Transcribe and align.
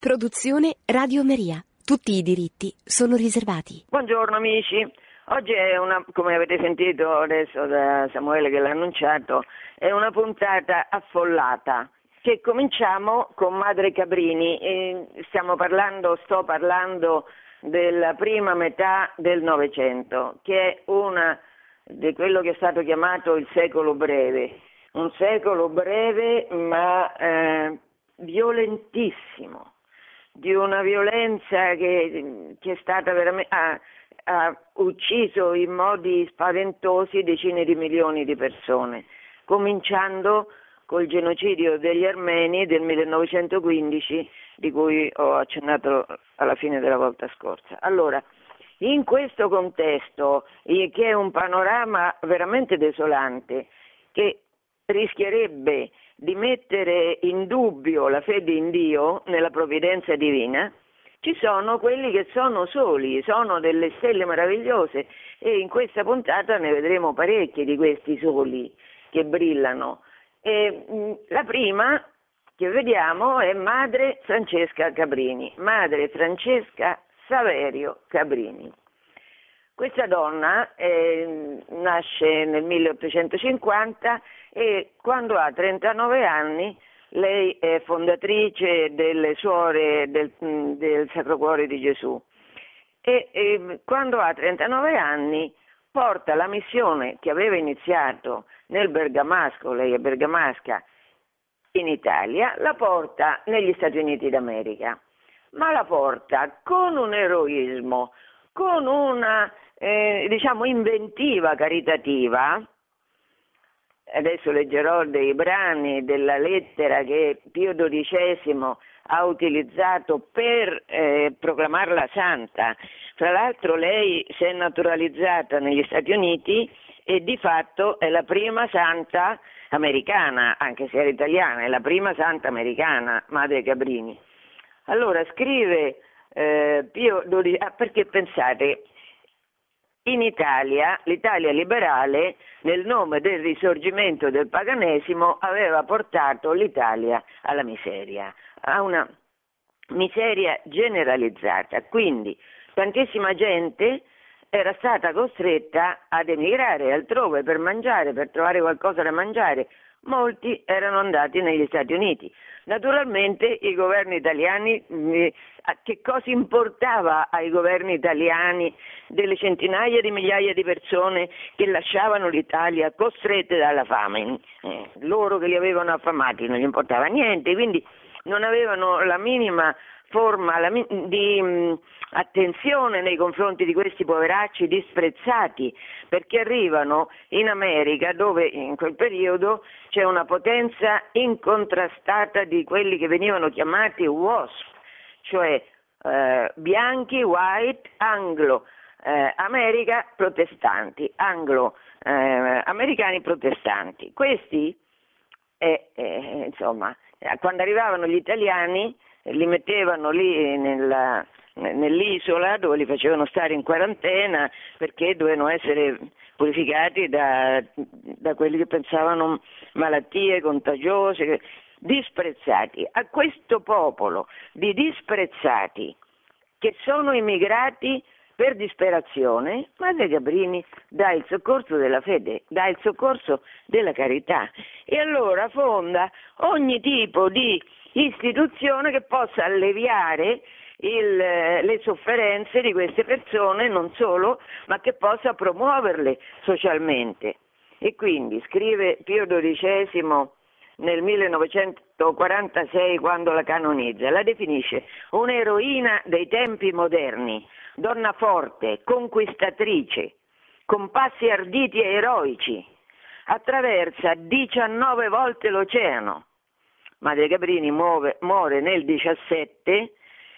Produzione 0.00 0.76
Radio 0.86 1.22
Maria. 1.22 1.62
Tutti 1.84 2.16
i 2.16 2.22
diritti 2.22 2.72
sono 2.82 3.16
riservati. 3.16 3.84
Buongiorno 3.86 4.34
amici. 4.34 4.80
Oggi 5.26 5.52
è 5.52 5.76
una, 5.76 6.02
come 6.14 6.34
avete 6.34 6.56
sentito 6.58 7.18
adesso 7.18 7.66
da 7.66 8.08
Samuele 8.10 8.48
che 8.48 8.60
l'ha 8.60 8.70
annunciato, 8.70 9.44
è 9.74 9.90
una 9.90 10.10
puntata 10.10 10.86
affollata 10.88 11.90
che 12.22 12.40
cominciamo 12.40 13.28
con 13.34 13.52
Madre 13.52 13.92
Cabrini. 13.92 15.06
Stiamo 15.28 15.54
parlando, 15.56 16.18
sto 16.24 16.44
parlando 16.44 17.26
della 17.60 18.14
prima 18.14 18.54
metà 18.54 19.12
del 19.16 19.42
Novecento, 19.42 20.38
che 20.40 20.60
è 20.60 20.82
una 20.86 21.38
di 21.84 22.14
quello 22.14 22.40
che 22.40 22.52
è 22.52 22.54
stato 22.54 22.80
chiamato 22.82 23.36
il 23.36 23.46
secolo 23.52 23.92
breve. 23.92 24.60
Un 24.92 25.12
secolo 25.18 25.68
breve 25.68 26.48
ma 26.52 27.14
eh, 27.16 27.78
violentissimo 28.16 29.72
di 30.32 30.54
una 30.54 30.82
violenza 30.82 31.74
che, 31.74 32.56
che 32.58 32.72
è 32.72 32.78
stata 32.80 33.12
veramente, 33.12 33.54
ha, 33.54 33.80
ha 34.24 34.56
ucciso 34.74 35.54
in 35.54 35.72
modi 35.72 36.26
spaventosi 36.30 37.22
decine 37.22 37.64
di 37.64 37.74
milioni 37.74 38.24
di 38.24 38.36
persone, 38.36 39.04
cominciando 39.44 40.48
col 40.86 41.06
genocidio 41.06 41.78
degli 41.78 42.04
armeni 42.04 42.66
del 42.66 42.82
1915 42.82 44.30
di 44.56 44.70
cui 44.70 45.10
ho 45.14 45.36
accennato 45.36 46.06
alla 46.36 46.54
fine 46.54 46.80
della 46.80 46.96
volta 46.96 47.28
scorsa. 47.36 47.78
Allora, 47.80 48.22
in 48.78 49.04
questo 49.04 49.48
contesto, 49.48 50.46
che 50.64 50.90
è 50.92 51.12
un 51.12 51.30
panorama 51.30 52.14
veramente 52.22 52.76
desolante, 52.76 53.68
che 54.12 54.40
rischierebbe 54.86 55.90
di 56.22 56.34
mettere 56.34 57.18
in 57.22 57.46
dubbio 57.46 58.08
la 58.08 58.20
fede 58.20 58.52
in 58.52 58.70
Dio, 58.70 59.22
nella 59.26 59.48
provvidenza 59.48 60.14
divina, 60.16 60.70
ci 61.20 61.34
sono 61.40 61.78
quelli 61.78 62.10
che 62.10 62.26
sono 62.32 62.66
soli, 62.66 63.22
sono 63.22 63.58
delle 63.58 63.90
stelle 63.96 64.26
meravigliose 64.26 65.06
e 65.38 65.58
in 65.58 65.68
questa 65.68 66.04
puntata 66.04 66.58
ne 66.58 66.72
vedremo 66.72 67.14
parecchi 67.14 67.64
di 67.64 67.74
questi 67.76 68.18
soli 68.18 68.70
che 69.08 69.24
brillano. 69.24 70.02
E, 70.42 70.84
mh, 70.86 71.12
la 71.28 71.44
prima 71.44 72.04
che 72.54 72.68
vediamo 72.68 73.40
è 73.40 73.54
Madre 73.54 74.20
Francesca 74.24 74.92
Cabrini, 74.92 75.54
Madre 75.56 76.08
Francesca 76.08 77.00
Saverio 77.28 78.00
Cabrini. 78.08 78.70
Questa 79.80 80.06
donna 80.06 80.74
eh, 80.74 81.56
nasce 81.68 82.44
nel 82.44 82.64
1850 82.64 84.20
e 84.52 84.90
quando 85.00 85.38
ha 85.38 85.50
39 85.50 86.26
anni 86.26 86.78
lei 87.12 87.56
è 87.58 87.80
fondatrice 87.86 88.94
delle 88.94 89.36
suore 89.36 90.10
del, 90.10 90.32
del 90.76 91.08
Sacro 91.14 91.38
Cuore 91.38 91.66
di 91.66 91.80
Gesù. 91.80 92.22
E, 93.00 93.30
e 93.32 93.80
quando 93.86 94.20
ha 94.20 94.34
39 94.34 94.98
anni 94.98 95.50
porta 95.90 96.34
la 96.34 96.46
missione 96.46 97.16
che 97.18 97.30
aveva 97.30 97.56
iniziato 97.56 98.44
nel 98.66 98.90
Bergamasco, 98.90 99.72
lei 99.72 99.94
è 99.94 99.98
bergamasca, 99.98 100.84
in 101.70 101.88
Italia, 101.88 102.54
la 102.58 102.74
porta 102.74 103.40
negli 103.46 103.72
Stati 103.78 103.96
Uniti 103.96 104.28
d'America, 104.28 105.00
ma 105.52 105.72
la 105.72 105.84
porta 105.84 106.60
con 106.62 106.98
un 106.98 107.14
eroismo, 107.14 108.12
con 108.52 108.86
una 108.86 109.50
eh, 109.82 110.26
diciamo 110.28 110.66
inventiva 110.66 111.54
caritativa. 111.54 112.62
Adesso 114.12 114.50
leggerò 114.50 115.04
dei 115.04 115.34
brani 115.34 116.04
della 116.04 116.36
lettera 116.36 117.02
che 117.02 117.40
Pio 117.50 117.74
XII 117.74 118.76
ha 119.12 119.24
utilizzato 119.24 120.28
per 120.32 120.82
eh, 120.86 121.34
proclamarla 121.38 122.08
santa. 122.12 122.76
Fra 123.14 123.30
l'altro 123.30 123.74
lei 123.74 124.24
si 124.36 124.44
è 124.44 124.52
naturalizzata 124.52 125.58
negli 125.60 125.82
Stati 125.84 126.10
Uniti 126.12 126.70
e 127.04 127.22
di 127.22 127.38
fatto 127.38 127.98
è 127.98 128.08
la 128.10 128.22
prima 128.22 128.68
santa 128.70 129.40
americana, 129.70 130.56
anche 130.58 130.88
se 130.88 130.98
era 130.98 131.08
italiana, 131.08 131.62
è 131.62 131.68
la 131.68 131.80
prima 131.80 132.12
santa 132.14 132.48
americana, 132.48 133.22
Madre 133.28 133.62
Cabrini. 133.62 134.18
Allora 134.86 135.24
scrive 135.32 136.00
eh, 136.34 136.88
Pio 136.92 137.22
XII, 137.26 137.56
ah, 137.58 137.70
perché 137.70 138.04
pensate, 138.06 138.82
in 140.04 140.22
Italia, 140.22 140.98
l'Italia 141.04 141.52
liberale, 141.52 142.36
nel 142.62 142.86
nome 142.86 143.20
del 143.20 143.40
risorgimento 143.40 144.30
del 144.30 144.48
paganesimo, 144.48 145.36
aveva 145.40 145.82
portato 145.82 146.52
l'Italia 146.52 147.22
alla 147.42 147.62
miseria, 147.62 148.34
a 148.62 148.82
una 148.82 149.08
miseria 149.88 150.58
generalizzata. 150.64 151.82
Quindi 151.82 152.36
tantissima 152.74 153.34
gente 153.34 154.02
era 154.48 154.74
stata 154.78 155.12
costretta 155.12 156.06
ad 156.08 156.28
emigrare 156.28 156.92
altrove 156.92 157.42
per 157.42 157.58
mangiare, 157.58 158.12
per 158.12 158.30
trovare 158.30 158.60
qualcosa 158.60 159.02
da 159.02 159.12
mangiare. 159.12 159.68
Molti 160.04 160.62
erano 160.64 160.98
andati 160.98 161.42
negli 161.42 161.66
Stati 161.66 161.92
Uniti. 161.92 162.32
Naturalmente 162.64 163.46
i 163.46 163.74
governi 163.74 164.16
italiani, 164.16 164.82
eh, 164.88 165.32
che 165.82 166.00
cosa 166.02 166.30
importava 166.30 167.28
ai 167.30 167.50
governi 167.50 167.94
italiani 167.94 168.74
delle 169.08 169.36
centinaia 169.36 170.00
di 170.00 170.10
migliaia 170.10 170.54
di 170.54 170.62
persone 170.62 171.28
che 171.56 171.66
lasciavano 171.66 172.28
l'Italia 172.28 172.92
costrette 172.92 173.58
dalla 173.58 173.84
fame? 173.84 174.38
Eh, 174.62 174.90
loro 175.00 175.38
che 175.38 175.48
li 175.48 175.56
avevano 175.56 175.92
affamati 175.92 176.46
non 176.46 176.58
gli 176.58 176.62
importava 176.62 177.06
niente, 177.06 177.52
quindi 177.54 177.84
non 178.24 178.42
avevano 178.42 179.02
la 179.04 179.18
minima 179.18 179.74
forma 180.10 180.68
di 180.68 181.78
attenzione 182.10 183.00
nei 183.00 183.16
confronti 183.16 183.64
di 183.64 183.72
questi 183.72 184.04
poveracci 184.04 184.66
disprezzati 184.66 185.74
perché 186.08 186.40
arrivano 186.40 187.08
in 187.28 187.48
America 187.48 188.12
dove 188.12 188.46
in 188.46 188.74
quel 188.76 188.96
periodo 188.96 189.62
c'è 189.88 190.02
una 190.02 190.24
potenza 190.24 191.02
incontrastata 191.12 192.44
di 192.44 192.64
quelli 192.64 192.98
che 192.98 193.06
venivano 193.06 193.48
chiamati 193.50 194.06
WASP, 194.06 194.66
cioè 195.22 195.62
eh, 196.02 196.52
bianchi, 196.56 197.22
white, 197.22 197.90
anglo, 197.98 198.64
eh, 199.04 199.32
America 199.36 200.04
protestanti, 200.16 201.10
anglo 201.16 201.76
eh, 202.02 203.20
protestanti. 203.22 204.12
Questi, 204.12 204.76
eh, 205.58 205.90
eh, 205.94 206.42
insomma, 206.46 206.94
quando 207.38 207.62
arrivavano 207.62 208.06
gli 208.08 208.14
italiani 208.14 208.96
li 209.24 209.46
mettevano 209.46 210.10
lì 210.10 210.56
nella, 210.56 211.24
nell'isola 211.54 212.56
dove 212.56 212.76
li 212.76 212.86
facevano 212.86 213.26
stare 213.26 213.54
in 213.54 213.62
quarantena 213.62 214.50
perché 214.78 215.16
dovevano 215.16 215.48
essere 215.48 215.98
purificati 216.36 217.08
da, 217.08 217.62
da 217.74 218.34
quelli 218.34 218.56
che 218.56 218.66
pensavano 218.66 219.42
malattie 219.74 220.40
contagiose, 220.40 221.40
disprezzati. 221.78 222.86
A 222.90 223.06
questo 223.06 223.60
popolo 223.60 224.26
di 224.52 224.72
disprezzati 224.72 225.94
che 226.58 226.74
sono 226.82 227.12
immigrati 227.12 228.02
per 228.34 228.56
disperazione, 228.56 229.68
Madre 229.76 230.08
Gabrini 230.08 230.64
dà 230.88 231.12
il 231.12 231.26
soccorso 231.28 231.76
della 231.76 232.00
fede, 232.00 232.44
dà 232.48 232.68
il 232.68 232.78
soccorso 232.80 233.42
della 233.66 233.92
carità 233.92 234.50
e 234.86 234.98
allora 234.98 235.50
fonda 235.50 236.10
ogni 236.36 236.80
tipo 236.80 237.28
di 237.28 237.62
istituzione 237.92 238.90
che 238.90 239.02
possa 239.02 239.44
alleviare 239.44 240.42
il, 240.78 241.16
le 241.16 241.80
sofferenze 241.82 242.60
di 242.60 242.72
queste 242.72 243.04
persone, 243.04 243.68
non 243.68 243.92
solo, 243.94 244.40
ma 244.66 244.80
che 244.80 244.94
possa 244.94 245.34
promuoverle 245.34 246.18
socialmente. 246.42 247.36
E 247.78 247.94
quindi 247.94 248.42
scrive 248.46 248.98
Pio 249.04 249.26
XII 249.26 250.28
nel 250.76 251.02
1946 251.02 252.98
quando 252.98 253.32
la 253.32 253.42
canonizza, 253.42 254.10
la 254.10 254.22
definisce 254.22 254.84
un'eroina 255.10 256.02
dei 256.04 256.28
tempi 256.28 256.72
moderni, 256.72 257.46
donna 257.74 258.12
forte, 258.12 258.80
conquistatrice, 258.84 260.14
con 260.64 260.90
passi 260.90 261.28
arditi 261.28 261.80
e 261.80 261.94
eroici, 261.94 262.64
attraversa 263.26 264.14
19 264.14 265.08
volte 265.08 265.50
l'oceano. 265.50 266.24
Madre 267.00 267.28
Cabrini 267.28 267.70
muove, 267.70 268.18
muore 268.20 268.60
nel 268.60 268.84
17, 268.84 269.92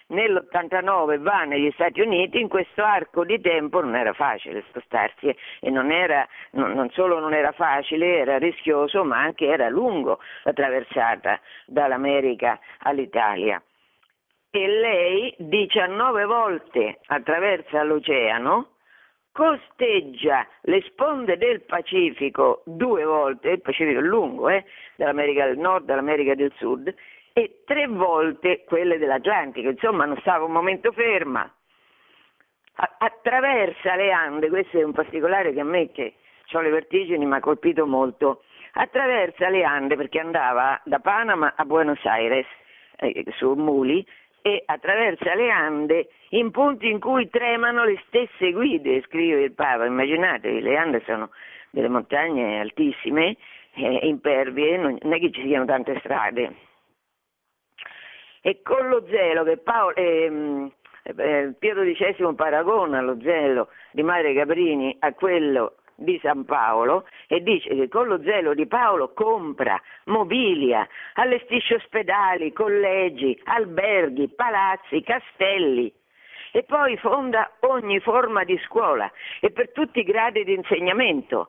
nell'89 0.09 1.19
va 1.20 1.43
negli 1.43 1.70
Stati 1.73 2.00
Uniti, 2.00 2.41
in 2.41 2.49
questo 2.49 2.85
arco 2.85 3.25
di 3.25 3.41
tempo 3.41 3.81
non 3.81 3.97
era 3.97 4.12
facile 4.12 4.62
spostarsi 4.69 5.35
e 5.61 5.70
non, 5.70 5.91
era, 5.91 6.26
non, 6.53 6.73
non 6.73 6.88
solo 6.91 7.19
non 7.19 7.35
era 7.35 7.50
facile, 7.53 8.19
era 8.19 8.38
rischioso, 8.38 9.03
ma 9.05 9.19
anche 9.19 9.47
era 9.47 9.69
lungo 9.69 10.20
la 10.44 10.53
traversata 10.53 11.41
dall'America 11.67 12.61
all'Italia. 12.81 13.61
E 14.50 14.69
lei 14.69 15.35
19 15.38 16.25
volte 16.26 17.00
attraversa 17.06 17.82
l'oceano, 17.82 18.72
costeggia 19.32 20.46
le 20.62 20.82
sponde 20.82 21.37
del 21.37 21.62
Pacifico 21.62 22.62
due 22.67 23.05
volte, 23.05 23.50
il 23.50 23.61
Pacifico 23.61 23.99
è 23.99 24.02
lungo, 24.02 24.49
eh, 24.49 24.64
dall'America 24.96 25.46
del 25.46 25.58
Nord 25.58 25.88
all'America 25.90 26.34
del 26.34 26.52
Sud, 26.56 26.94
e 27.32 27.62
tre 27.64 27.87
volte 27.87 28.64
quelle 28.64 28.99
dell'Atlantico, 28.99 29.70
insomma 29.70 30.05
non 30.05 30.19
stava 30.19 30.44
un 30.44 30.52
momento 30.52 30.93
ferma. 30.93 31.50
attraversa 32.75 33.94
le 33.96 34.12
Ande, 34.12 34.49
questo 34.49 34.79
è 34.79 34.82
un 34.82 34.93
particolare 34.93 35.52
che 35.52 35.61
a 35.61 35.64
me 35.64 35.90
che 35.93 36.14
ho 36.52 36.61
le 36.61 36.70
vertigini 36.70 37.25
mi 37.25 37.35
ha 37.35 37.40
colpito 37.40 37.87
molto, 37.87 38.43
attraversa 38.73 39.49
le 39.49 39.64
Ande 39.64 39.96
perché 39.96 40.19
andava 40.20 40.81
da 40.85 40.99
Panama 40.99 41.55
a 41.56 41.64
Buenos 41.64 42.05
Aires 42.05 42.46
eh, 42.96 43.25
su 43.37 43.52
muli 43.55 44.06
e 44.43 44.62
attraversa 44.67 45.35
le 45.35 45.50
Ande 45.50 46.09
in 46.31 46.50
punti 46.50 46.91
in 46.91 46.99
cui 46.99 47.29
tremano 47.31 47.85
le 47.85 48.03
stesse 48.06 48.53
guide, 48.53 49.03
scrive 49.03 49.44
il 49.44 49.53
Papa. 49.53 49.87
Immaginate, 49.87 50.61
le 50.61 50.77
Ande 50.77 51.03
sono 51.06 51.31
delle 51.71 51.89
montagne 51.89 52.61
altissime, 52.61 53.37
eh, 53.75 54.00
impervie, 54.03 54.77
non 54.77 55.12
è 55.12 55.19
che 55.19 55.31
ci 55.31 55.43
siano 55.43 55.65
tante 55.65 55.99
strade. 56.00 56.55
E 58.43 58.61
con 58.62 58.89
lo 58.89 59.06
zelo 59.09 59.44
che 59.44 59.56
Paolo, 59.59 59.94
ehm, 59.94 60.73
eh, 61.05 61.55
Pietro 61.59 61.85
XI 61.85 62.35
paragona 62.35 63.00
lo 63.00 63.19
zelo 63.23 63.69
di 63.93 64.03
Madre 64.03 64.35
Caprini 64.35 64.97
a 64.99 65.12
quello 65.15 65.77
di 66.02 66.19
San 66.22 66.44
Paolo 66.44 67.06
e 67.26 67.43
dice 67.43 67.75
che 67.75 67.88
con 67.88 68.06
lo 68.06 68.22
zelo 68.22 68.54
di 68.54 68.66
Paolo 68.66 69.12
compra, 69.12 69.81
mobilia, 70.04 70.87
allestisce 71.14 71.76
ospedali, 71.76 72.52
collegi, 72.52 73.40
alberghi, 73.44 74.28
palazzi, 74.28 75.02
castelli 75.02 75.93
e 76.52 76.64
poi 76.64 76.96
fonda 76.99 77.50
ogni 77.60 77.99
forma 78.00 78.44
di 78.44 78.58
scuola 78.66 79.10
e 79.40 79.50
per 79.50 79.72
tutti 79.72 80.00
i 80.00 80.04
gradi 80.04 80.44
di 80.44 80.52
insegnamento, 80.52 81.49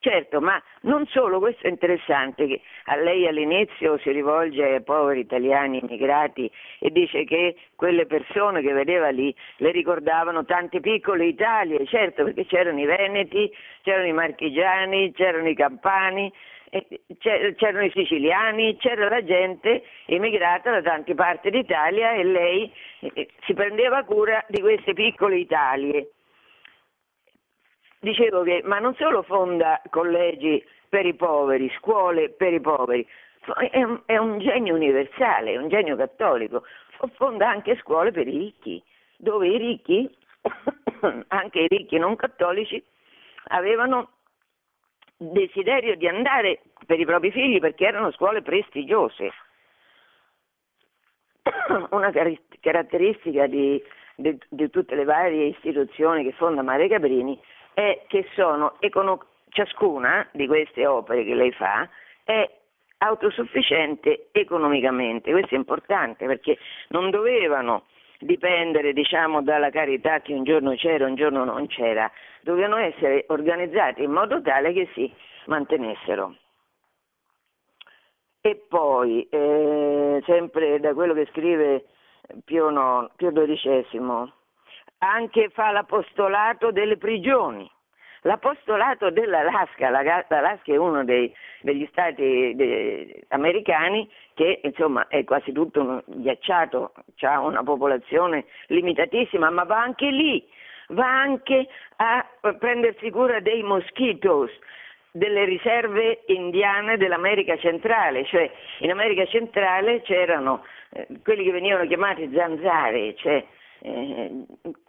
Certo, 0.00 0.40
ma 0.40 0.62
non 0.82 1.06
solo, 1.08 1.40
questo 1.40 1.66
è 1.66 1.70
interessante, 1.70 2.46
che 2.46 2.60
a 2.84 2.94
lei 2.94 3.26
all'inizio 3.26 3.98
si 3.98 4.12
rivolge 4.12 4.62
ai 4.62 4.82
poveri 4.82 5.20
italiani 5.20 5.80
immigrati 5.82 6.48
e 6.78 6.90
dice 6.90 7.24
che 7.24 7.56
quelle 7.74 8.06
persone 8.06 8.62
che 8.62 8.72
vedeva 8.72 9.08
lì 9.08 9.34
le 9.56 9.72
ricordavano 9.72 10.44
tante 10.44 10.78
piccole 10.78 11.26
Italie, 11.26 11.84
certo 11.86 12.22
perché 12.22 12.46
c'erano 12.46 12.78
i 12.78 12.84
veneti, 12.84 13.52
c'erano 13.82 14.06
i 14.06 14.12
marchigiani, 14.12 15.12
c'erano 15.14 15.48
i 15.48 15.56
campani, 15.56 16.32
c'erano 17.56 17.84
i 17.84 17.90
siciliani, 17.90 18.76
c'era 18.76 19.08
la 19.08 19.24
gente 19.24 19.82
immigrata 20.06 20.70
da 20.70 20.82
tante 20.82 21.14
parti 21.14 21.50
d'Italia 21.50 22.12
e 22.12 22.22
lei 22.22 22.72
si 23.46 23.52
prendeva 23.52 24.04
cura 24.04 24.44
di 24.46 24.60
queste 24.60 24.92
piccole 24.92 25.38
Italie 25.38 26.12
dicevo 28.00 28.42
che, 28.42 28.62
ma 28.64 28.78
non 28.78 28.94
solo 28.94 29.22
fonda 29.22 29.80
collegi 29.90 30.64
per 30.88 31.06
i 31.06 31.14
poveri, 31.14 31.70
scuole 31.78 32.30
per 32.30 32.52
i 32.52 32.60
poveri, 32.60 33.06
è 33.70 33.82
un, 33.82 34.00
è 34.04 34.16
un 34.16 34.38
genio 34.38 34.74
universale, 34.74 35.52
è 35.52 35.56
un 35.56 35.68
genio 35.68 35.96
cattolico, 35.96 36.64
fonda 37.14 37.48
anche 37.48 37.76
scuole 37.76 38.10
per 38.10 38.26
i 38.26 38.36
ricchi, 38.38 38.82
dove 39.16 39.48
i 39.48 39.58
ricchi, 39.58 40.08
anche 41.28 41.60
i 41.60 41.68
ricchi 41.68 41.98
non 41.98 42.16
cattolici, 42.16 42.82
avevano 43.48 44.10
desiderio 45.16 45.96
di 45.96 46.06
andare 46.06 46.60
per 46.86 46.98
i 46.98 47.04
propri 47.04 47.30
figli 47.30 47.58
perché 47.58 47.86
erano 47.86 48.10
scuole 48.12 48.42
prestigiose. 48.42 49.32
Una 51.90 52.12
caratteristica 52.60 53.46
di, 53.46 53.82
di, 54.14 54.38
di 54.48 54.70
tutte 54.70 54.94
le 54.94 55.04
varie 55.04 55.46
istituzioni 55.46 56.22
che 56.24 56.32
fonda 56.32 56.62
Maria 56.62 56.88
Caprini 56.88 57.40
è 57.78 58.06
che 58.08 58.26
sono, 58.34 58.74
ciascuna 59.50 60.26
di 60.32 60.48
queste 60.48 60.84
opere 60.84 61.22
che 61.22 61.34
lei 61.34 61.52
fa 61.52 61.88
è 62.24 62.50
autosufficiente 62.98 64.30
economicamente, 64.32 65.30
questo 65.30 65.54
è 65.54 65.58
importante 65.58 66.26
perché 66.26 66.58
non 66.88 67.10
dovevano 67.10 67.84
dipendere 68.18 68.92
diciamo, 68.92 69.42
dalla 69.42 69.70
carità 69.70 70.20
che 70.20 70.32
un 70.34 70.42
giorno 70.42 70.74
c'era 70.74 71.06
un 71.06 71.14
giorno 71.14 71.44
non 71.44 71.68
c'era, 71.68 72.10
dovevano 72.40 72.78
essere 72.78 73.26
organizzate 73.28 74.02
in 74.02 74.10
modo 74.10 74.42
tale 74.42 74.72
che 74.72 74.88
si 74.94 75.12
mantenessero. 75.46 76.34
E 78.40 78.56
poi, 78.68 79.24
eh, 79.30 80.20
sempre 80.26 80.80
da 80.80 80.94
quello 80.94 81.14
che 81.14 81.28
scrive 81.30 81.84
Pio, 82.44 82.70
no, 82.70 83.10
Pio 83.14 83.30
XII, 83.30 84.32
anche 84.98 85.50
fa 85.50 85.70
l'apostolato 85.70 86.70
delle 86.70 86.96
prigioni. 86.96 87.70
L'apostolato 88.22 89.10
dell'Alaska, 89.10 89.90
l'Alaska 89.90 90.72
è 90.72 90.76
uno 90.76 91.04
dei, 91.04 91.32
degli 91.60 91.86
stati 91.90 92.52
de, 92.56 93.24
americani 93.28 94.10
che 94.34 94.60
insomma 94.64 95.06
è 95.06 95.22
quasi 95.24 95.52
tutto 95.52 96.02
ghiacciato, 96.06 96.92
ha 97.20 97.40
una 97.40 97.62
popolazione 97.62 98.44
limitatissima, 98.66 99.50
ma 99.50 99.62
va 99.62 99.80
anche 99.80 100.10
lì, 100.10 100.44
va 100.88 101.06
anche 101.06 101.68
a 101.96 102.26
prendersi 102.58 103.08
cura 103.10 103.38
dei 103.40 103.62
mosquitos, 103.62 104.50
delle 105.12 105.44
riserve 105.44 106.22
indiane 106.26 106.96
dell'America 106.96 107.56
centrale, 107.56 108.24
cioè 108.24 108.50
in 108.80 108.90
America 108.90 109.24
centrale 109.26 110.02
c'erano 110.02 110.64
eh, 110.90 111.06
quelli 111.22 111.44
che 111.44 111.52
venivano 111.52 111.86
chiamati 111.86 112.30
zanzare, 112.34 113.14
cioè 113.14 113.44
eh, 113.80 114.44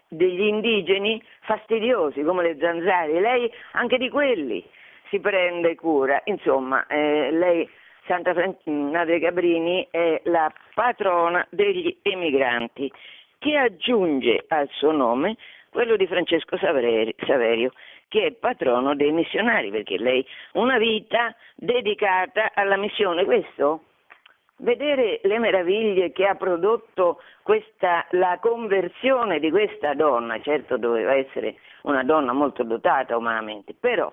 degli 0.09 0.41
indigeni 0.41 1.21
fastidiosi 1.41 2.23
come 2.23 2.44
le 2.44 2.57
zanzare, 2.59 3.19
lei 3.19 3.51
anche 3.73 3.97
di 3.97 4.09
quelli 4.09 4.63
si 5.09 5.19
prende 5.19 5.75
cura. 5.75 6.21
Insomma, 6.25 6.85
eh, 6.88 7.29
lei, 7.31 7.69
Santa 8.06 8.33
Madre 8.65 9.19
Cabrini, 9.19 9.88
è 9.91 10.21
la 10.25 10.51
patrona 10.73 11.45
degli 11.51 12.00
emigranti 12.01 12.91
che 13.38 13.56
aggiunge 13.56 14.45
al 14.47 14.67
suo 14.71 14.91
nome 14.91 15.38
quello 15.69 15.95
di 15.95 16.07
Francesco 16.07 16.57
Saverio, 16.57 17.71
che 18.07 18.25
è 18.25 18.31
patrono 18.31 18.95
dei 18.95 19.11
missionari, 19.11 19.69
perché 19.69 19.97
lei 20.00 20.25
una 20.53 20.79
vita 20.79 21.35
dedicata 21.56 22.51
alla 22.56 22.75
missione. 22.75 23.23
Questo 23.23 23.83
vedere 24.59 25.19
le 25.23 25.39
meraviglie 25.39 26.11
che 26.11 26.25
ha 26.25 26.35
prodotto 26.35 27.21
questa, 27.44 28.06
la 28.11 28.38
conversione 28.41 29.39
di 29.39 29.50
questa 29.50 29.94
donna, 29.94 30.39
certo 30.41 30.77
doveva 30.77 31.13
essere 31.13 31.56
una 31.83 32.03
donna 32.03 32.33
molto 32.33 32.63
dotata 32.63 33.17
umanamente, 33.17 33.73
però 33.77 34.11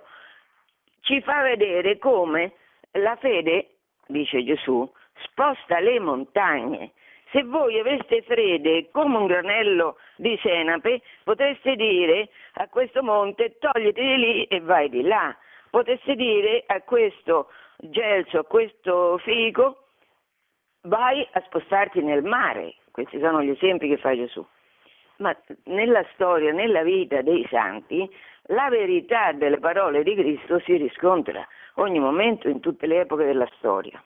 ci 1.01 1.21
fa 1.21 1.43
vedere 1.43 1.99
come 1.99 2.53
la 2.93 3.17
fede, 3.17 3.69
dice 4.07 4.43
Gesù, 4.45 4.91
sposta 5.23 5.79
le 5.81 6.01
montagne. 6.01 6.93
Se 7.31 7.43
voi 7.43 7.79
aveste 7.79 8.23
fede 8.23 8.89
come 8.91 9.17
un 9.19 9.27
granello 9.27 9.97
di 10.17 10.39
senape, 10.43 11.03
potreste 11.25 11.75
dire 11.77 12.29
a 12.55 12.69
questo 12.69 13.03
monte 13.03 13.57
togliti 13.59 14.01
di 14.01 14.17
lì 14.17 14.45
e 14.45 14.61
vai 14.61 14.89
di 14.89 15.03
là. 15.03 15.37
Potreste 15.71 16.15
dire 16.15 16.63
a 16.67 16.81
questo 16.83 17.51
gelso, 17.79 18.39
a 18.39 18.45
questo 18.45 19.19
fico, 19.19 19.86
vai 20.87 21.27
a 21.33 21.41
spostarti 21.47 22.03
nel 22.03 22.23
mare, 22.23 22.75
questi 22.91 23.19
sono 23.21 23.43
gli 23.43 23.51
esempi 23.51 23.89
che 23.89 23.99
fa 23.99 24.15
Gesù. 24.15 24.45
Ma 25.19 25.35
nella 25.65 26.05
storia, 26.13 26.53
nella 26.53 26.83
vita 26.83 27.23
dei 27.23 27.47
santi, 27.51 28.09
la 28.49 28.69
verità 28.69 29.33
delle 29.33 29.59
parole 29.59 30.03
di 30.03 30.15
Cristo 30.15 30.59
si 30.61 30.77
riscontra 30.77 31.47
ogni 31.75 31.99
momento 31.99 32.49
in 32.49 32.61
tutte 32.61 32.87
le 32.87 33.01
epoche 33.01 33.25
della 33.25 33.49
storia. 33.57 34.03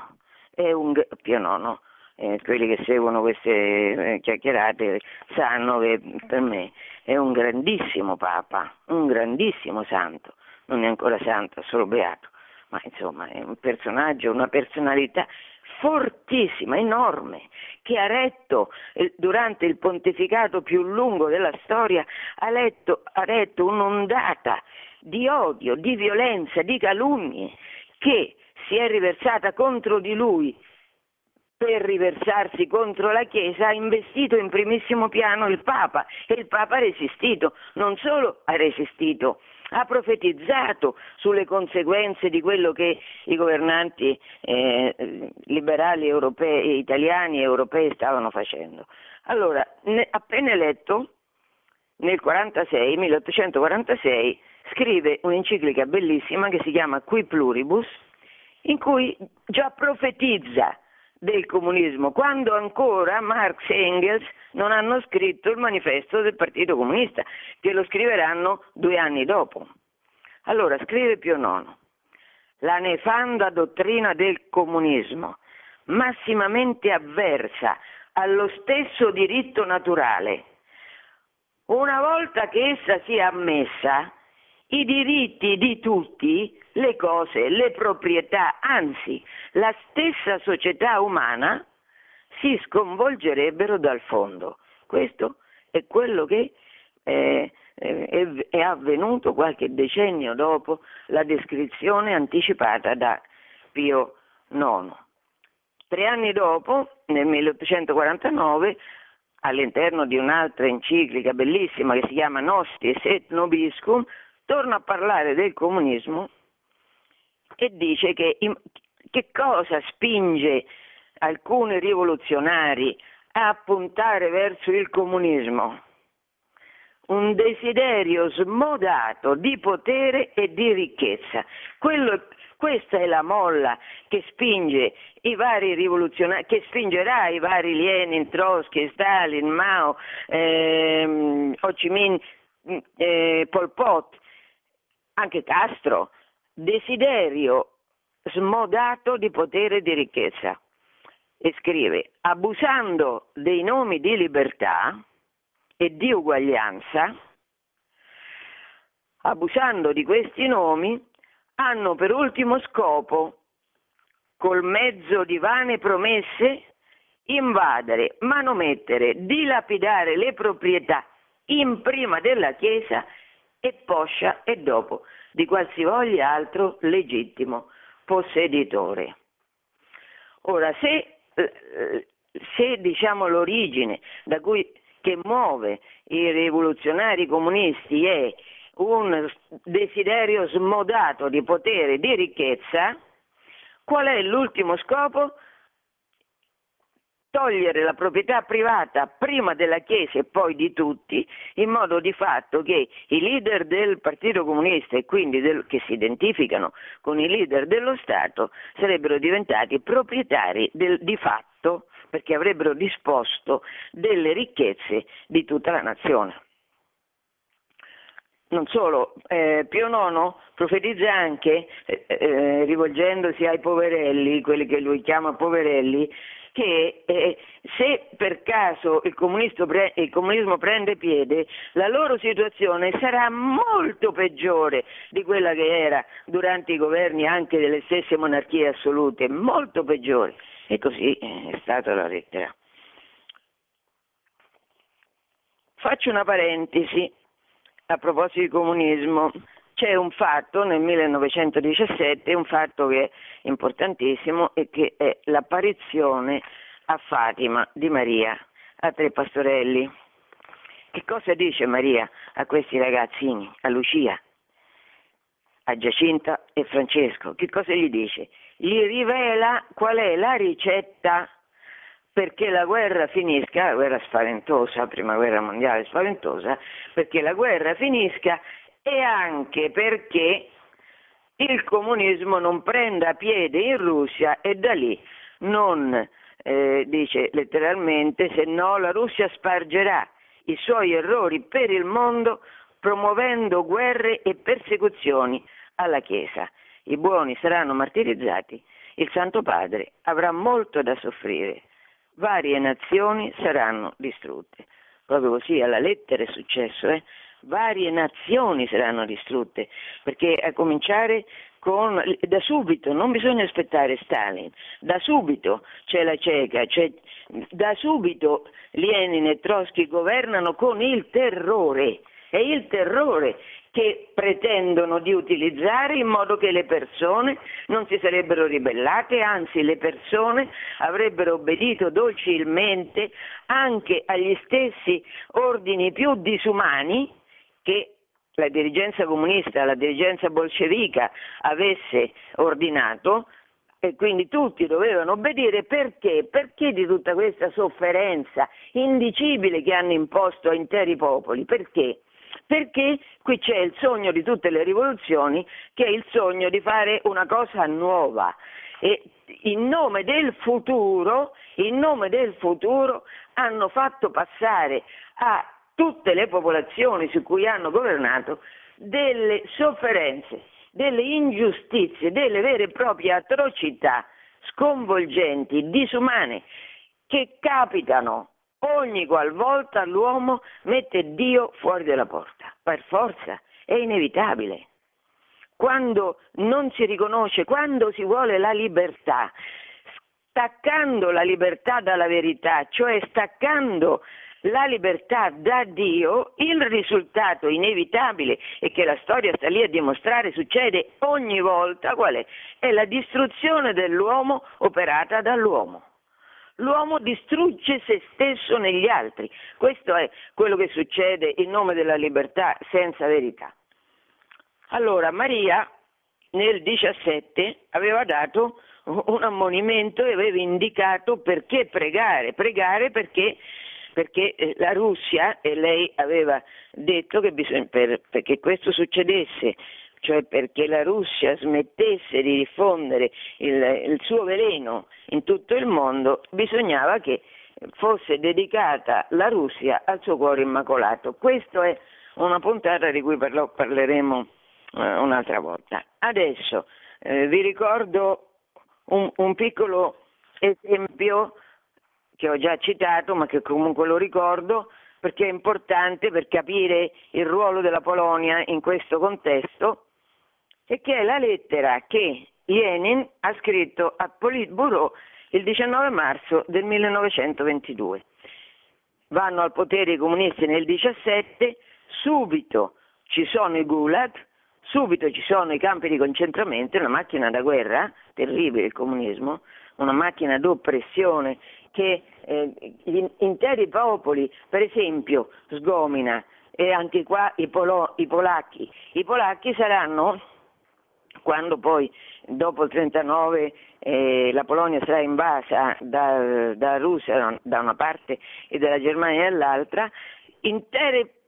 È 0.56 0.72
un 0.72 0.94
Pio 1.22 1.38
IX. 1.38 1.80
Eh, 2.22 2.38
quelli 2.44 2.76
che 2.76 2.84
seguono 2.84 3.22
queste 3.22 3.50
eh, 3.50 4.20
chiacchierate 4.20 5.00
sanno 5.36 5.80
che 5.80 6.02
per 6.28 6.42
me 6.42 6.74
è 7.04 7.16
un 7.16 7.32
grandissimo 7.32 8.18
Papa, 8.18 8.74
un 8.88 9.08
grandissimo 9.08 9.86
santo 9.86 10.34
non 10.70 10.84
è 10.84 10.88
ancora 10.88 11.18
santo, 11.24 11.62
solo 11.64 11.86
beato, 11.86 12.30
ma 12.70 12.80
insomma 12.84 13.28
è 13.28 13.42
un 13.42 13.56
personaggio, 13.56 14.32
una 14.32 14.48
personalità 14.48 15.28
fortissima, 15.80 16.78
enorme, 16.78 17.48
che 17.82 17.98
ha 17.98 18.08
retto 18.08 18.70
eh, 18.94 19.14
durante 19.18 19.66
il 19.66 19.78
pontificato 19.78 20.62
più 20.62 20.84
lungo 20.84 21.28
della 21.28 21.52
storia, 21.64 22.06
ha, 22.36 22.50
letto, 22.50 23.02
ha 23.14 23.24
retto 23.24 23.66
un'ondata 23.66 24.62
di 25.00 25.28
odio, 25.28 25.76
di 25.76 25.96
violenza, 25.96 26.62
di 26.62 26.78
calunnie 26.78 27.52
che 27.98 28.36
si 28.68 28.76
è 28.76 28.88
riversata 28.88 29.54
contro 29.54 30.00
di 30.00 30.14
lui 30.14 30.56
per 31.60 31.82
riversarsi 31.82 32.68
contro 32.68 33.12
la 33.12 33.26
Chiesa 33.26 33.68
ha 33.68 33.74
investito 33.74 34.38
in 34.38 34.48
primissimo 34.48 35.10
piano 35.10 35.50
il 35.50 35.62
Papa 35.62 36.06
e 36.26 36.36
il 36.36 36.48
Papa 36.48 36.78
ha 36.78 36.80
resistito, 36.80 37.54
non 37.74 37.98
solo 37.98 38.44
ha 38.46 38.56
resistito, 38.56 39.42
ha 39.72 39.84
profetizzato 39.84 40.96
sulle 41.18 41.44
conseguenze 41.44 42.30
di 42.30 42.40
quello 42.40 42.72
che 42.72 42.98
i 43.26 43.36
governanti 43.36 44.18
eh, 44.40 44.96
liberali 45.48 46.08
europei, 46.08 46.80
italiani 46.80 47.40
e 47.40 47.44
europei 47.44 47.92
stavano 47.94 48.30
facendo. 48.30 48.86
Allora, 49.24 49.62
ne, 49.84 50.08
appena 50.10 50.52
eletto, 50.52 51.16
nel 51.98 52.22
46, 52.22 52.96
1846, 52.96 54.40
scrive 54.72 55.20
un'enciclica 55.24 55.86
bellissima 55.86 56.48
che 56.48 56.62
si 56.64 56.72
chiama 56.72 57.02
Qui 57.02 57.26
Pluribus, 57.26 57.88
in 58.62 58.78
cui 58.78 59.14
già 59.46 59.72
profetizza 59.72 60.74
del 61.20 61.46
comunismo, 61.46 62.12
quando 62.12 62.56
ancora 62.56 63.20
Marx 63.20 63.70
e 63.70 63.76
Engels 63.76 64.26
non 64.54 64.72
hanno 64.72 65.02
scritto 65.02 65.50
il 65.52 65.58
manifesto 65.58 66.22
del 66.22 66.36
Partito 66.36 66.78
Comunista, 66.78 67.24
che 67.60 67.74
lo 67.74 67.84
scriveranno 67.84 68.64
due 68.74 68.98
anni 68.98 69.26
dopo. 69.26 69.68
Allora, 70.44 70.78
scrive 70.86 71.18
Pio 71.18 71.36
IX, 71.36 71.68
la 72.60 72.80
nefanda 72.80 73.50
dottrina 73.50 74.14
del 74.14 74.50
comunismo, 74.50 75.38
massimamente 75.86 76.92
avversa 76.92 77.78
allo 78.14 78.50
stesso 78.62 79.12
diritto 79.12 79.66
naturale, 79.66 80.46
una 81.66 82.02
volta 82.02 82.48
che 82.50 82.70
essa 82.70 83.00
sia 83.06 83.28
ammessa, 83.28 84.12
i 84.68 84.86
diritti 84.86 85.58
di 85.58 85.80
tutti, 85.80 86.59
le 86.80 86.96
cose, 86.96 87.50
le 87.50 87.72
proprietà, 87.72 88.60
anzi 88.60 89.24
la 89.54 89.74
stessa 89.90 90.40
società 90.40 91.02
umana 91.02 91.64
si 92.40 92.60
sconvolgerebbero 92.66 93.78
dal 93.78 94.00
fondo. 94.02 94.58
Questo 94.86 95.36
è 95.72 95.86
quello 95.86 96.26
che 96.26 96.54
eh, 97.04 97.52
è, 97.76 98.28
è 98.50 98.60
avvenuto 98.60 99.34
qualche 99.34 99.74
decennio 99.74 100.34
dopo 100.36 100.82
la 101.08 101.24
descrizione 101.24 102.14
anticipata 102.14 102.96
da 102.96 103.22
Pio 103.72 104.16
IX. 104.50 104.92
Tre 105.88 106.06
anni 106.06 106.32
dopo, 106.34 106.90
nel 107.08 107.26
1849, 107.26 108.78
all'interno 109.42 110.06
di 110.06 110.18
un'altra 110.18 110.68
enciclica 110.68 111.34
bellissima 111.34 111.94
che 111.96 112.08
si 112.08 112.14
chiama 112.14 112.42
Nostis 112.42 112.98
et 113.04 113.30
Nobiscum, 113.30 114.06
torna 114.46 114.76
a 114.76 114.82
parlare 114.82 115.34
del 115.34 115.54
comunismo 115.54 116.30
e 117.60 117.76
dice 117.76 118.14
che, 118.14 118.38
che 119.12 119.28
cosa 119.34 119.82
spinge 119.90 120.66
alcuni 121.20 121.80
rivoluzionari 121.80 122.98
a 123.34 123.54
puntare 123.66 124.30
verso 124.30 124.72
il 124.72 124.90
comunismo. 124.90 125.82
un 127.10 127.34
desiderio 127.34 128.30
smodato 128.30 129.34
di 129.36 129.58
potere 129.58 130.32
e 130.34 130.54
di 130.54 130.74
ricchezza. 130.74 131.44
Quello, 131.80 132.28
questa 132.56 133.00
è 133.00 133.08
la 133.08 133.24
molla 133.24 133.78
che 134.08 134.24
spinge 134.30 134.94
i 135.22 135.36
vari 135.36 135.74
rivoluzionari, 135.74 136.46
che 136.46 136.64
spingerà 136.68 137.30
i 137.30 137.40
vari 137.40 137.76
Lenin, 137.76 138.30
Trotsky, 138.30 138.90
Stalin, 138.92 139.48
Mao, 139.48 139.98
ehm, 140.28 141.56
Ho 141.60 141.74
Chi 141.74 141.90
Minh, 141.90 142.20
eh, 142.98 143.48
Pol 143.50 143.72
Pot, 143.74 144.16
anche 145.16 145.44
Castro, 145.44 146.12
desiderio 146.60 147.78
smodato 148.24 149.18
di 149.18 149.32
potere 149.32 149.78
e 149.78 149.82
di 149.82 149.94
ricchezza. 149.94 150.60
E 151.38 151.56
scrive, 151.60 152.12
abusando 152.22 153.30
dei 153.34 153.64
nomi 153.64 154.00
di 154.02 154.18
libertà 154.18 155.02
e 155.78 155.96
di 155.96 156.12
uguaglianza, 156.12 157.16
abusando 159.22 159.94
di 159.94 160.04
questi 160.04 160.48
nomi, 160.48 161.02
hanno 161.56 161.96
per 161.96 162.12
ultimo 162.12 162.60
scopo, 162.60 163.38
col 164.36 164.64
mezzo 164.64 165.24
di 165.24 165.38
vane 165.38 165.78
promesse, 165.78 166.64
invadere, 167.26 168.18
manomettere, 168.20 169.26
dilapidare 169.26 170.18
le 170.18 170.34
proprietà 170.34 171.06
in 171.46 171.82
prima 171.82 172.20
della 172.20 172.54
Chiesa 172.54 173.06
e 173.60 173.74
poscia 173.86 174.44
e 174.44 174.58
dopo 174.58 175.04
di 175.32 175.46
qualsivoglia 175.46 176.32
altro 176.32 176.78
legittimo 176.82 177.70
posseditore. 178.06 179.16
Ora, 180.42 180.74
se, 180.80 181.18
eh, 181.34 182.08
se 182.56 182.78
diciamo 182.78 183.28
l'origine 183.28 184.00
da 184.24 184.40
cui, 184.40 184.72
che 185.02 185.18
muove 185.24 185.80
i 186.06 186.32
rivoluzionari 186.32 187.28
comunisti 187.28 188.06
è 188.06 188.34
un 188.76 189.30
desiderio 189.64 190.48
smodato 190.48 191.30
di 191.30 191.44
potere 191.44 191.94
e 191.94 192.00
di 192.00 192.16
ricchezza, 192.16 192.98
qual 193.84 194.08
è 194.08 194.22
l'ultimo 194.22 194.78
scopo? 194.78 195.34
Togliere 197.32 197.84
la 197.84 197.94
proprietà 197.94 198.42
privata 198.42 199.08
prima 199.08 199.54
della 199.54 199.80
Chiesa 199.80 200.20
e 200.20 200.24
poi 200.24 200.56
di 200.56 200.74
tutti, 200.74 201.28
in 201.56 201.70
modo 201.70 202.00
di 202.00 202.14
fatto 202.14 202.62
che 202.62 202.88
i 203.08 203.22
leader 203.22 203.66
del 203.66 204.00
Partito 204.00 204.44
Comunista 204.44 204.98
e 204.98 205.06
quindi 205.06 205.42
del, 205.42 205.66
che 205.68 205.82
si 205.86 205.94
identificano 205.94 206.74
con 207.02 207.20
i 207.20 207.28
leader 207.28 207.68
dello 207.68 207.96
Stato 208.02 208.52
sarebbero 208.80 209.18
diventati 209.20 209.80
proprietari 209.80 210.70
del, 210.74 211.00
di 211.02 211.18
fatto 211.18 211.86
perché 212.10 212.34
avrebbero 212.34 212.74
disposto 212.74 213.62
delle 213.92 214.34
ricchezze 214.34 215.06
di 215.28 215.46
tutta 215.46 215.72
la 215.72 215.82
nazione. 215.82 216.42
Non 218.52 218.66
solo, 218.66 219.14
eh, 219.28 219.68
Pio 219.70 219.88
IX 219.88 220.34
profetizza 220.56 221.14
anche, 221.14 221.68
eh, 221.86 222.06
eh, 222.08 222.66
rivolgendosi 222.66 223.46
ai 223.46 223.60
poverelli, 223.60 224.42
quelli 224.42 224.66
che 224.66 224.80
lui 224.80 225.02
chiama 225.02 225.36
poverelli, 225.36 226.10
che 226.52 227.04
eh, 227.06 227.38
se 227.78 228.08
per 228.16 228.44
caso 228.44 229.02
il, 229.04 229.14
pre- 229.14 229.94
il, 229.96 230.10
comunismo 230.10 230.58
prende 230.58 230.96
piede, 230.96 231.48
la 231.74 231.88
loro 231.88 232.18
situazione 232.18 232.92
sarà 233.00 233.30
molto 233.30 234.12
peggiore 234.12 234.86
di 235.10 235.24
quella 235.24 235.54
che 235.54 235.84
era 235.84 236.06
durante 236.26 236.74
i 236.74 236.78
governi 236.78 237.28
anche 237.28 237.60
delle 237.60 237.82
stesse 237.86 238.18
monarchie 238.18 238.70
assolute, 238.70 239.28
molto 239.28 239.84
peggiore. 239.84 240.36
E 240.68 240.78
così 240.78 241.14
è 241.14 241.58
stata 241.62 241.94
la 241.94 242.08
lettera. 242.08 242.54
Faccio 245.76 246.10
una 246.10 246.26
parentesi 246.26 247.12
a 247.88 247.98
proposito 247.98 248.42
di 248.42 248.48
comunismo 248.50 249.32
c'è 249.80 249.96
un 249.96 250.12
fatto 250.12 250.66
nel 250.66 250.82
1917, 250.82 252.34
un 252.34 252.44
fatto 252.44 252.88
che 252.88 253.04
è 253.06 253.10
importantissimo 253.44 254.54
e 254.54 254.70
che 254.70 254.96
è 254.98 255.20
l'apparizione 255.24 256.42
a 256.88 256.98
Fatima 256.98 257.66
di 257.72 257.90
Maria, 257.90 258.38
a 258.82 258.92
tre 258.92 259.12
pastorelli. 259.12 259.90
Che 260.92 261.04
cosa 261.06 261.34
dice 261.34 261.66
Maria 261.66 262.10
a 262.34 262.46
questi 262.46 262.78
ragazzini, 262.78 263.50
a 263.62 263.70
Lucia, 263.70 264.20
a 265.64 265.78
Giacinta 265.78 266.44
e 266.52 266.66
Francesco? 266.66 267.34
Che 267.36 267.48
cosa 267.48 267.72
gli 267.72 267.90
dice? 267.90 268.28
Gli 268.58 268.82
rivela 268.82 269.64
qual 269.76 269.96
è 269.96 270.18
la 270.18 270.34
ricetta 270.34 271.30
perché 272.12 272.50
la 272.50 272.66
guerra 272.66 273.08
finisca, 273.08 273.68
la 273.68 273.76
guerra 273.76 274.00
spaventosa, 274.08 274.88
prima 274.88 275.16
guerra 275.16 275.40
mondiale 275.40 275.86
spaventosa, 275.86 276.60
perché 276.94 277.22
la 277.22 277.32
guerra 277.32 277.76
finisca 277.76 278.42
e 278.90 279.02
anche 279.02 279.70
perché 279.70 280.50
il 281.36 281.64
comunismo 281.64 282.40
non 282.40 282.64
prenda 282.64 283.14
piede 283.14 283.60
in 283.60 283.78
Russia 283.78 284.42
e 284.42 284.56
da 284.56 284.74
lì 284.74 285.00
non, 285.40 286.08
eh, 286.44 286.84
dice 286.88 287.30
letteralmente, 287.34 288.30
se 288.34 288.46
no 288.46 288.78
la 288.78 288.92
Russia 288.92 289.30
spargerà 289.30 290.08
i 290.46 290.58
suoi 290.58 290.94
errori 290.94 291.42
per 291.42 291.70
il 291.70 291.86
mondo 291.86 292.42
promuovendo 292.80 293.64
guerre 293.64 294.22
e 294.22 294.36
persecuzioni 294.36 295.44
alla 295.76 296.00
Chiesa. 296.00 296.50
I 296.84 296.98
buoni 296.98 297.38
saranno 297.40 297.74
martirizzati, 297.74 298.62
il 298.96 299.10
Santo 299.14 299.44
Padre 299.44 299.92
avrà 300.04 300.32
molto 300.32 300.82
da 300.82 300.96
soffrire, 300.96 301.62
varie 302.16 302.58
nazioni 302.58 303.32
saranno 303.40 303.94
distrutte. 303.98 304.66
Proprio 305.06 305.32
così 305.32 305.62
alla 305.62 305.80
lettera 305.80 306.24
è 306.24 306.28
successo, 306.32 306.88
eh? 306.90 307.04
Varie 307.42 307.92
nazioni 307.92 308.68
saranno 308.68 309.06
distrutte, 309.06 309.70
perché 310.04 310.34
a 310.36 310.54
cominciare 310.54 311.26
con, 311.60 312.02
da 312.22 312.40
subito, 312.40 312.94
non 312.94 313.12
bisogna 313.12 313.44
aspettare 313.44 313.98
Stalin, 314.04 314.50
da 314.80 314.98
subito 315.00 315.64
c'è 315.86 316.04
la 316.04 316.16
cieca, 316.16 316.66
c'è, 316.66 316.92
da 317.50 317.74
subito 317.76 318.50
Lenin 318.72 319.28
e 319.28 319.40
Trotsky 319.40 319.88
governano 319.88 320.56
con 320.56 320.82
il 320.82 321.10
terrore, 321.10 322.00
è 322.30 322.38
il 322.38 322.68
terrore 322.68 323.38
che 323.72 324.10
pretendono 324.16 325.00
di 325.00 325.14
utilizzare 325.14 325.96
in 325.98 326.08
modo 326.08 326.38
che 326.38 326.52
le 326.52 326.66
persone 326.66 327.38
non 327.68 327.86
si 327.88 328.00
sarebbero 328.02 328.48
ribellate, 328.48 329.22
anzi 329.22 329.62
le 329.62 329.78
persone 329.78 330.50
avrebbero 330.80 331.36
obbedito 331.36 331.92
docilmente 331.92 333.12
anche 333.46 334.02
agli 334.06 334.36
stessi 334.44 335.04
ordini 335.34 335.92
più 335.92 336.16
disumani 336.16 337.18
che 337.62 337.94
la 338.36 338.50
dirigenza 338.50 339.06
comunista, 339.06 339.66
la 339.66 339.76
dirigenza 339.76 340.30
bolscevica 340.30 341.12
avesse 341.42 342.14
ordinato 342.36 343.28
e 343.80 343.96
quindi 343.96 344.28
tutti 344.28 344.66
dovevano 344.68 345.14
obbedire 345.14 345.64
perché? 345.64 346.28
Perché 346.30 346.74
di 346.74 346.86
tutta 346.86 347.14
questa 347.14 347.50
sofferenza 347.52 348.48
indicibile 348.74 349.62
che 349.64 349.74
hanno 349.74 349.94
imposto 349.94 350.50
a 350.50 350.54
interi 350.54 350.96
popoli? 350.96 351.46
Perché? 351.46 352.02
Perché 352.46 353.00
qui 353.22 353.40
c'è 353.40 353.58
il 353.58 353.74
sogno 353.80 354.12
di 354.12 354.24
tutte 354.24 354.50
le 354.50 354.64
rivoluzioni 354.64 355.46
che 355.74 355.86
è 355.86 355.90
il 355.90 356.04
sogno 356.12 356.50
di 356.50 356.60
fare 356.62 357.00
una 357.04 357.26
cosa 357.26 357.66
nuova 357.66 358.36
e 358.80 359.02
in 359.44 359.68
nome 359.68 360.04
del 360.04 360.34
futuro, 360.40 361.34
in 361.56 361.78
nome 361.78 362.10
del 362.10 362.34
futuro 362.36 363.04
hanno 363.34 363.70
fatto 363.70 364.10
passare 364.10 364.84
a 365.16 365.46
tutte 365.80 366.14
le 366.14 366.28
popolazioni 366.28 367.08
su 367.08 367.24
cui 367.24 367.48
hanno 367.48 367.72
governato 367.72 368.42
delle 368.76 369.44
sofferenze, 369.56 370.42
delle 370.72 371.02
ingiustizie, 371.02 372.12
delle 372.12 372.42
vere 372.42 372.64
e 372.64 372.70
proprie 372.70 373.14
atrocità 373.14 374.06
sconvolgenti, 374.50 375.70
disumane, 375.70 376.44
che 377.08 377.38
capitano 377.40 378.32
ogni 378.76 379.06
qualvolta 379.06 379.86
l'uomo 379.86 380.42
mette 380.64 381.16
Dio 381.16 381.54
fuori 381.60 381.86
dalla 381.86 382.06
porta. 382.06 382.54
Per 382.62 382.84
forza, 382.90 383.40
è 383.64 383.76
inevitabile. 383.76 384.68
Quando 385.56 386.18
non 386.34 386.70
si 386.72 386.84
riconosce, 386.86 387.46
quando 387.46 387.94
si 387.94 388.04
vuole 388.04 388.38
la 388.38 388.52
libertà, 388.52 389.32
staccando 390.30 391.12
la 391.12 391.22
libertà 391.22 391.80
dalla 391.80 392.08
verità, 392.08 392.68
cioè 392.70 393.00
staccando 393.08 394.02
la 394.42 394.66
libertà 394.66 395.30
da 395.32 395.64
Dio, 395.66 396.34
il 396.38 396.62
risultato 396.68 397.48
inevitabile 397.48 398.38
e 398.60 398.72
che 398.72 398.86
la 398.86 398.98
storia 399.02 399.34
sta 399.36 399.50
lì 399.50 399.64
a 399.64 399.68
dimostrare 399.68 400.32
succede 400.32 400.92
ogni 401.00 401.42
volta 401.42 401.96
qual 401.96 402.16
è? 402.16 402.26
È 402.60 402.72
la 402.72 402.86
distruzione 402.86 403.74
dell'uomo 403.74 404.44
operata 404.60 405.22
dall'uomo. 405.22 405.84
L'uomo 406.56 407.00
distrugge 407.00 407.82
se 407.86 408.02
stesso 408.14 408.58
negli 408.58 408.88
altri. 408.88 409.30
Questo 409.58 409.96
è 409.96 410.10
quello 410.34 410.58
che 410.58 410.68
succede 410.70 411.34
in 411.38 411.50
nome 411.50 411.74
della 411.74 411.96
libertà 411.96 412.58
senza 412.70 413.08
verità. 413.08 413.54
Allora 414.70 415.10
Maria 415.12 415.68
nel 416.32 416.62
17 416.62 417.68
aveva 417.72 418.04
dato 418.04 418.62
un 418.90 419.24
ammonimento 419.24 420.04
e 420.04 420.14
aveva 420.14 420.38
indicato 420.38 421.18
perché 421.18 421.68
pregare, 421.68 422.34
pregare 422.34 422.92
perché 422.92 423.38
perché 424.00 424.34
eh, 424.36 424.56
la 424.60 424.72
Russia, 424.72 425.42
e 425.42 425.56
lei 425.56 425.92
aveva 425.96 426.42
detto 426.72 427.20
che 427.20 427.34
bisogna, 427.34 427.66
per, 427.66 428.00
perché 428.10 428.40
questo 428.40 428.72
succedesse, 428.72 429.56
cioè 430.00 430.24
perché 430.24 430.68
la 430.68 430.84
Russia 430.84 431.36
smettesse 431.36 432.22
di 432.22 432.38
diffondere 432.38 433.12
il, 433.40 433.62
il 433.62 434.00
suo 434.04 434.24
veleno 434.24 434.88
in 435.08 435.26
tutto 435.26 435.54
il 435.54 435.66
mondo, 435.66 436.22
bisognava 436.30 437.00
che 437.00 437.24
fosse 437.72 438.20
dedicata 438.20 439.06
la 439.10 439.28
Russia 439.28 439.82
al 439.84 440.00
suo 440.02 440.16
cuore 440.16 440.44
immacolato. 440.44 441.16
Questa 441.16 441.68
è 441.68 441.78
una 442.14 442.40
puntata 442.40 442.92
di 442.92 443.02
cui 443.02 443.18
parlo, 443.18 443.50
parleremo 443.50 444.28
eh, 444.78 444.94
un'altra 444.96 445.42
volta. 445.42 445.84
Adesso 446.00 446.68
eh, 447.00 447.28
vi 447.28 447.42
ricordo 447.42 448.28
un, 448.86 449.12
un 449.18 449.36
piccolo 449.36 450.06
esempio 450.40 451.34
che 452.20 452.28
ho 452.28 452.38
già 452.38 452.58
citato, 452.58 453.16
ma 453.16 453.28
che 453.28 453.42
comunque 453.42 453.88
lo 453.88 453.96
ricordo 453.96 454.70
perché 455.00 455.26
è 455.26 455.30
importante 455.30 456.12
per 456.12 456.28
capire 456.28 456.92
il 457.12 457.26
ruolo 457.26 457.62
della 457.62 457.80
Polonia 457.80 458.44
in 458.48 458.60
questo 458.60 459.00
contesto, 459.00 459.86
e 460.66 460.82
che 460.82 460.98
è 460.98 461.04
la 461.04 461.18
lettera 461.18 461.86
che 461.88 462.28
Lenin 462.44 463.08
ha 463.22 463.34
scritto 463.40 463.94
a 463.96 464.10
Politburo 464.10 464.96
il 465.30 465.44
19 465.44 465.90
marzo 465.92 466.44
del 466.48 466.66
1922. 466.66 468.04
Vanno 469.08 469.42
al 469.42 469.54
potere 469.54 469.94
i 469.94 469.98
comunisti 469.98 470.46
nel 470.46 470.66
17, 470.66 471.56
subito 471.88 472.74
ci 473.04 473.26
sono 473.28 473.58
i 473.58 473.64
gulag, 473.64 474.12
subito 474.64 475.10
ci 475.10 475.22
sono 475.22 475.54
i 475.54 475.58
campi 475.58 475.88
di 475.88 475.98
concentramento, 475.98 476.78
una 476.78 476.90
macchina 476.90 477.30
da 477.30 477.42
guerra, 477.42 477.90
terribile 478.14 478.66
il 478.66 478.74
comunismo, 478.74 479.42
una 479.80 479.92
macchina 479.92 480.38
d'oppressione 480.38 481.38
che 481.72 482.04
eh, 482.26 482.52
gli 482.84 483.04
interi 483.18 483.68
popoli, 483.68 484.32
per 484.50 484.62
esempio, 484.62 485.30
sgomina 485.50 486.24
e 486.52 486.72
anche 486.72 487.04
qua 487.04 487.32
i, 487.38 487.48
polo, 487.48 487.94
i 487.98 488.08
polacchi. 488.08 488.70
I 488.94 489.04
polacchi 489.04 489.54
saranno 489.54 490.22
quando 491.22 491.58
poi 491.58 491.92
dopo 492.26 492.64
il 492.64 492.70
39 492.70 493.54
eh, 493.80 494.32
la 494.34 494.44
Polonia 494.44 494.80
sarà 494.86 495.00
invasa 495.00 495.76
da, 495.80 496.54
da 496.56 496.78
Russia 496.78 497.40
da 497.42 497.60
una 497.60 497.76
parte 497.76 498.20
e 498.50 498.58
dalla 498.58 498.80
Germania 498.80 499.30
dall'altra, 499.30 499.90
intere 500.42 501.19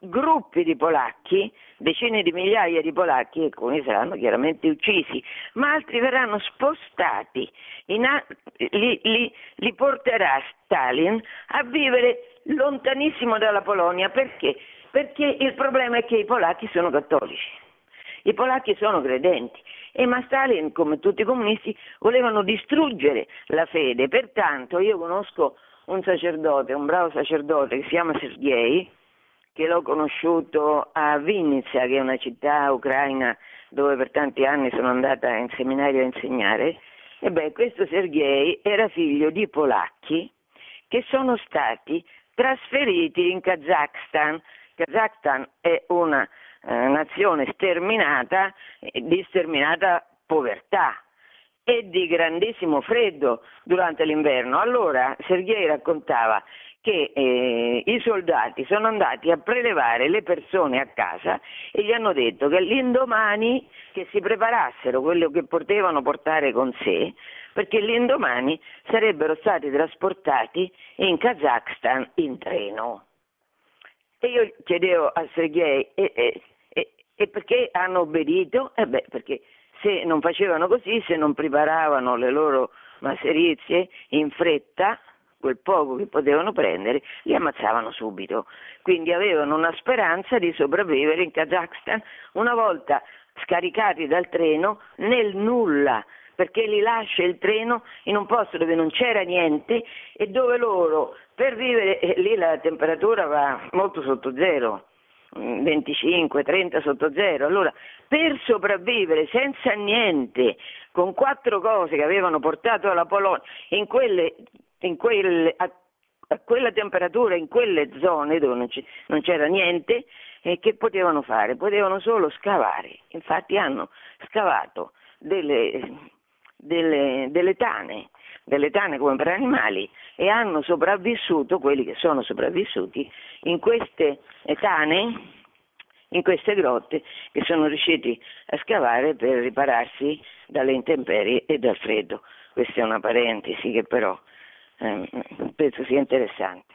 gruppi 0.00 0.64
di 0.64 0.76
polacchi, 0.76 1.52
decine 1.78 2.22
di 2.22 2.32
migliaia 2.32 2.80
di 2.80 2.92
polacchi, 2.92 3.42
alcuni 3.44 3.82
saranno 3.84 4.16
chiaramente 4.16 4.68
uccisi, 4.68 5.22
ma 5.54 5.72
altri 5.72 6.00
verranno 6.00 6.38
spostati, 6.38 7.50
a, 7.86 8.24
li, 8.56 9.00
li, 9.02 9.32
li 9.56 9.74
porterà 9.74 10.40
Stalin 10.64 11.20
a 11.48 11.62
vivere 11.64 12.40
lontanissimo 12.44 13.38
dalla 13.38 13.62
Polonia, 13.62 14.08
perché? 14.10 14.56
Perché 14.90 15.36
il 15.40 15.54
problema 15.54 15.98
è 15.98 16.04
che 16.04 16.16
i 16.16 16.24
polacchi 16.24 16.68
sono 16.72 16.90
cattolici. 16.90 17.64
I 18.22 18.34
polacchi 18.34 18.74
sono 18.76 19.00
credenti 19.02 19.60
e 19.92 20.04
ma 20.04 20.22
Stalin, 20.26 20.72
come 20.72 20.98
tutti 20.98 21.22
i 21.22 21.24
comunisti, 21.24 21.76
volevano 22.00 22.42
distruggere 22.42 23.28
la 23.46 23.64
fede. 23.66 24.08
Pertanto 24.08 24.78
io 24.78 24.98
conosco 24.98 25.56
un 25.86 26.02
sacerdote, 26.02 26.74
un 26.74 26.86
bravo 26.86 27.10
sacerdote 27.10 27.76
che 27.76 27.82
si 27.84 27.88
chiama 27.88 28.18
Sergei, 28.18 28.90
che 29.56 29.66
l'ho 29.66 29.80
conosciuto 29.80 30.90
a 30.92 31.16
Vinnytsia, 31.16 31.86
che 31.86 31.96
è 31.96 32.00
una 32.00 32.18
città 32.18 32.70
ucraina 32.70 33.34
dove 33.70 33.96
per 33.96 34.10
tanti 34.10 34.44
anni 34.44 34.68
sono 34.70 34.88
andata 34.88 35.34
in 35.34 35.48
seminario 35.56 36.02
a 36.02 36.04
insegnare. 36.04 36.78
Ebbene, 37.20 37.52
questo 37.52 37.86
Sergei 37.86 38.60
era 38.62 38.86
figlio 38.88 39.30
di 39.30 39.48
polacchi 39.48 40.30
che 40.88 41.02
sono 41.08 41.38
stati 41.38 42.04
trasferiti 42.34 43.30
in 43.30 43.40
Kazakhstan. 43.40 44.42
Kazakhstan 44.74 45.48
è 45.62 45.84
una 45.88 46.28
eh, 46.62 46.74
nazione 46.88 47.50
sterminata, 47.54 48.54
di 48.92 49.24
sterminata 49.30 50.06
povertà 50.26 51.00
e 51.64 51.88
di 51.88 52.06
grandissimo 52.06 52.82
freddo 52.82 53.42
durante 53.64 54.04
l'inverno. 54.04 54.60
Allora 54.60 55.16
Sergei 55.26 55.66
raccontava 55.66 56.44
che 56.86 57.10
eh, 57.12 57.82
i 57.84 57.98
soldati 57.98 58.64
sono 58.66 58.86
andati 58.86 59.32
a 59.32 59.38
prelevare 59.38 60.08
le 60.08 60.22
persone 60.22 60.78
a 60.78 60.86
casa 60.86 61.40
e 61.72 61.82
gli 61.82 61.90
hanno 61.90 62.12
detto 62.12 62.46
che 62.46 62.60
l'indomani 62.60 63.68
che 63.90 64.06
si 64.12 64.20
preparassero 64.20 65.02
quello 65.02 65.28
che 65.30 65.42
potevano 65.42 66.00
portare 66.00 66.52
con 66.52 66.72
sé, 66.84 67.12
perché 67.52 67.80
l'indomani 67.80 68.60
sarebbero 68.88 69.34
stati 69.40 69.68
trasportati 69.68 70.72
in 70.98 71.18
Kazakhstan 71.18 72.08
in 72.16 72.38
treno. 72.38 73.06
E 74.20 74.28
io 74.28 74.54
chiedevo 74.62 75.08
a 75.08 75.26
Sergei, 75.34 75.88
e, 75.92 76.12
e, 76.14 76.42
e, 76.68 76.92
e 77.16 77.26
perché 77.26 77.68
hanno 77.72 78.02
obbedito? 78.02 78.70
Eh 78.76 78.86
beh, 78.86 79.06
perché 79.10 79.40
se 79.82 80.04
non 80.04 80.20
facevano 80.20 80.68
così, 80.68 81.02
se 81.08 81.16
non 81.16 81.34
preparavano 81.34 82.14
le 82.14 82.30
loro 82.30 82.70
masserizie 83.00 83.88
in 84.10 84.30
fretta, 84.30 85.00
quel 85.38 85.58
poco 85.58 85.96
che 85.96 86.06
potevano 86.06 86.52
prendere, 86.52 87.02
li 87.22 87.34
ammazzavano 87.34 87.90
subito. 87.92 88.46
Quindi 88.82 89.12
avevano 89.12 89.54
una 89.54 89.72
speranza 89.76 90.38
di 90.38 90.52
sopravvivere 90.54 91.22
in 91.22 91.30
Kazakhstan 91.30 92.02
una 92.32 92.54
volta 92.54 93.02
scaricati 93.42 94.06
dal 94.06 94.28
treno 94.28 94.80
nel 94.96 95.36
nulla, 95.36 96.04
perché 96.34 96.66
li 96.66 96.80
lascia 96.80 97.22
il 97.22 97.38
treno 97.38 97.82
in 98.04 98.16
un 98.16 98.26
posto 98.26 98.58
dove 98.58 98.74
non 98.74 98.90
c'era 98.90 99.22
niente 99.22 99.84
e 100.14 100.26
dove 100.28 100.56
loro 100.56 101.16
per 101.34 101.54
vivere, 101.54 102.00
eh, 102.00 102.20
lì 102.20 102.34
la 102.34 102.56
temperatura 102.58 103.26
va 103.26 103.68
molto 103.72 104.02
sotto 104.02 104.34
zero. 104.34 104.86
25, 105.36 106.42
30 106.42 106.80
sotto 106.80 107.12
zero. 107.12 107.44
Allora, 107.44 107.70
per 108.08 108.40
sopravvivere 108.46 109.26
senza 109.30 109.72
niente, 109.72 110.56
con 110.92 111.12
quattro 111.12 111.60
cose 111.60 111.94
che 111.94 112.02
avevano 112.02 112.38
portato 112.38 112.90
alla 112.90 113.04
Polonia, 113.04 113.42
in 113.70 113.86
quelle 113.86 114.34
quelle, 114.96 115.54
a, 115.56 115.70
a, 116.28 116.38
quella 116.40 116.72
temperatura, 116.72 117.34
in 117.34 117.48
quelle 117.48 117.90
zone 118.00 118.38
dove 118.38 118.54
non, 118.54 118.68
non 119.06 119.20
c'era 119.22 119.46
niente, 119.46 120.06
eh, 120.42 120.58
che 120.58 120.74
potevano 120.74 121.22
fare? 121.22 121.56
Potevano 121.56 122.00
solo 122.00 122.30
scavare. 122.30 123.00
Infatti 123.08 123.58
hanno 123.58 123.90
scavato 124.28 124.92
delle, 125.18 126.10
delle, 126.56 127.28
delle 127.30 127.54
tane, 127.54 128.10
delle 128.44 128.70
tane 128.70 128.98
come 128.98 129.16
per 129.16 129.28
animali 129.28 129.88
e 130.14 130.28
hanno 130.28 130.62
sopravvissuto, 130.62 131.58
quelli 131.58 131.84
che 131.84 131.94
sono 131.96 132.22
sopravvissuti, 132.22 133.10
in 133.42 133.58
queste 133.58 134.20
tane, 134.60 135.34
in 136.10 136.22
queste 136.22 136.54
grotte 136.54 137.02
che 137.32 137.42
sono 137.44 137.66
riusciti 137.66 138.20
a 138.46 138.56
scavare 138.58 139.14
per 139.14 139.38
ripararsi 139.38 140.20
dalle 140.46 140.72
intemperie 140.72 141.44
e 141.46 141.58
dal 141.58 141.76
freddo. 141.76 142.22
Questa 142.52 142.80
è 142.80 142.84
una 142.84 143.00
parentesi 143.00 143.70
che 143.72 143.82
però 143.82 144.18
eh, 144.78 145.08
penso 145.54 145.84
sia 145.84 145.98
interessante. 145.98 146.74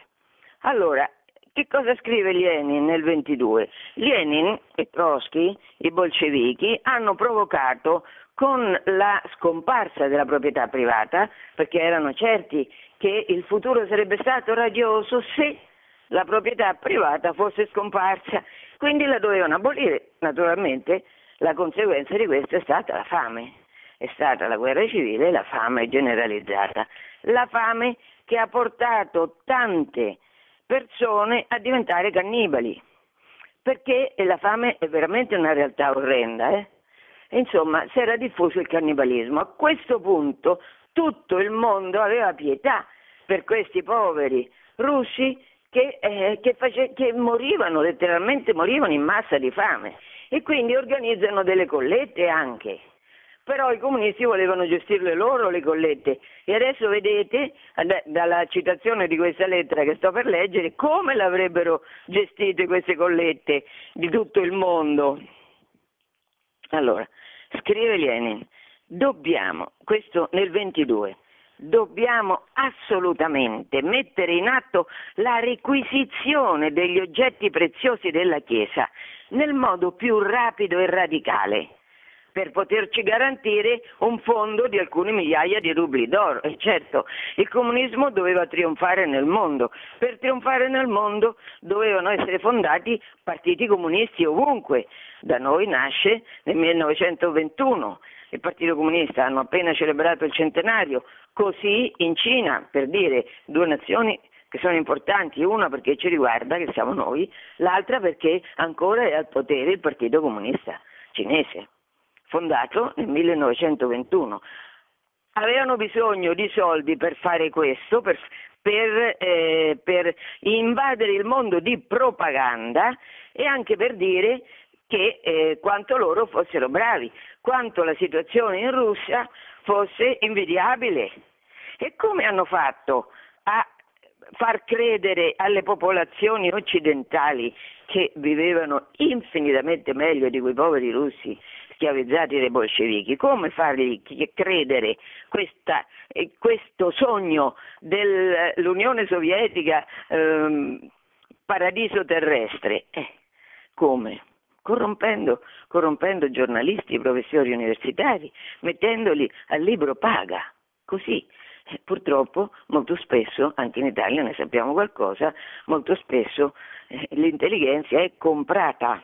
Allora, 0.60 1.08
che 1.52 1.66
cosa 1.68 1.94
scrive 1.96 2.32
Lenin 2.32 2.86
nel 2.86 3.02
22? 3.02 3.68
Lenin 3.94 4.58
e 4.74 4.88
Trotsky, 4.90 5.56
i 5.78 5.90
bolscevichi, 5.90 6.78
hanno 6.82 7.14
provocato 7.14 8.04
con 8.34 8.80
la 8.84 9.22
scomparsa 9.34 10.08
della 10.08 10.24
proprietà 10.24 10.68
privata, 10.68 11.28
perché 11.54 11.78
erano 11.78 12.14
certi 12.14 12.66
che 12.96 13.26
il 13.28 13.42
futuro 13.44 13.86
sarebbe 13.86 14.16
stato 14.20 14.54
radioso 14.54 15.22
se 15.36 15.58
la 16.08 16.24
proprietà 16.24 16.72
privata 16.74 17.32
fosse 17.32 17.68
scomparsa, 17.70 18.42
quindi 18.78 19.04
la 19.04 19.18
dovevano 19.18 19.56
abolire. 19.56 20.12
Naturalmente 20.20 21.04
la 21.38 21.52
conseguenza 21.54 22.16
di 22.16 22.26
questo 22.26 22.56
è 22.56 22.60
stata 22.62 22.94
la 22.94 23.04
fame 23.04 23.61
è 24.02 24.10
stata 24.14 24.48
la 24.48 24.56
guerra 24.56 24.84
civile 24.88 25.28
e 25.28 25.30
la 25.30 25.44
fame 25.44 25.88
generalizzata. 25.88 26.84
La 27.22 27.46
fame 27.46 27.96
che 28.24 28.36
ha 28.36 28.48
portato 28.48 29.36
tante 29.44 30.18
persone 30.66 31.44
a 31.46 31.60
diventare 31.60 32.10
cannibali, 32.10 32.80
perché 33.62 34.14
la 34.16 34.38
fame 34.38 34.76
è 34.78 34.88
veramente 34.88 35.36
una 35.36 35.52
realtà 35.52 35.90
orrenda. 35.90 36.50
Eh? 36.50 36.66
Insomma, 37.30 37.86
si 37.92 38.00
era 38.00 38.16
diffuso 38.16 38.58
il 38.58 38.66
cannibalismo. 38.66 39.38
A 39.38 39.46
questo 39.46 40.00
punto 40.00 40.60
tutto 40.92 41.38
il 41.38 41.50
mondo 41.50 42.00
aveva 42.00 42.34
pietà 42.34 42.84
per 43.24 43.44
questi 43.44 43.84
poveri 43.84 44.50
russi 44.76 45.38
che, 45.70 45.98
eh, 46.00 46.40
che, 46.42 46.54
face- 46.54 46.92
che 46.92 47.12
morivano, 47.12 47.80
letteralmente 47.80 48.52
morivano 48.52 48.92
in 48.92 49.02
massa 49.02 49.38
di 49.38 49.50
fame 49.52 49.96
e 50.28 50.42
quindi 50.42 50.74
organizzano 50.74 51.44
delle 51.44 51.66
collette 51.66 52.26
anche 52.26 52.80
però 53.44 53.72
i 53.72 53.78
comunisti 53.78 54.24
volevano 54.24 54.66
gestirle 54.66 55.14
loro 55.14 55.50
le 55.50 55.62
collette 55.62 56.20
e 56.44 56.54
adesso 56.54 56.88
vedete 56.88 57.54
dalla 58.04 58.46
citazione 58.46 59.08
di 59.08 59.16
questa 59.16 59.46
lettera 59.46 59.82
che 59.82 59.96
sto 59.96 60.12
per 60.12 60.26
leggere 60.26 60.74
come 60.74 61.14
l'avrebbero 61.14 61.82
gestite 62.06 62.66
queste 62.66 62.94
collette 62.94 63.64
di 63.94 64.08
tutto 64.10 64.40
il 64.40 64.52
mondo. 64.52 65.20
Allora, 66.70 67.06
scrive 67.58 67.96
Lenin, 67.96 68.46
dobbiamo, 68.86 69.72
questo 69.82 70.28
nel 70.32 70.50
22, 70.50 71.16
dobbiamo 71.56 72.44
assolutamente 72.54 73.82
mettere 73.82 74.34
in 74.34 74.46
atto 74.46 74.86
la 75.14 75.40
requisizione 75.40 76.72
degli 76.72 76.98
oggetti 76.98 77.50
preziosi 77.50 78.10
della 78.10 78.38
Chiesa 78.38 78.88
nel 79.30 79.52
modo 79.52 79.92
più 79.92 80.18
rapido 80.20 80.78
e 80.78 80.86
radicale 80.86 81.68
per 82.32 82.50
poterci 82.50 83.02
garantire 83.02 83.82
un 83.98 84.18
fondo 84.20 84.66
di 84.66 84.78
alcune 84.78 85.12
migliaia 85.12 85.60
di 85.60 85.72
rubli 85.72 86.08
d'oro. 86.08 86.42
E 86.42 86.56
certo, 86.58 87.06
il 87.36 87.48
comunismo 87.48 88.10
doveva 88.10 88.46
trionfare 88.46 89.06
nel 89.06 89.26
mondo. 89.26 89.70
Per 89.98 90.18
trionfare 90.18 90.68
nel 90.68 90.86
mondo 90.86 91.36
dovevano 91.60 92.10
essere 92.10 92.38
fondati 92.38 93.00
partiti 93.22 93.66
comunisti 93.66 94.24
ovunque. 94.24 94.86
Da 95.20 95.38
noi 95.38 95.66
nasce 95.66 96.22
nel 96.44 96.56
1921 96.56 98.00
il 98.30 98.40
Partito 98.40 98.74
Comunista, 98.74 99.26
hanno 99.26 99.40
appena 99.40 99.74
celebrato 99.74 100.24
il 100.24 100.32
centenario, 100.32 101.04
così 101.34 101.92
in 101.98 102.16
Cina, 102.16 102.66
per 102.70 102.88
dire 102.88 103.26
due 103.44 103.66
nazioni 103.66 104.18
che 104.48 104.58
sono 104.58 104.74
importanti, 104.74 105.42
una 105.44 105.68
perché 105.68 105.96
ci 105.96 106.08
riguarda, 106.08 106.56
che 106.56 106.70
siamo 106.72 106.94
noi, 106.94 107.30
l'altra 107.56 108.00
perché 108.00 108.42
ancora 108.56 109.02
è 109.02 109.14
al 109.14 109.28
potere 109.28 109.72
il 109.72 109.80
Partito 109.80 110.20
Comunista 110.22 110.80
cinese 111.12 111.68
fondato 112.32 112.94
nel 112.96 113.08
1921. 113.08 114.40
Avevano 115.34 115.76
bisogno 115.76 116.32
di 116.32 116.50
soldi 116.54 116.96
per 116.96 117.14
fare 117.16 117.50
questo, 117.50 118.00
per, 118.00 118.18
per, 118.60 119.16
eh, 119.18 119.78
per 119.82 120.14
invadere 120.40 121.12
il 121.12 121.24
mondo 121.24 121.60
di 121.60 121.78
propaganda 121.78 122.96
e 123.32 123.44
anche 123.44 123.76
per 123.76 123.96
dire 123.96 124.42
che 124.86 125.20
eh, 125.22 125.58
quanto 125.60 125.96
loro 125.96 126.26
fossero 126.26 126.68
bravi, 126.68 127.10
quanto 127.40 127.84
la 127.84 127.94
situazione 127.96 128.60
in 128.60 128.70
Russia 128.70 129.28
fosse 129.62 130.16
invidiabile. 130.20 131.10
E 131.78 131.94
come 131.96 132.24
hanno 132.24 132.44
fatto 132.44 133.08
a 133.44 133.66
far 134.32 134.64
credere 134.64 135.34
alle 135.36 135.62
popolazioni 135.62 136.50
occidentali 136.50 137.54
che 137.86 138.12
vivevano 138.16 138.88
infinitamente 138.98 139.92
meglio 139.92 140.28
di 140.28 140.40
quei 140.40 140.54
poveri 140.54 140.90
russi 140.90 141.38
schiavizzati 141.82 142.38
dai 142.38 142.50
bolscevichi, 142.50 143.16
come 143.16 143.50
fargli 143.50 144.00
credere 144.34 144.98
questa, 145.28 145.84
eh, 146.06 146.30
questo 146.38 146.92
sogno 146.92 147.56
dell'Unione 147.80 149.06
Sovietica 149.06 149.84
ehm, 150.08 150.78
paradiso 151.44 152.04
terrestre? 152.04 152.86
Eh, 152.90 153.08
come? 153.74 154.22
Corrompendo, 154.62 155.42
corrompendo 155.66 156.30
giornalisti, 156.30 157.00
professori 157.00 157.50
universitari, 157.50 158.30
mettendoli 158.60 159.28
al 159.48 159.62
libro 159.62 159.96
paga, 159.96 160.40
così. 160.84 161.26
Eh, 161.64 161.80
purtroppo 161.82 162.50
molto 162.68 162.94
spesso, 162.96 163.52
anche 163.56 163.80
in 163.80 163.86
Italia 163.86 164.22
ne 164.22 164.34
sappiamo 164.34 164.72
qualcosa, 164.72 165.34
molto 165.66 165.96
spesso 165.96 166.54
eh, 166.86 167.08
l'intelligenza 167.10 168.00
è 168.00 168.12
comprata 168.18 169.02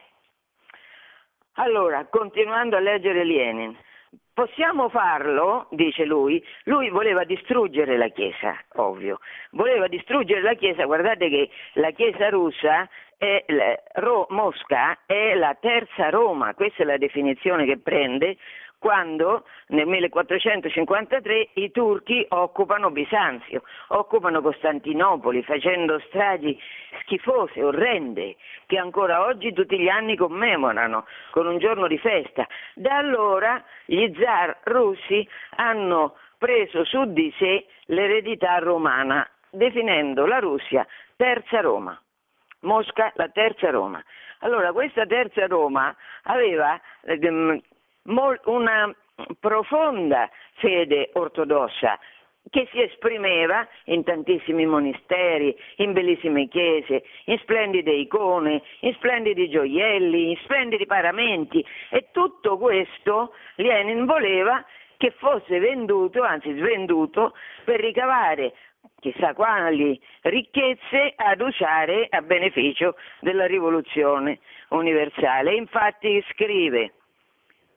allora, 1.58 2.06
continuando 2.08 2.76
a 2.76 2.80
leggere 2.80 3.24
Lenin, 3.24 3.76
possiamo 4.32 4.88
farlo, 4.88 5.66
dice 5.70 6.04
lui, 6.04 6.42
lui 6.64 6.88
voleva 6.90 7.24
distruggere 7.24 7.96
la 7.96 8.08
Chiesa, 8.08 8.56
ovvio, 8.74 9.18
voleva 9.50 9.88
distruggere 9.88 10.40
la 10.40 10.54
Chiesa, 10.54 10.84
guardate 10.84 11.28
che 11.28 11.50
la 11.74 11.90
Chiesa 11.90 12.28
russa 12.28 12.88
è, 13.16 13.44
Ro, 13.94 14.26
Mosca 14.30 15.00
è 15.06 15.34
la 15.34 15.56
terza 15.60 16.08
Roma, 16.10 16.54
questa 16.54 16.84
è 16.84 16.86
la 16.86 16.98
definizione 16.98 17.66
che 17.66 17.78
prende 17.78 18.36
quando 18.78 19.44
nel 19.68 19.86
1453 19.86 21.50
i 21.54 21.70
turchi 21.70 22.24
occupano 22.30 22.90
Bisanzio, 22.90 23.62
occupano 23.88 24.40
Costantinopoli 24.40 25.42
facendo 25.42 25.98
stragi 26.08 26.58
schifose, 27.00 27.62
orrende, 27.62 28.36
che 28.66 28.78
ancora 28.78 29.24
oggi 29.24 29.52
tutti 29.52 29.78
gli 29.78 29.88
anni 29.88 30.16
commemorano 30.16 31.06
con 31.30 31.46
un 31.46 31.58
giorno 31.58 31.86
di 31.86 31.98
festa. 31.98 32.46
Da 32.74 32.96
allora 32.96 33.62
gli 33.84 34.12
zar 34.18 34.58
russi 34.64 35.28
hanno 35.56 36.14
preso 36.38 36.84
su 36.84 37.12
di 37.12 37.34
sé 37.36 37.66
l'eredità 37.86 38.58
romana, 38.58 39.28
definendo 39.50 40.24
la 40.24 40.38
Russia 40.38 40.86
terza 41.16 41.60
Roma. 41.60 42.00
Mosca 42.60 43.12
la 43.16 43.28
terza 43.28 43.70
Roma. 43.70 44.02
Allora 44.40 44.72
questa 44.72 45.04
terza 45.04 45.46
Roma 45.46 45.94
aveva 46.24 46.80
ehm, 47.02 47.60
una 48.04 48.94
profonda 49.40 50.30
fede 50.54 51.10
ortodossa 51.14 51.98
che 52.50 52.66
si 52.72 52.80
esprimeva 52.80 53.66
in 53.84 54.04
tantissimi 54.04 54.66
monasteri, 54.66 55.54
in 55.76 55.92
bellissime 55.92 56.48
chiese, 56.48 57.04
in 57.26 57.38
splendide 57.38 57.92
icone, 57.92 58.62
in 58.80 58.94
splendidi 58.94 59.50
gioielli, 59.50 60.30
in 60.30 60.36
splendidi 60.44 60.86
paramenti 60.86 61.64
e 61.90 62.08
tutto 62.12 62.56
questo 62.56 63.32
Lenin 63.56 64.06
voleva 64.06 64.64
che 64.96 65.12
fosse 65.18 65.58
venduto, 65.58 66.22
anzi 66.22 66.52
svenduto, 66.56 67.34
per 67.64 67.80
ricavare 67.80 68.54
chissà 69.00 69.32
quali 69.34 70.00
ricchezze 70.22 71.12
ad 71.14 71.40
usare 71.40 72.06
a 72.10 72.20
beneficio 72.22 72.96
della 73.20 73.46
rivoluzione 73.46 74.40
universale. 74.70 75.54
Infatti 75.54 76.24
scrive 76.30 76.94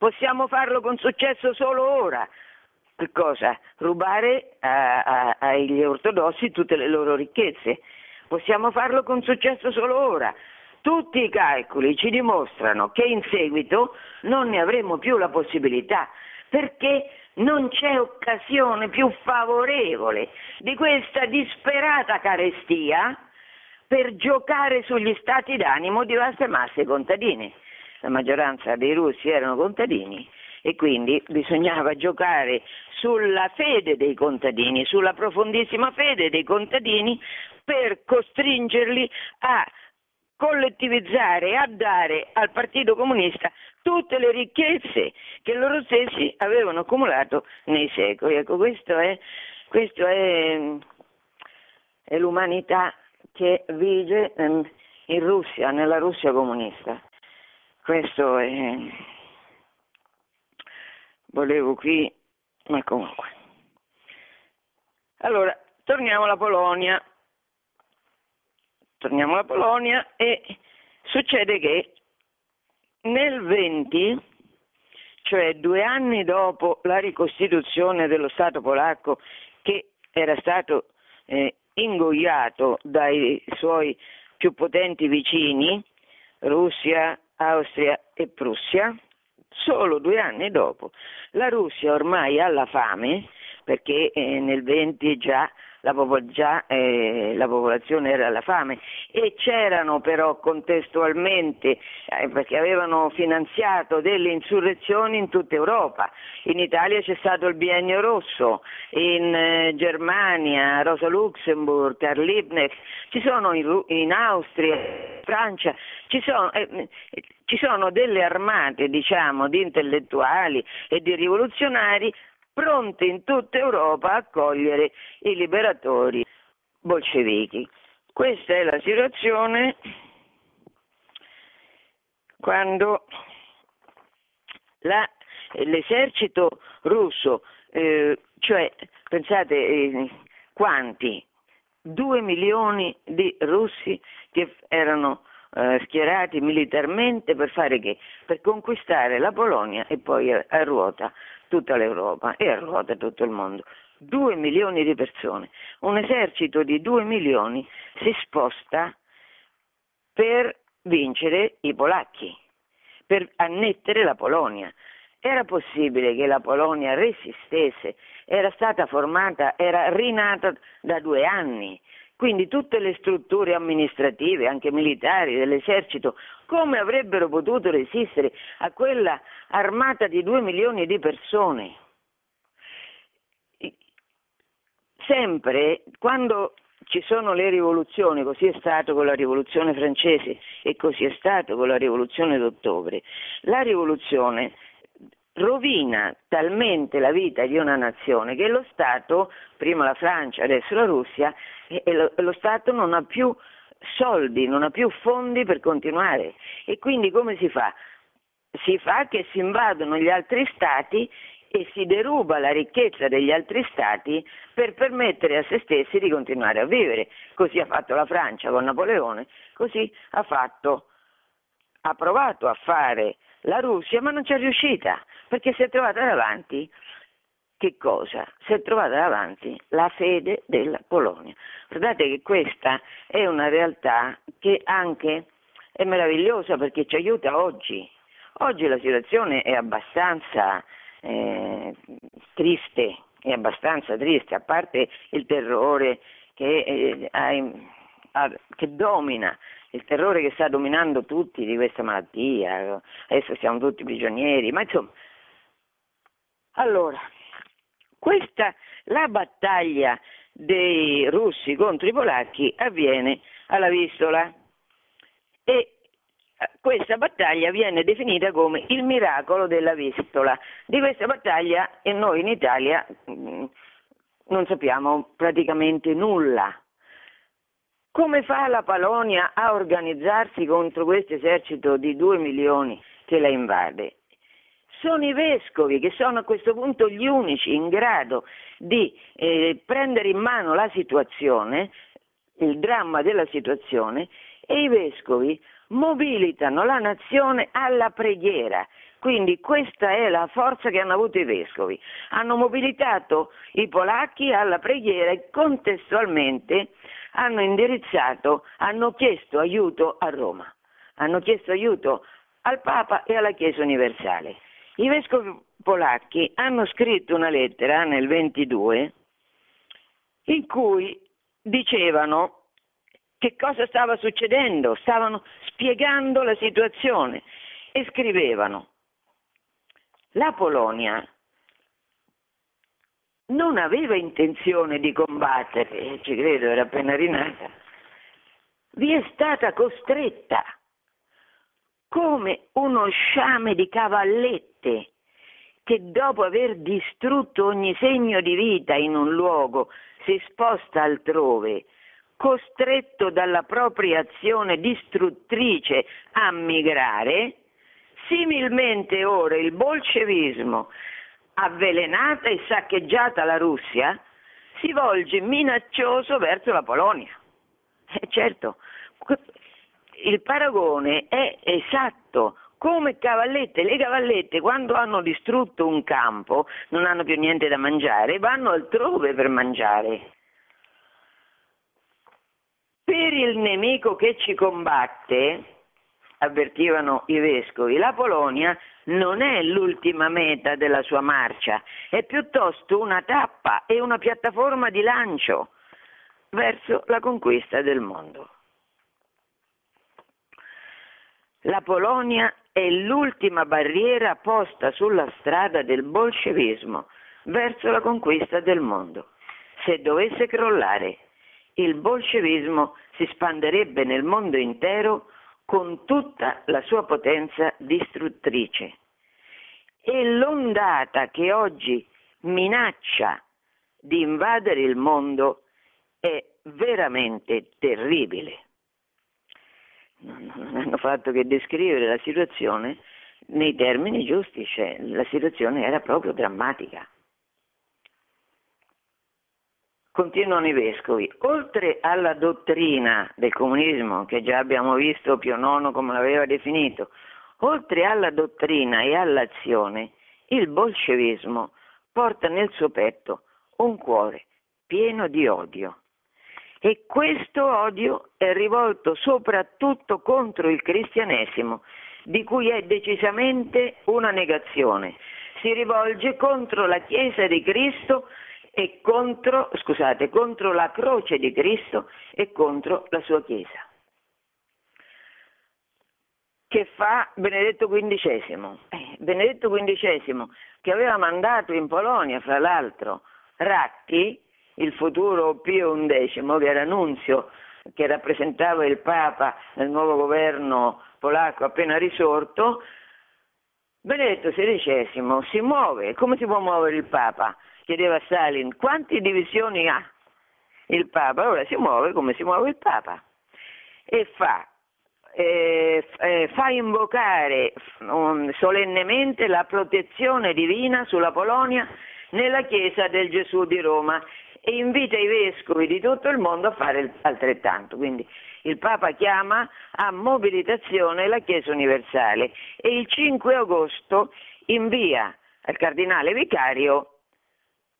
Possiamo 0.01 0.47
farlo 0.47 0.81
con 0.81 0.97
successo 0.97 1.53
solo 1.53 1.87
ora. 1.87 2.27
Che 2.95 3.11
cosa? 3.11 3.55
Rubare 3.77 4.53
a, 4.61 5.01
a, 5.03 5.35
agli 5.37 5.83
ortodossi 5.83 6.49
tutte 6.49 6.75
le 6.75 6.87
loro 6.87 7.13
ricchezze. 7.13 7.81
Possiamo 8.27 8.71
farlo 8.71 9.03
con 9.03 9.21
successo 9.21 9.71
solo 9.71 9.95
ora. 9.95 10.33
Tutti 10.81 11.23
i 11.23 11.29
calcoli 11.29 11.95
ci 11.95 12.09
dimostrano 12.09 12.89
che 12.89 13.03
in 13.03 13.21
seguito 13.29 13.95
non 14.21 14.49
ne 14.49 14.59
avremo 14.59 14.97
più 14.97 15.17
la 15.17 15.29
possibilità, 15.29 16.09
perché 16.49 17.07
non 17.33 17.69
c'è 17.69 17.99
occasione 17.99 18.89
più 18.89 19.07
favorevole 19.21 20.29
di 20.57 20.73
questa 20.73 21.27
disperata 21.27 22.19
carestia 22.19 23.15
per 23.85 24.15
giocare 24.15 24.81
sugli 24.81 25.15
stati 25.21 25.57
d'animo 25.57 26.05
di 26.05 26.15
vaste 26.15 26.47
masse 26.47 26.85
contadine 26.85 27.53
la 28.01 28.09
maggioranza 28.09 28.75
dei 28.75 28.93
russi 28.93 29.29
erano 29.29 29.55
contadini 29.55 30.27
e 30.61 30.75
quindi 30.75 31.21
bisognava 31.27 31.95
giocare 31.95 32.61
sulla 32.99 33.49
fede 33.55 33.97
dei 33.97 34.13
contadini, 34.13 34.85
sulla 34.85 35.13
profondissima 35.13 35.91
fede 35.91 36.29
dei 36.29 36.43
contadini 36.43 37.19
per 37.63 38.03
costringerli 38.05 39.09
a 39.39 39.65
collettivizzare 40.35 41.55
a 41.55 41.67
dare 41.67 42.29
al 42.33 42.51
Partito 42.51 42.95
Comunista 42.95 43.51
tutte 43.81 44.19
le 44.19 44.31
ricchezze 44.31 45.13
che 45.41 45.53
loro 45.53 45.81
stessi 45.83 46.33
avevano 46.37 46.81
accumulato 46.81 47.45
nei 47.65 47.89
secoli. 47.93 48.35
Ecco, 48.35 48.57
questo 48.57 48.97
è, 48.97 49.17
questo 49.67 50.05
è, 50.05 50.59
è 52.03 52.17
l'umanità 52.17 52.93
che 53.33 53.65
vige 53.69 54.33
ehm, 54.35 54.67
in 55.05 55.19
Russia, 55.19 55.71
nella 55.71 55.97
Russia 55.97 56.31
comunista. 56.31 57.01
Questo 57.83 58.37
è... 58.37 58.75
volevo 61.31 61.73
qui, 61.73 62.11
ma 62.67 62.83
comunque. 62.83 63.27
Allora, 65.21 65.57
torniamo 65.83 66.25
alla 66.25 66.37
Polonia. 66.37 67.03
Torniamo 68.99 69.33
alla 69.33 69.45
Polonia 69.45 70.13
e 70.15 70.43
succede 71.05 71.57
che 71.57 71.93
nel 73.01 73.41
20, 73.41 74.21
cioè 75.23 75.55
due 75.55 75.83
anni 75.83 76.23
dopo 76.23 76.81
la 76.83 76.99
ricostituzione 76.99 78.07
dello 78.07 78.29
Stato 78.29 78.61
polacco 78.61 79.19
che 79.63 79.93
era 80.11 80.35
stato 80.39 80.89
eh, 81.25 81.55
ingoiato 81.73 82.77
dai 82.83 83.43
suoi 83.55 83.97
più 84.37 84.53
potenti 84.53 85.07
vicini, 85.07 85.83
Russia, 86.39 87.19
Austria 87.49 87.99
e 88.13 88.27
Prussia, 88.27 88.95
solo 89.49 89.99
due 89.99 90.19
anni 90.19 90.51
dopo. 90.51 90.91
La 91.31 91.49
Russia 91.49 91.93
ormai 91.93 92.39
ha 92.39 92.47
la 92.47 92.65
fame, 92.65 93.27
perché 93.63 94.11
eh, 94.11 94.39
nel 94.39 94.63
20 94.63 95.17
già 95.17 95.49
la, 95.81 95.93
già, 96.27 96.65
eh, 96.67 97.33
la, 97.35 97.47
popolazione 97.47 98.11
era 98.11 98.27
alla 98.27 98.41
fame 98.41 98.79
e 99.11 99.33
c'erano 99.35 99.99
però 99.99 100.39
contestualmente, 100.39 101.79
eh, 102.05 102.29
perché 102.29 102.57
avevano 102.57 103.09
finanziato 103.09 104.01
delle 104.01 104.31
insurrezioni 104.31 105.17
in 105.17 105.29
tutta 105.29 105.55
Europa. 105.55 106.11
In 106.43 106.59
Italia 106.59 107.01
c'è 107.01 107.15
stato 107.19 107.47
il 107.47 107.55
biennio 107.55 107.99
rosso, 107.99 108.61
in 108.91 109.33
eh, 109.33 109.73
Germania, 109.75 110.81
Rosa 110.83 111.07
Luxemburg, 111.07 111.97
Karl 111.97 112.23
Liebknecht, 112.23 112.75
ci 113.09 113.21
sono 113.21 113.53
in, 113.53 113.83
in 113.87 114.11
Austria, 114.11 114.77
Francia, 115.23 115.75
ci 116.07 116.21
sono, 116.21 116.51
eh, 116.51 116.87
ci 117.45 117.57
sono 117.57 117.91
delle 117.91 118.23
armate 118.23 118.87
diciamo, 118.87 119.49
di 119.49 119.61
intellettuali 119.61 120.63
e 120.87 121.01
di 121.01 121.15
rivoluzionari 121.15 122.13
pronte 122.53 123.05
in 123.05 123.23
tutta 123.23 123.57
Europa 123.57 124.11
a 124.11 124.15
accogliere 124.17 124.91
i 125.19 125.35
liberatori 125.35 126.25
bolscevichi. 126.79 127.67
Questa 128.11 128.53
è 128.53 128.63
la 128.63 128.79
situazione 128.81 129.75
quando 132.39 133.05
la, 134.79 135.07
l'esercito 135.53 136.59
russo, 136.81 137.43
eh, 137.69 138.19
cioè 138.39 138.71
pensate 139.07 139.55
eh, 139.55 140.09
quanti? 140.53 141.25
Due 141.83 142.21
milioni 142.21 142.95
di 143.03 143.35
russi 143.39 143.99
che 144.31 144.55
erano 144.67 145.23
eh, 145.53 145.79
schierati 145.85 146.39
militarmente 146.41 147.35
per 147.35 147.49
fare 147.51 147.79
che? 147.79 147.97
Per 148.25 148.41
conquistare 148.41 149.17
la 149.17 149.31
Polonia 149.31 149.87
e 149.87 149.97
poi 149.97 150.31
a, 150.31 150.45
a 150.47 150.63
ruota 150.63 151.11
tutta 151.51 151.75
l'Europa 151.75 152.37
e 152.37 152.47
a 152.47 152.59
ruota 152.59 152.95
tutto 152.95 153.25
il 153.25 153.29
mondo. 153.29 153.63
Due 153.97 154.35
milioni 154.35 154.85
di 154.85 154.95
persone. 154.95 155.49
Un 155.81 155.97
esercito 155.97 156.63
di 156.63 156.81
due 156.81 157.03
milioni 157.03 157.67
si 157.99 158.15
sposta 158.21 158.95
per 160.13 160.57
vincere 160.83 161.57
i 161.61 161.75
polacchi, 161.75 162.33
per 163.05 163.29
annettere 163.35 164.05
la 164.05 164.15
Polonia. 164.15 164.73
Era 165.19 165.43
possibile 165.43 166.15
che 166.15 166.25
la 166.25 166.39
Polonia 166.39 166.93
resistesse, 166.93 167.95
era 168.25 168.49
stata 168.51 168.85
formata, 168.85 169.53
era 169.57 169.89
rinata 169.89 170.53
da 170.81 170.99
due 170.99 171.25
anni, 171.25 171.79
quindi 172.21 172.47
tutte 172.47 172.77
le 172.77 172.93
strutture 172.99 173.55
amministrative, 173.55 174.47
anche 174.47 174.71
militari, 174.71 175.37
dell'esercito, 175.37 176.13
come 176.45 176.77
avrebbero 176.77 177.27
potuto 177.29 177.71
resistere 177.71 178.31
a 178.59 178.69
quella 178.69 179.19
armata 179.47 180.05
di 180.05 180.21
due 180.21 180.39
milioni 180.39 180.85
di 180.85 180.99
persone? 180.99 181.75
Sempre, 185.07 185.81
quando 185.97 186.53
ci 186.83 187.01
sono 187.07 187.33
le 187.33 187.49
rivoluzioni, 187.49 188.21
così 188.21 188.45
è 188.45 188.55
stato 188.59 188.93
con 188.93 189.07
la 189.07 189.15
rivoluzione 189.15 189.73
francese 189.73 190.37
e 190.61 190.75
così 190.75 191.05
è 191.05 191.15
stato 191.17 191.55
con 191.55 191.69
la 191.69 191.77
rivoluzione 191.77 192.37
d'ottobre, 192.37 193.01
la 193.45 193.61
rivoluzione 193.61 194.53
rovina 195.33 196.15
talmente 196.27 196.99
la 196.99 197.11
vita 197.11 197.45
di 197.45 197.57
una 197.57 197.75
nazione 197.75 198.35
che 198.35 198.47
lo 198.47 198.65
Stato, 198.71 199.31
prima 199.57 199.85
la 199.85 199.93
Francia, 199.93 200.43
adesso 200.43 200.75
la 200.75 200.85
Russia, 200.85 201.33
lo, 201.85 202.11
lo 202.15 202.33
Stato 202.33 202.71
non 202.71 202.93
ha 202.93 203.03
più 203.03 203.35
soldi, 203.95 204.47
non 204.47 204.63
ha 204.63 204.69
più 204.69 204.89
fondi 205.01 205.43
per 205.45 205.59
continuare. 205.59 206.35
E 206.65 206.77
quindi 206.77 207.11
come 207.11 207.37
si 207.37 207.49
fa? 207.49 207.73
Si 208.63 208.77
fa 208.79 209.07
che 209.07 209.25
si 209.31 209.39
invadono 209.39 209.97
gli 209.97 210.09
altri 210.09 210.45
stati 210.53 211.09
e 211.53 211.69
si 211.73 211.85
deruba 211.85 212.39
la 212.39 212.51
ricchezza 212.51 213.07
degli 213.07 213.31
altri 213.31 213.65
stati 213.71 214.25
per 214.53 214.73
permettere 214.73 215.37
a 215.37 215.45
se 215.49 215.59
stessi 215.63 215.99
di 215.99 216.09
continuare 216.09 216.59
a 216.59 216.65
vivere. 216.65 217.09
Così 217.33 217.59
ha 217.59 217.65
fatto 217.65 217.93
la 217.93 218.05
Francia 218.05 218.49
con 218.49 218.63
Napoleone, 218.63 219.27
così 219.53 219.91
ha 220.11 220.23
fatto, 220.23 220.87
ha 221.81 221.93
provato 221.93 222.47
a 222.47 222.53
fare 222.53 223.17
la 223.41 223.59
Russia, 223.59 224.01
ma 224.01 224.11
non 224.11 224.23
ci 224.23 224.33
è 224.33 224.37
riuscita, 224.37 225.03
perché 225.31 225.53
si 225.53 225.63
è 225.63 225.69
trovata 225.69 226.03
davanti 226.03 226.69
che 227.55 227.77
cosa? 227.77 228.27
Si 228.45 228.51
è 228.51 228.61
trovata 228.61 228.95
davanti 228.95 229.57
la 229.69 229.87
fede 229.95 230.43
della 230.45 230.81
Polonia. 230.85 231.33
Guardate 231.69 232.03
che 232.09 232.21
questa 232.21 232.81
è 233.07 233.25
una 233.25 233.47
realtà 233.47 234.19
che 234.39 234.59
anche 234.65 235.27
è 235.71 235.85
meravigliosa 235.85 236.57
perché 236.57 236.85
ci 236.85 236.97
aiuta 236.97 237.37
oggi. 237.37 237.89
Oggi 238.39 238.67
la 238.67 238.77
situazione 238.79 239.41
è 239.43 239.53
abbastanza 239.53 240.61
eh, 240.99 241.75
triste, 242.33 242.97
è 243.21 243.31
abbastanza 243.31 243.95
triste, 243.95 244.35
a 244.35 244.41
parte 244.41 244.89
il 245.11 245.25
terrore 245.27 246.01
che, 246.33 246.59
eh, 246.59 247.07
ha, 247.09 248.29
che 248.53 248.75
domina 248.75 249.37
il 249.69 249.85
terrore 249.85 250.21
che 250.21 250.31
sta 250.31 250.49
dominando 250.49 251.05
tutti 251.05 251.45
di 251.45 251.55
questa 251.55 251.83
malattia, 251.83 252.81
adesso 253.07 253.33
siamo 253.37 253.59
tutti 253.59 253.85
prigionieri, 253.85 254.51
ma 254.51 254.63
insomma, 254.63 254.89
allora, 256.53 256.99
questa, 257.97 258.53
la 258.85 259.07
battaglia 259.07 259.99
dei 260.31 261.09
russi 261.09 261.55
contro 261.55 261.87
i 261.87 261.93
polacchi 261.93 262.53
avviene 262.57 263.21
alla 263.47 263.69
Vistola 263.69 264.33
e 265.43 265.53
eh, 265.53 266.49
questa 266.59 266.97
battaglia 266.97 267.51
viene 267.51 267.83
definita 267.83 268.31
come 268.31 268.65
il 268.69 268.83
miracolo 268.83 269.47
della 269.47 269.75
Vistola. 269.75 270.37
Di 270.65 270.79
questa 270.79 271.05
battaglia 271.05 271.81
e 271.81 271.93
noi 271.93 272.21
in 272.21 272.27
Italia 272.27 272.85
mm, 273.09 273.45
non 274.29 274.45
sappiamo 274.47 275.13
praticamente 275.15 275.93
nulla. 275.93 276.53
Come 277.91 278.23
fa 278.23 278.47
la 278.47 278.63
Polonia 278.63 279.31
a 279.33 279.53
organizzarsi 279.53 280.45
contro 280.45 280.85
questo 280.85 281.13
esercito 281.13 281.77
di 281.77 281.95
due 281.95 282.17
milioni 282.17 282.81
che 283.05 283.19
la 283.19 283.27
invade? 283.27 283.97
Sono 284.81 285.05
i 285.05 285.13
vescovi 285.13 285.79
che 285.79 285.91
sono 285.91 286.19
a 286.19 286.23
questo 286.23 286.55
punto 286.55 286.89
gli 286.89 287.05
unici 287.05 287.53
in 287.53 287.69
grado 287.69 288.25
di 288.57 288.91
eh, 289.13 289.61
prendere 289.63 290.09
in 290.09 290.17
mano 290.17 290.55
la 290.55 290.69
situazione, 290.73 291.69
il 292.39 292.57
dramma 292.57 293.03
della 293.03 293.27
situazione, 293.27 294.09
e 294.41 294.63
i 294.63 294.67
vescovi 294.67 295.39
mobilitano 295.67 296.63
la 296.63 296.79
nazione 296.79 297.49
alla 297.51 297.91
preghiera. 297.91 298.67
Quindi 298.97 299.39
questa 299.39 299.91
è 299.91 300.09
la 300.09 300.27
forza 300.27 300.71
che 300.71 300.79
hanno 300.79 300.93
avuto 300.93 301.19
i 301.19 301.25
vescovi. 301.25 301.79
Hanno 302.09 302.35
mobilitato 302.35 303.31
i 303.53 303.67
polacchi 303.67 304.33
alla 304.33 304.57
preghiera 304.57 305.11
e 305.11 305.29
contestualmente 305.29 306.69
hanno 307.11 307.41
indirizzato, 307.41 308.45
hanno 308.57 308.93
chiesto 308.93 309.37
aiuto 309.37 309.97
a 309.99 310.09
Roma, 310.09 310.51
hanno 310.95 311.19
chiesto 311.19 311.51
aiuto 311.51 312.03
al 312.41 312.61
Papa 312.61 313.03
e 313.03 313.15
alla 313.15 313.31
Chiesa 313.33 313.61
universale. 313.61 314.37
I 314.81 314.87
vescovi 314.87 315.31
polacchi 315.61 316.31
hanno 316.33 316.65
scritto 316.65 317.13
una 317.13 317.29
lettera 317.29 317.83
nel 317.83 318.07
22 318.07 318.93
in 320.23 320.47
cui 320.47 320.99
dicevano 321.39 322.45
che 323.19 323.35
cosa 323.35 323.67
stava 323.67 323.95
succedendo, 323.97 324.73
stavano 324.81 325.23
spiegando 325.45 326.23
la 326.23 326.35
situazione 326.37 327.21
e 327.71 327.85
scrivevano 327.91 328.69
la 330.13 330.31
Polonia 330.33 331.07
non 333.27 333.57
aveva 333.59 333.95
intenzione 333.95 334.79
di 334.79 334.91
combattere, 334.93 336.01
ci 336.01 336.15
credo, 336.15 336.47
era 336.47 336.63
appena 336.63 336.95
rinata, 336.95 337.51
vi 338.71 338.93
è 338.93 339.07
stata 339.13 339.53
costretta 339.53 340.43
come 341.87 342.47
uno 342.53 342.89
sciame 342.89 343.53
di 343.53 343.69
cavallette 344.61 344.89
che 345.63 345.91
dopo 345.91 346.23
aver 346.23 346.57
distrutto 346.57 347.45
ogni 347.45 347.75
segno 347.79 348.21
di 348.21 348.35
vita 348.35 348.75
in 348.75 348.95
un 348.95 349.11
luogo 349.13 349.69
si 350.05 350.21
sposta 350.27 350.81
altrove, 350.81 351.65
costretto 352.17 353.11
dalla 353.11 353.43
propria 353.43 353.99
azione 353.99 354.59
distruttrice 354.59 355.85
a 356.13 356.31
migrare, 356.31 357.35
similmente 358.07 359.05
ora 359.05 359.35
il 359.37 359.51
bolscevismo 359.51 360.69
avvelenata 361.35 362.27
e 362.29 362.41
saccheggiata 362.47 363.23
la 363.23 363.37
Russia, 363.37 363.99
si 364.59 364.71
volge 364.73 365.21
minaccioso 365.21 366.17
verso 366.17 366.51
la 366.51 366.63
Polonia. 366.63 367.15
Eh, 367.93 368.07
certo, 368.09 368.57
il 370.03 370.21
paragone 370.21 371.05
è 371.07 371.37
esatto, 371.43 372.35
come 372.61 372.99
cavallette, 372.99 373.63
le 373.63 373.75
cavallette 373.75 374.39
quando 374.39 374.75
hanno 374.75 375.01
distrutto 375.01 375.65
un 375.65 375.83
campo 375.83 376.45
non 376.69 376.85
hanno 376.85 377.03
più 377.03 377.17
niente 377.17 377.47
da 377.47 377.57
mangiare, 377.57 378.19
vanno 378.19 378.51
altrove 378.51 379.15
per 379.15 379.29
mangiare. 379.29 380.11
Per 382.83 383.13
il 383.13 383.39
nemico 383.39 383.95
che 383.95 384.15
ci 384.19 384.35
combatte, 384.35 385.43
avvertivano 386.19 387.05
i 387.07 387.17
vescovi, 387.17 387.77
la 387.77 387.93
Polonia 387.93 388.55
non 388.83 389.23
è 389.23 389.41
l'ultima 389.41 390.07
meta 390.07 390.55
della 390.55 390.83
sua 390.83 391.01
marcia, 391.01 391.63
è 391.89 392.03
piuttosto 392.03 392.79
una 392.79 393.01
tappa 393.01 393.65
e 393.65 393.81
una 393.81 393.97
piattaforma 393.97 394.69
di 394.69 394.83
lancio 394.83 395.49
verso 396.29 396.83
la 396.85 396.99
conquista 396.99 397.63
del 397.63 397.79
mondo. 397.79 398.29
La 401.45 401.61
Polonia 401.61 402.31
è 402.51 402.69
l'ultima 402.69 403.45
barriera 403.45 404.15
posta 404.15 404.71
sulla 404.71 405.11
strada 405.19 405.61
del 405.61 405.83
bolscevismo 405.83 406.87
verso 407.23 407.71
la 407.71 407.81
conquista 407.81 408.39
del 408.41 408.59
mondo. 408.59 409.11
Se 409.63 409.81
dovesse 409.81 410.27
crollare, 410.27 410.97
il 411.55 411.75
bolscevismo 411.75 412.75
si 412.95 413.07
spanderebbe 413.11 413.83
nel 413.83 414.03
mondo 414.03 414.37
intero 414.37 415.07
con 415.45 415.85
tutta 415.85 416.41
la 416.45 416.61
sua 416.63 416.85
potenza 416.85 417.53
distruttrice. 417.57 418.77
E 419.81 420.03
l'ondata 420.03 421.09
che 421.09 421.31
oggi 421.31 421.87
minaccia 422.21 423.21
di 423.79 424.01
invadere 424.01 424.61
il 424.61 424.75
mondo 424.75 425.43
è 425.99 426.23
veramente 426.43 427.49
terribile. 427.59 428.50
Non 430.01 430.55
hanno 430.55 430.77
fatto 430.77 431.11
che 431.11 431.25
descrivere 431.25 431.87
la 431.87 431.99
situazione 432.03 432.77
nei 433.27 433.55
termini 433.55 434.05
giusti, 434.05 434.45
cioè 434.45 434.77
la 434.79 435.05
situazione 435.05 435.65
era 435.65 435.79
proprio 435.79 436.11
drammatica. 436.11 436.87
Continuano 439.91 440.47
i 440.47 440.53
vescovi, 440.53 441.11
oltre 441.19 441.79
alla 441.81 442.13
dottrina 442.13 443.11
del 443.15 443.33
comunismo, 443.33 444.05
che 444.05 444.23
già 444.23 444.37
abbiamo 444.37 444.75
visto 444.75 445.17
Pio 445.17 445.35
IX 445.35 445.71
come 445.71 445.93
l'aveva 445.93 446.25
definito, 446.25 446.89
oltre 447.39 447.85
alla 447.85 448.09
dottrina 448.09 448.81
e 448.81 448.95
all'azione, 448.95 449.91
il 450.27 450.47
bolscevismo 450.47 451.51
porta 451.91 452.29
nel 452.29 452.49
suo 452.53 452.69
petto 452.69 453.23
un 453.57 453.77
cuore 453.77 454.25
pieno 454.65 455.09
di 455.09 455.27
odio. 455.27 455.80
E 456.63 456.83
questo 456.85 457.43
odio 457.43 458.11
è 458.17 458.33
rivolto 458.33 458.93
soprattutto 458.93 459.99
contro 460.01 460.47
il 460.47 460.61
cristianesimo, 460.61 461.63
di 462.03 462.23
cui 462.23 462.49
è 462.49 462.61
decisamente 462.61 463.77
una 463.85 464.11
negazione. 464.11 464.95
Si 465.41 465.51
rivolge 465.53 466.15
contro 466.17 466.67
la 466.67 466.77
Chiesa 466.81 467.25
di 467.25 467.41
Cristo 467.41 468.07
e 468.51 468.79
contro, 468.83 469.49
scusate, 469.55 470.09
contro 470.09 470.53
la 470.53 470.69
croce 470.69 471.17
di 471.17 471.31
Cristo 471.33 471.89
e 472.11 472.31
contro 472.31 472.85
la 472.89 473.01
sua 473.01 473.23
Chiesa. 473.23 473.67
Che 476.47 476.65
fa 476.75 477.09
Benedetto 477.15 477.67
XV? 477.67 478.57
Eh, 478.69 478.97
Benedetto 478.99 479.49
XV 479.49 480.27
che 480.61 480.71
aveva 480.71 480.97
mandato 480.97 481.53
in 481.53 481.67
Polonia, 481.67 482.19
fra 482.19 482.37
l'altro, 482.37 483.01
Ratti, 483.37 484.29
il 484.61 484.73
futuro 484.73 485.35
Pio 485.35 485.73
XI, 485.73 486.21
che 486.39 486.47
era 486.47 486.63
nunzio, 486.63 487.29
che 487.73 487.87
rappresentava 487.87 488.65
il 488.65 488.77
Papa 488.79 489.35
nel 489.55 489.69
nuovo 489.69 489.95
governo 489.95 490.81
polacco 490.99 491.45
appena 491.45 491.77
risorto, 491.77 492.61
Benedetto 493.83 494.29
XVI 494.29 495.25
si 495.31 495.41
muove, 495.41 495.95
come 495.95 496.15
si 496.17 496.25
può 496.25 496.39
muovere 496.39 496.75
il 496.75 496.85
Papa? 496.85 497.35
Chiedeva 497.65 497.99
Stalin, 498.05 498.55
quante 498.55 498.99
divisioni 499.01 499.67
ha 499.67 499.83
il 500.67 500.87
Papa? 500.89 501.23
Allora 501.23 501.45
si 501.45 501.55
muove 501.55 501.91
come 501.91 502.13
si 502.13 502.23
muove 502.23 502.49
il 502.49 502.57
Papa 502.57 503.01
e 503.85 504.05
fa, 504.15 504.47
eh, 505.15 505.83
fa 506.33 506.49
invocare 506.49 507.53
um, 507.79 508.31
solennemente 508.33 509.27
la 509.27 509.43
protezione 509.45 510.33
divina 510.33 510.85
sulla 510.85 511.11
Polonia 511.11 511.67
nella 512.11 512.43
Chiesa 512.43 512.87
del 512.87 513.09
Gesù 513.09 513.45
di 513.45 513.59
Roma 513.61 513.99
e 514.41 514.55
invita 514.55 514.97
i 514.97 515.07
vescovi 515.07 515.67
di 515.67 515.79
tutto 515.79 516.09
il 516.09 516.17
mondo 516.17 516.47
a 516.47 516.53
fare 516.53 516.93
altrettanto. 517.01 517.77
Quindi 517.77 518.05
il 518.43 518.57
Papa 518.57 518.91
chiama 518.91 519.47
a 519.73 519.91
mobilitazione 519.91 521.07
la 521.07 521.19
Chiesa 521.19 521.51
universale 521.51 522.31
e 522.57 522.79
il 522.79 522.87
5 522.87 523.35
agosto 523.35 524.11
invia 524.47 525.15
al 525.43 525.57
cardinale 525.57 526.13
vicario 526.13 526.87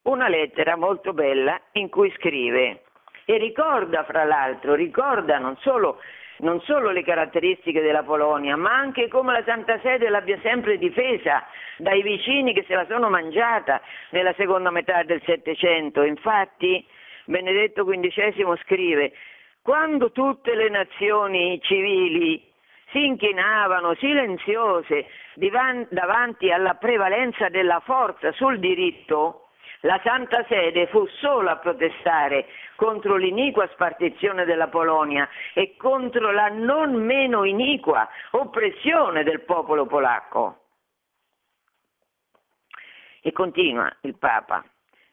una 0.03 0.27
lettera 0.27 0.75
molto 0.75 1.13
bella 1.13 1.59
in 1.73 1.89
cui 1.89 2.11
scrive 2.17 2.83
e 3.25 3.37
ricorda 3.37 4.03
fra 4.03 4.23
l'altro, 4.23 4.73
ricorda 4.73 5.37
non 5.37 5.57
solo 5.57 5.99
non 6.41 6.61
solo 6.61 6.91
le 6.91 7.03
caratteristiche 7.03 7.81
della 7.81 8.03
Polonia, 8.03 8.55
ma 8.55 8.71
anche 8.71 9.07
come 9.07 9.33
la 9.33 9.43
Santa 9.43 9.79
Sede 9.81 10.09
l'abbia 10.09 10.39
sempre 10.41 10.77
difesa 10.77 11.43
dai 11.77 12.01
vicini 12.01 12.53
che 12.53 12.63
se 12.67 12.75
la 12.75 12.85
sono 12.87 13.09
mangiata 13.09 13.81
nella 14.11 14.33
seconda 14.33 14.69
metà 14.69 15.03
del 15.03 15.21
Settecento. 15.25 16.03
Infatti 16.03 16.85
Benedetto 17.25 17.85
XV 17.85 18.59
scrive 18.63 19.13
quando 19.61 20.11
tutte 20.11 20.55
le 20.55 20.69
nazioni 20.69 21.59
civili 21.61 22.49
si 22.91 23.05
inchinavano 23.05 23.93
silenziose 23.95 25.05
davanti 25.89 26.51
alla 26.51 26.73
prevalenza 26.73 27.47
della 27.49 27.79
forza 27.85 28.31
sul 28.33 28.59
diritto, 28.59 29.49
la 29.81 29.99
Santa 30.03 30.45
Sede 30.47 30.87
fu 30.87 31.05
sola 31.07 31.51
a 31.51 31.57
protestare 31.57 32.47
contro 32.75 33.15
l'iniqua 33.15 33.67
spartizione 33.73 34.45
della 34.45 34.67
Polonia 34.67 35.27
e 35.53 35.75
contro 35.77 36.31
la 36.31 36.49
non 36.49 36.93
meno 36.93 37.43
iniqua 37.43 38.07
oppressione 38.31 39.23
del 39.23 39.41
popolo 39.41 39.85
polacco. 39.85 40.57
E 43.21 43.31
continua 43.31 43.91
il 44.01 44.17
Papa 44.17 44.63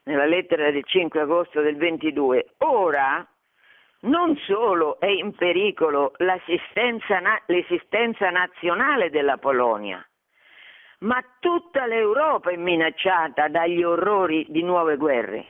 nella 0.04 0.24
lettera 0.24 0.70
del 0.70 0.84
5 0.84 1.20
agosto 1.20 1.60
del 1.60 1.76
22, 1.76 2.54
ora 2.58 3.26
non 4.00 4.36
solo 4.46 4.98
è 5.00 5.06
in 5.06 5.34
pericolo 5.34 6.12
l'esistenza 6.18 8.30
nazionale 8.30 9.10
della 9.10 9.36
Polonia, 9.36 10.07
ma 11.01 11.22
tutta 11.38 11.86
l'Europa 11.86 12.51
è 12.51 12.57
minacciata 12.57 13.49
dagli 13.49 13.82
orrori 13.82 14.46
di 14.49 14.62
nuove 14.62 14.96
guerre. 14.96 15.46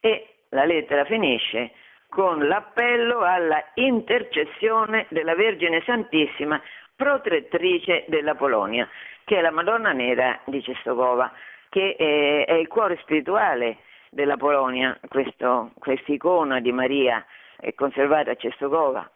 E 0.00 0.36
la 0.50 0.64
lettera 0.64 1.04
finisce 1.04 1.72
con 2.08 2.46
l'appello 2.46 3.20
alla 3.20 3.62
intercessione 3.74 5.06
della 5.08 5.34
Vergine 5.34 5.82
Santissima, 5.84 6.60
protettrice 6.94 8.04
della 8.06 8.36
Polonia, 8.36 8.88
che 9.24 9.38
è 9.38 9.40
la 9.40 9.50
Madonna 9.50 9.92
Nera 9.92 10.40
di 10.44 10.62
Cestogova, 10.62 11.32
che 11.68 11.96
è, 11.96 12.52
il 12.52 12.68
cuore 12.68 12.98
spirituale 12.98 13.78
della 14.10 14.36
Polonia, 14.36 14.96
questa 15.08 16.12
icona 16.12 16.60
di 16.60 16.70
Maria 16.70 17.24
è 17.58 17.74
conservata 17.74 18.30
a 18.30 18.36
Cestogova. 18.36 19.10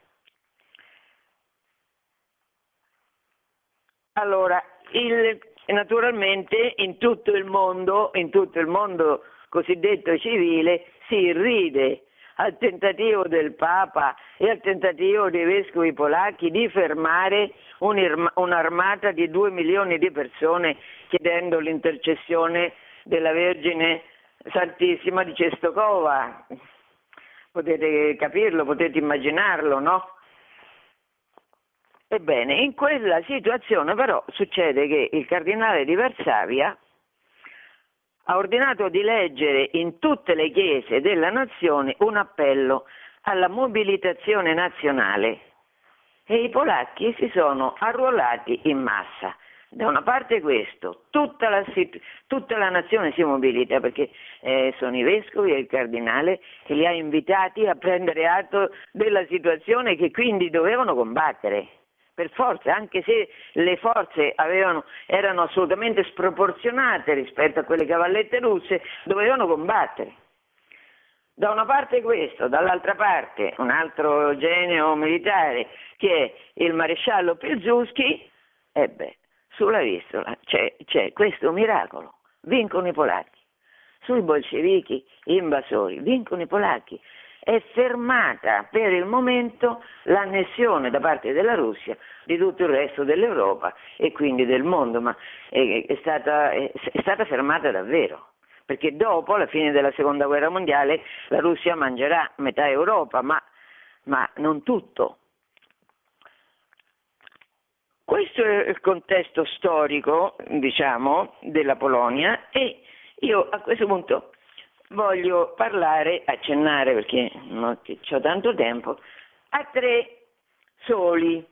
Allora, 4.19 4.61
il, 4.91 5.39
naturalmente 5.67 6.75
in 6.77 6.99
tutto 6.99 7.31
il 7.31 7.45
mondo, 7.45 8.11
in 8.15 8.31
tutto 8.31 8.59
il 8.59 8.67
mondo 8.67 9.23
cosiddetto 9.49 10.19
civile, 10.19 10.87
si 11.07 11.33
ride 11.33 12.03
al 12.37 12.59
tentativo 12.59 13.29
del 13.29 13.55
Papa 13.55 14.17
e 14.37 14.51
al 14.51 14.61
tentativo 14.61 15.31
dei 15.31 15.45
vescovi 15.45 15.93
polacchi 15.93 16.51
di 16.51 16.69
fermare 16.69 17.53
un'armata 17.79 19.13
di 19.13 19.31
due 19.31 19.51
milioni 19.51 19.99
di 19.99 20.11
persone 20.11 20.77
chiedendo 21.09 21.61
l'intercessione 21.61 22.73
della 23.05 23.33
Vergine 23.33 24.03
Santissima 24.53 25.23
di 25.23 25.35
Cestokova. 25.35 26.45
Potete 27.53 28.17
capirlo, 28.17 28.65
potete 28.65 28.99
immaginarlo, 28.99 29.79
no? 29.79 30.18
Ebbene, 32.11 32.55
in 32.55 32.73
quella 32.73 33.23
situazione 33.25 33.95
però 33.95 34.25
succede 34.29 34.89
che 34.89 35.11
il 35.13 35.27
cardinale 35.27 35.85
di 35.85 35.95
Varsavia 35.95 36.75
ha 38.25 38.37
ordinato 38.37 38.89
di 38.89 39.03
leggere 39.03 39.69
in 39.73 39.99
tutte 39.99 40.35
le 40.35 40.51
chiese 40.51 41.03
della 41.03 41.29
nazione 41.29 41.97
un 41.99 42.17
appello 42.17 42.87
alla 43.23 43.49
mobilitazione 43.49 44.55
nazionale 44.55 45.41
e 46.25 46.45
i 46.45 46.49
polacchi 46.49 47.15
si 47.19 47.31
sono 47.35 47.75
arruolati 47.79 48.61
in 48.65 48.79
massa. 48.79 49.37
Da 49.69 49.87
una 49.87 50.01
parte 50.01 50.41
questo, 50.41 51.05
tutta 51.11 51.51
la, 51.51 51.63
tutta 52.27 52.57
la 52.57 52.71
nazione 52.71 53.13
si 53.13 53.23
mobilita 53.23 53.81
perché 53.81 54.09
eh, 54.41 54.75
sono 54.79 54.97
i 54.97 55.03
vescovi 55.03 55.53
e 55.53 55.59
il 55.59 55.67
cardinale 55.67 56.41
che 56.65 56.73
li 56.73 56.87
ha 56.87 56.93
invitati 56.93 57.67
a 57.67 57.75
prendere 57.75 58.27
atto 58.27 58.71
della 58.93 59.27
situazione 59.27 59.95
che 59.95 60.11
quindi 60.11 60.49
dovevano 60.49 60.95
combattere 60.95 61.78
per 62.19 62.31
forza, 62.31 62.75
anche 62.75 63.01
se 63.05 63.29
le 63.53 63.77
forze 63.77 64.33
avevano, 64.35 64.85
erano 65.07 65.43
assolutamente 65.43 66.03
sproporzionate 66.03 67.15
rispetto 67.15 67.61
a 67.61 67.63
quelle 67.63 67.87
cavallette 67.87 68.41
russe, 68.41 68.83
dovevano 69.05 69.47
combattere. 69.47 70.15
Da 71.33 71.53
una 71.53 71.65
parte 71.65 72.03
questo, 72.03 72.49
dall'altra 72.49 72.97
parte 72.97 73.55
un 73.59 73.71
altro 73.71 74.37
genio 74.37 74.97
militare 74.97 75.69
che 75.97 76.25
è 76.55 76.63
il 76.65 76.75
maresciallo 76.75 77.37
Pilzewski, 77.37 78.29
e 78.73 78.89
beh, 78.89 79.17
sulla 79.51 79.79
vistola 79.79 80.37
c'è, 80.45 80.75
c'è 80.87 81.13
questo 81.13 81.53
miracolo, 81.53 82.15
vincono 82.41 82.89
i 82.89 82.93
polacchi. 82.93 83.39
Sui 84.01 84.23
bolscevichi 84.23 85.07
invasori, 85.27 86.01
vincono 86.01 86.43
i 86.43 86.49
polacchi 86.49 87.01
è 87.49 87.63
fermata 87.73 88.69
per 88.71 88.93
il 88.93 89.07
momento 89.07 89.83
l'annessione 90.03 90.91
da 90.91 91.01
parte 91.01 91.33
della 91.33 91.55
Russia 91.55 91.97
di 92.25 92.37
tutto 92.37 92.65
il 92.65 92.69
resto 92.69 93.05
dell'Europa 93.05 93.75
e 93.97 94.13
quindi 94.13 94.45
del 94.45 94.65
mondo, 94.65 95.01
ma 95.01 95.17
è, 95.49 95.87
è, 95.87 95.97
stata, 96.03 96.51
è, 96.51 96.71
è 96.71 97.01
stata 97.01 97.25
fermata 97.25 97.71
davvero 97.71 98.33
perché 98.67 98.95
dopo, 98.95 99.33
alla 99.33 99.47
fine 99.47 99.73
della 99.73 99.91
seconda 99.93 100.27
guerra 100.27 100.51
mondiale, 100.51 101.01
la 101.29 101.39
Russia 101.39 101.75
mangerà 101.75 102.31
metà 102.37 102.69
Europa, 102.69 103.23
ma, 103.23 103.43
ma 104.05 104.29
non 104.37 104.63
tutto. 104.63 105.17
questo 108.05 108.45
è 108.45 108.69
il 108.69 108.81
contesto 108.81 109.47
storico, 109.47 110.37
diciamo, 110.49 111.37
della 111.41 111.77
Polonia 111.77 112.51
e 112.51 112.83
io 113.21 113.49
a 113.49 113.61
questo 113.61 113.87
punto 113.87 114.33
voglio 114.91 115.55
parlare, 115.57 116.23
accennare 116.25 116.95
perché 116.95 117.31
non 117.45 117.65
ho 117.65 118.21
tanto 118.21 118.55
tempo, 118.55 118.99
a 119.51 119.65
tre 119.73 120.27
soli. 120.85 121.45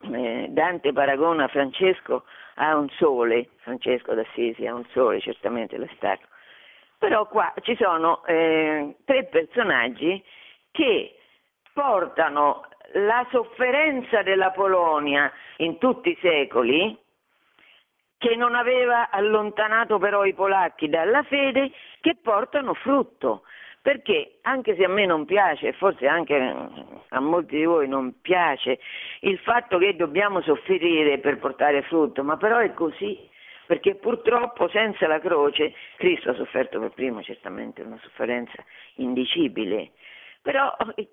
Eh, 0.00 0.46
Dante 0.50 0.92
paragona 0.92 1.48
Francesco 1.48 2.24
a 2.54 2.76
un 2.76 2.88
sole, 2.90 3.50
Francesco 3.58 4.14
d'Assisi 4.14 4.66
a 4.66 4.74
un 4.74 4.84
sole, 4.92 5.20
certamente 5.20 5.76
lo 5.76 5.84
è 5.84 5.90
stato. 5.96 6.26
Però 6.98 7.26
qua 7.26 7.52
ci 7.62 7.76
sono 7.76 8.24
eh, 8.26 8.96
tre 9.04 9.24
personaggi 9.24 10.22
che 10.70 11.16
portano 11.72 12.66
la 12.94 13.26
sofferenza 13.30 14.22
della 14.22 14.50
Polonia 14.50 15.30
in 15.58 15.78
tutti 15.78 16.10
i 16.10 16.18
secoli, 16.20 16.96
che 18.18 18.34
non 18.34 18.54
aveva 18.54 19.10
allontanato 19.10 19.98
però 19.98 20.24
i 20.24 20.34
polacchi 20.34 20.88
dalla 20.88 21.22
fede, 21.22 21.70
che 22.00 22.16
portano 22.20 22.74
frutto. 22.74 23.42
Perché 23.80 24.38
anche 24.42 24.74
se 24.76 24.84
a 24.84 24.88
me 24.88 25.06
non 25.06 25.24
piace, 25.24 25.68
e 25.68 25.72
forse 25.72 26.06
anche 26.06 26.36
a 27.08 27.20
molti 27.20 27.56
di 27.56 27.64
voi 27.64 27.88
non 27.88 28.20
piace, 28.20 28.80
il 29.20 29.38
fatto 29.38 29.78
che 29.78 29.94
dobbiamo 29.96 30.42
soffrire 30.42 31.18
per 31.18 31.38
portare 31.38 31.82
frutto, 31.82 32.22
ma 32.24 32.36
però 32.36 32.58
è 32.58 32.74
così, 32.74 33.16
perché 33.66 33.94
purtroppo 33.94 34.68
senza 34.68 35.06
la 35.06 35.20
croce 35.20 35.72
Cristo 35.96 36.30
ha 36.30 36.34
sofferto 36.34 36.80
per 36.80 36.90
primo, 36.90 37.22
certamente 37.22 37.82
una 37.82 37.98
sofferenza 38.02 38.62
indicibile, 38.96 39.92
però 40.42 40.76
eh, 40.96 41.08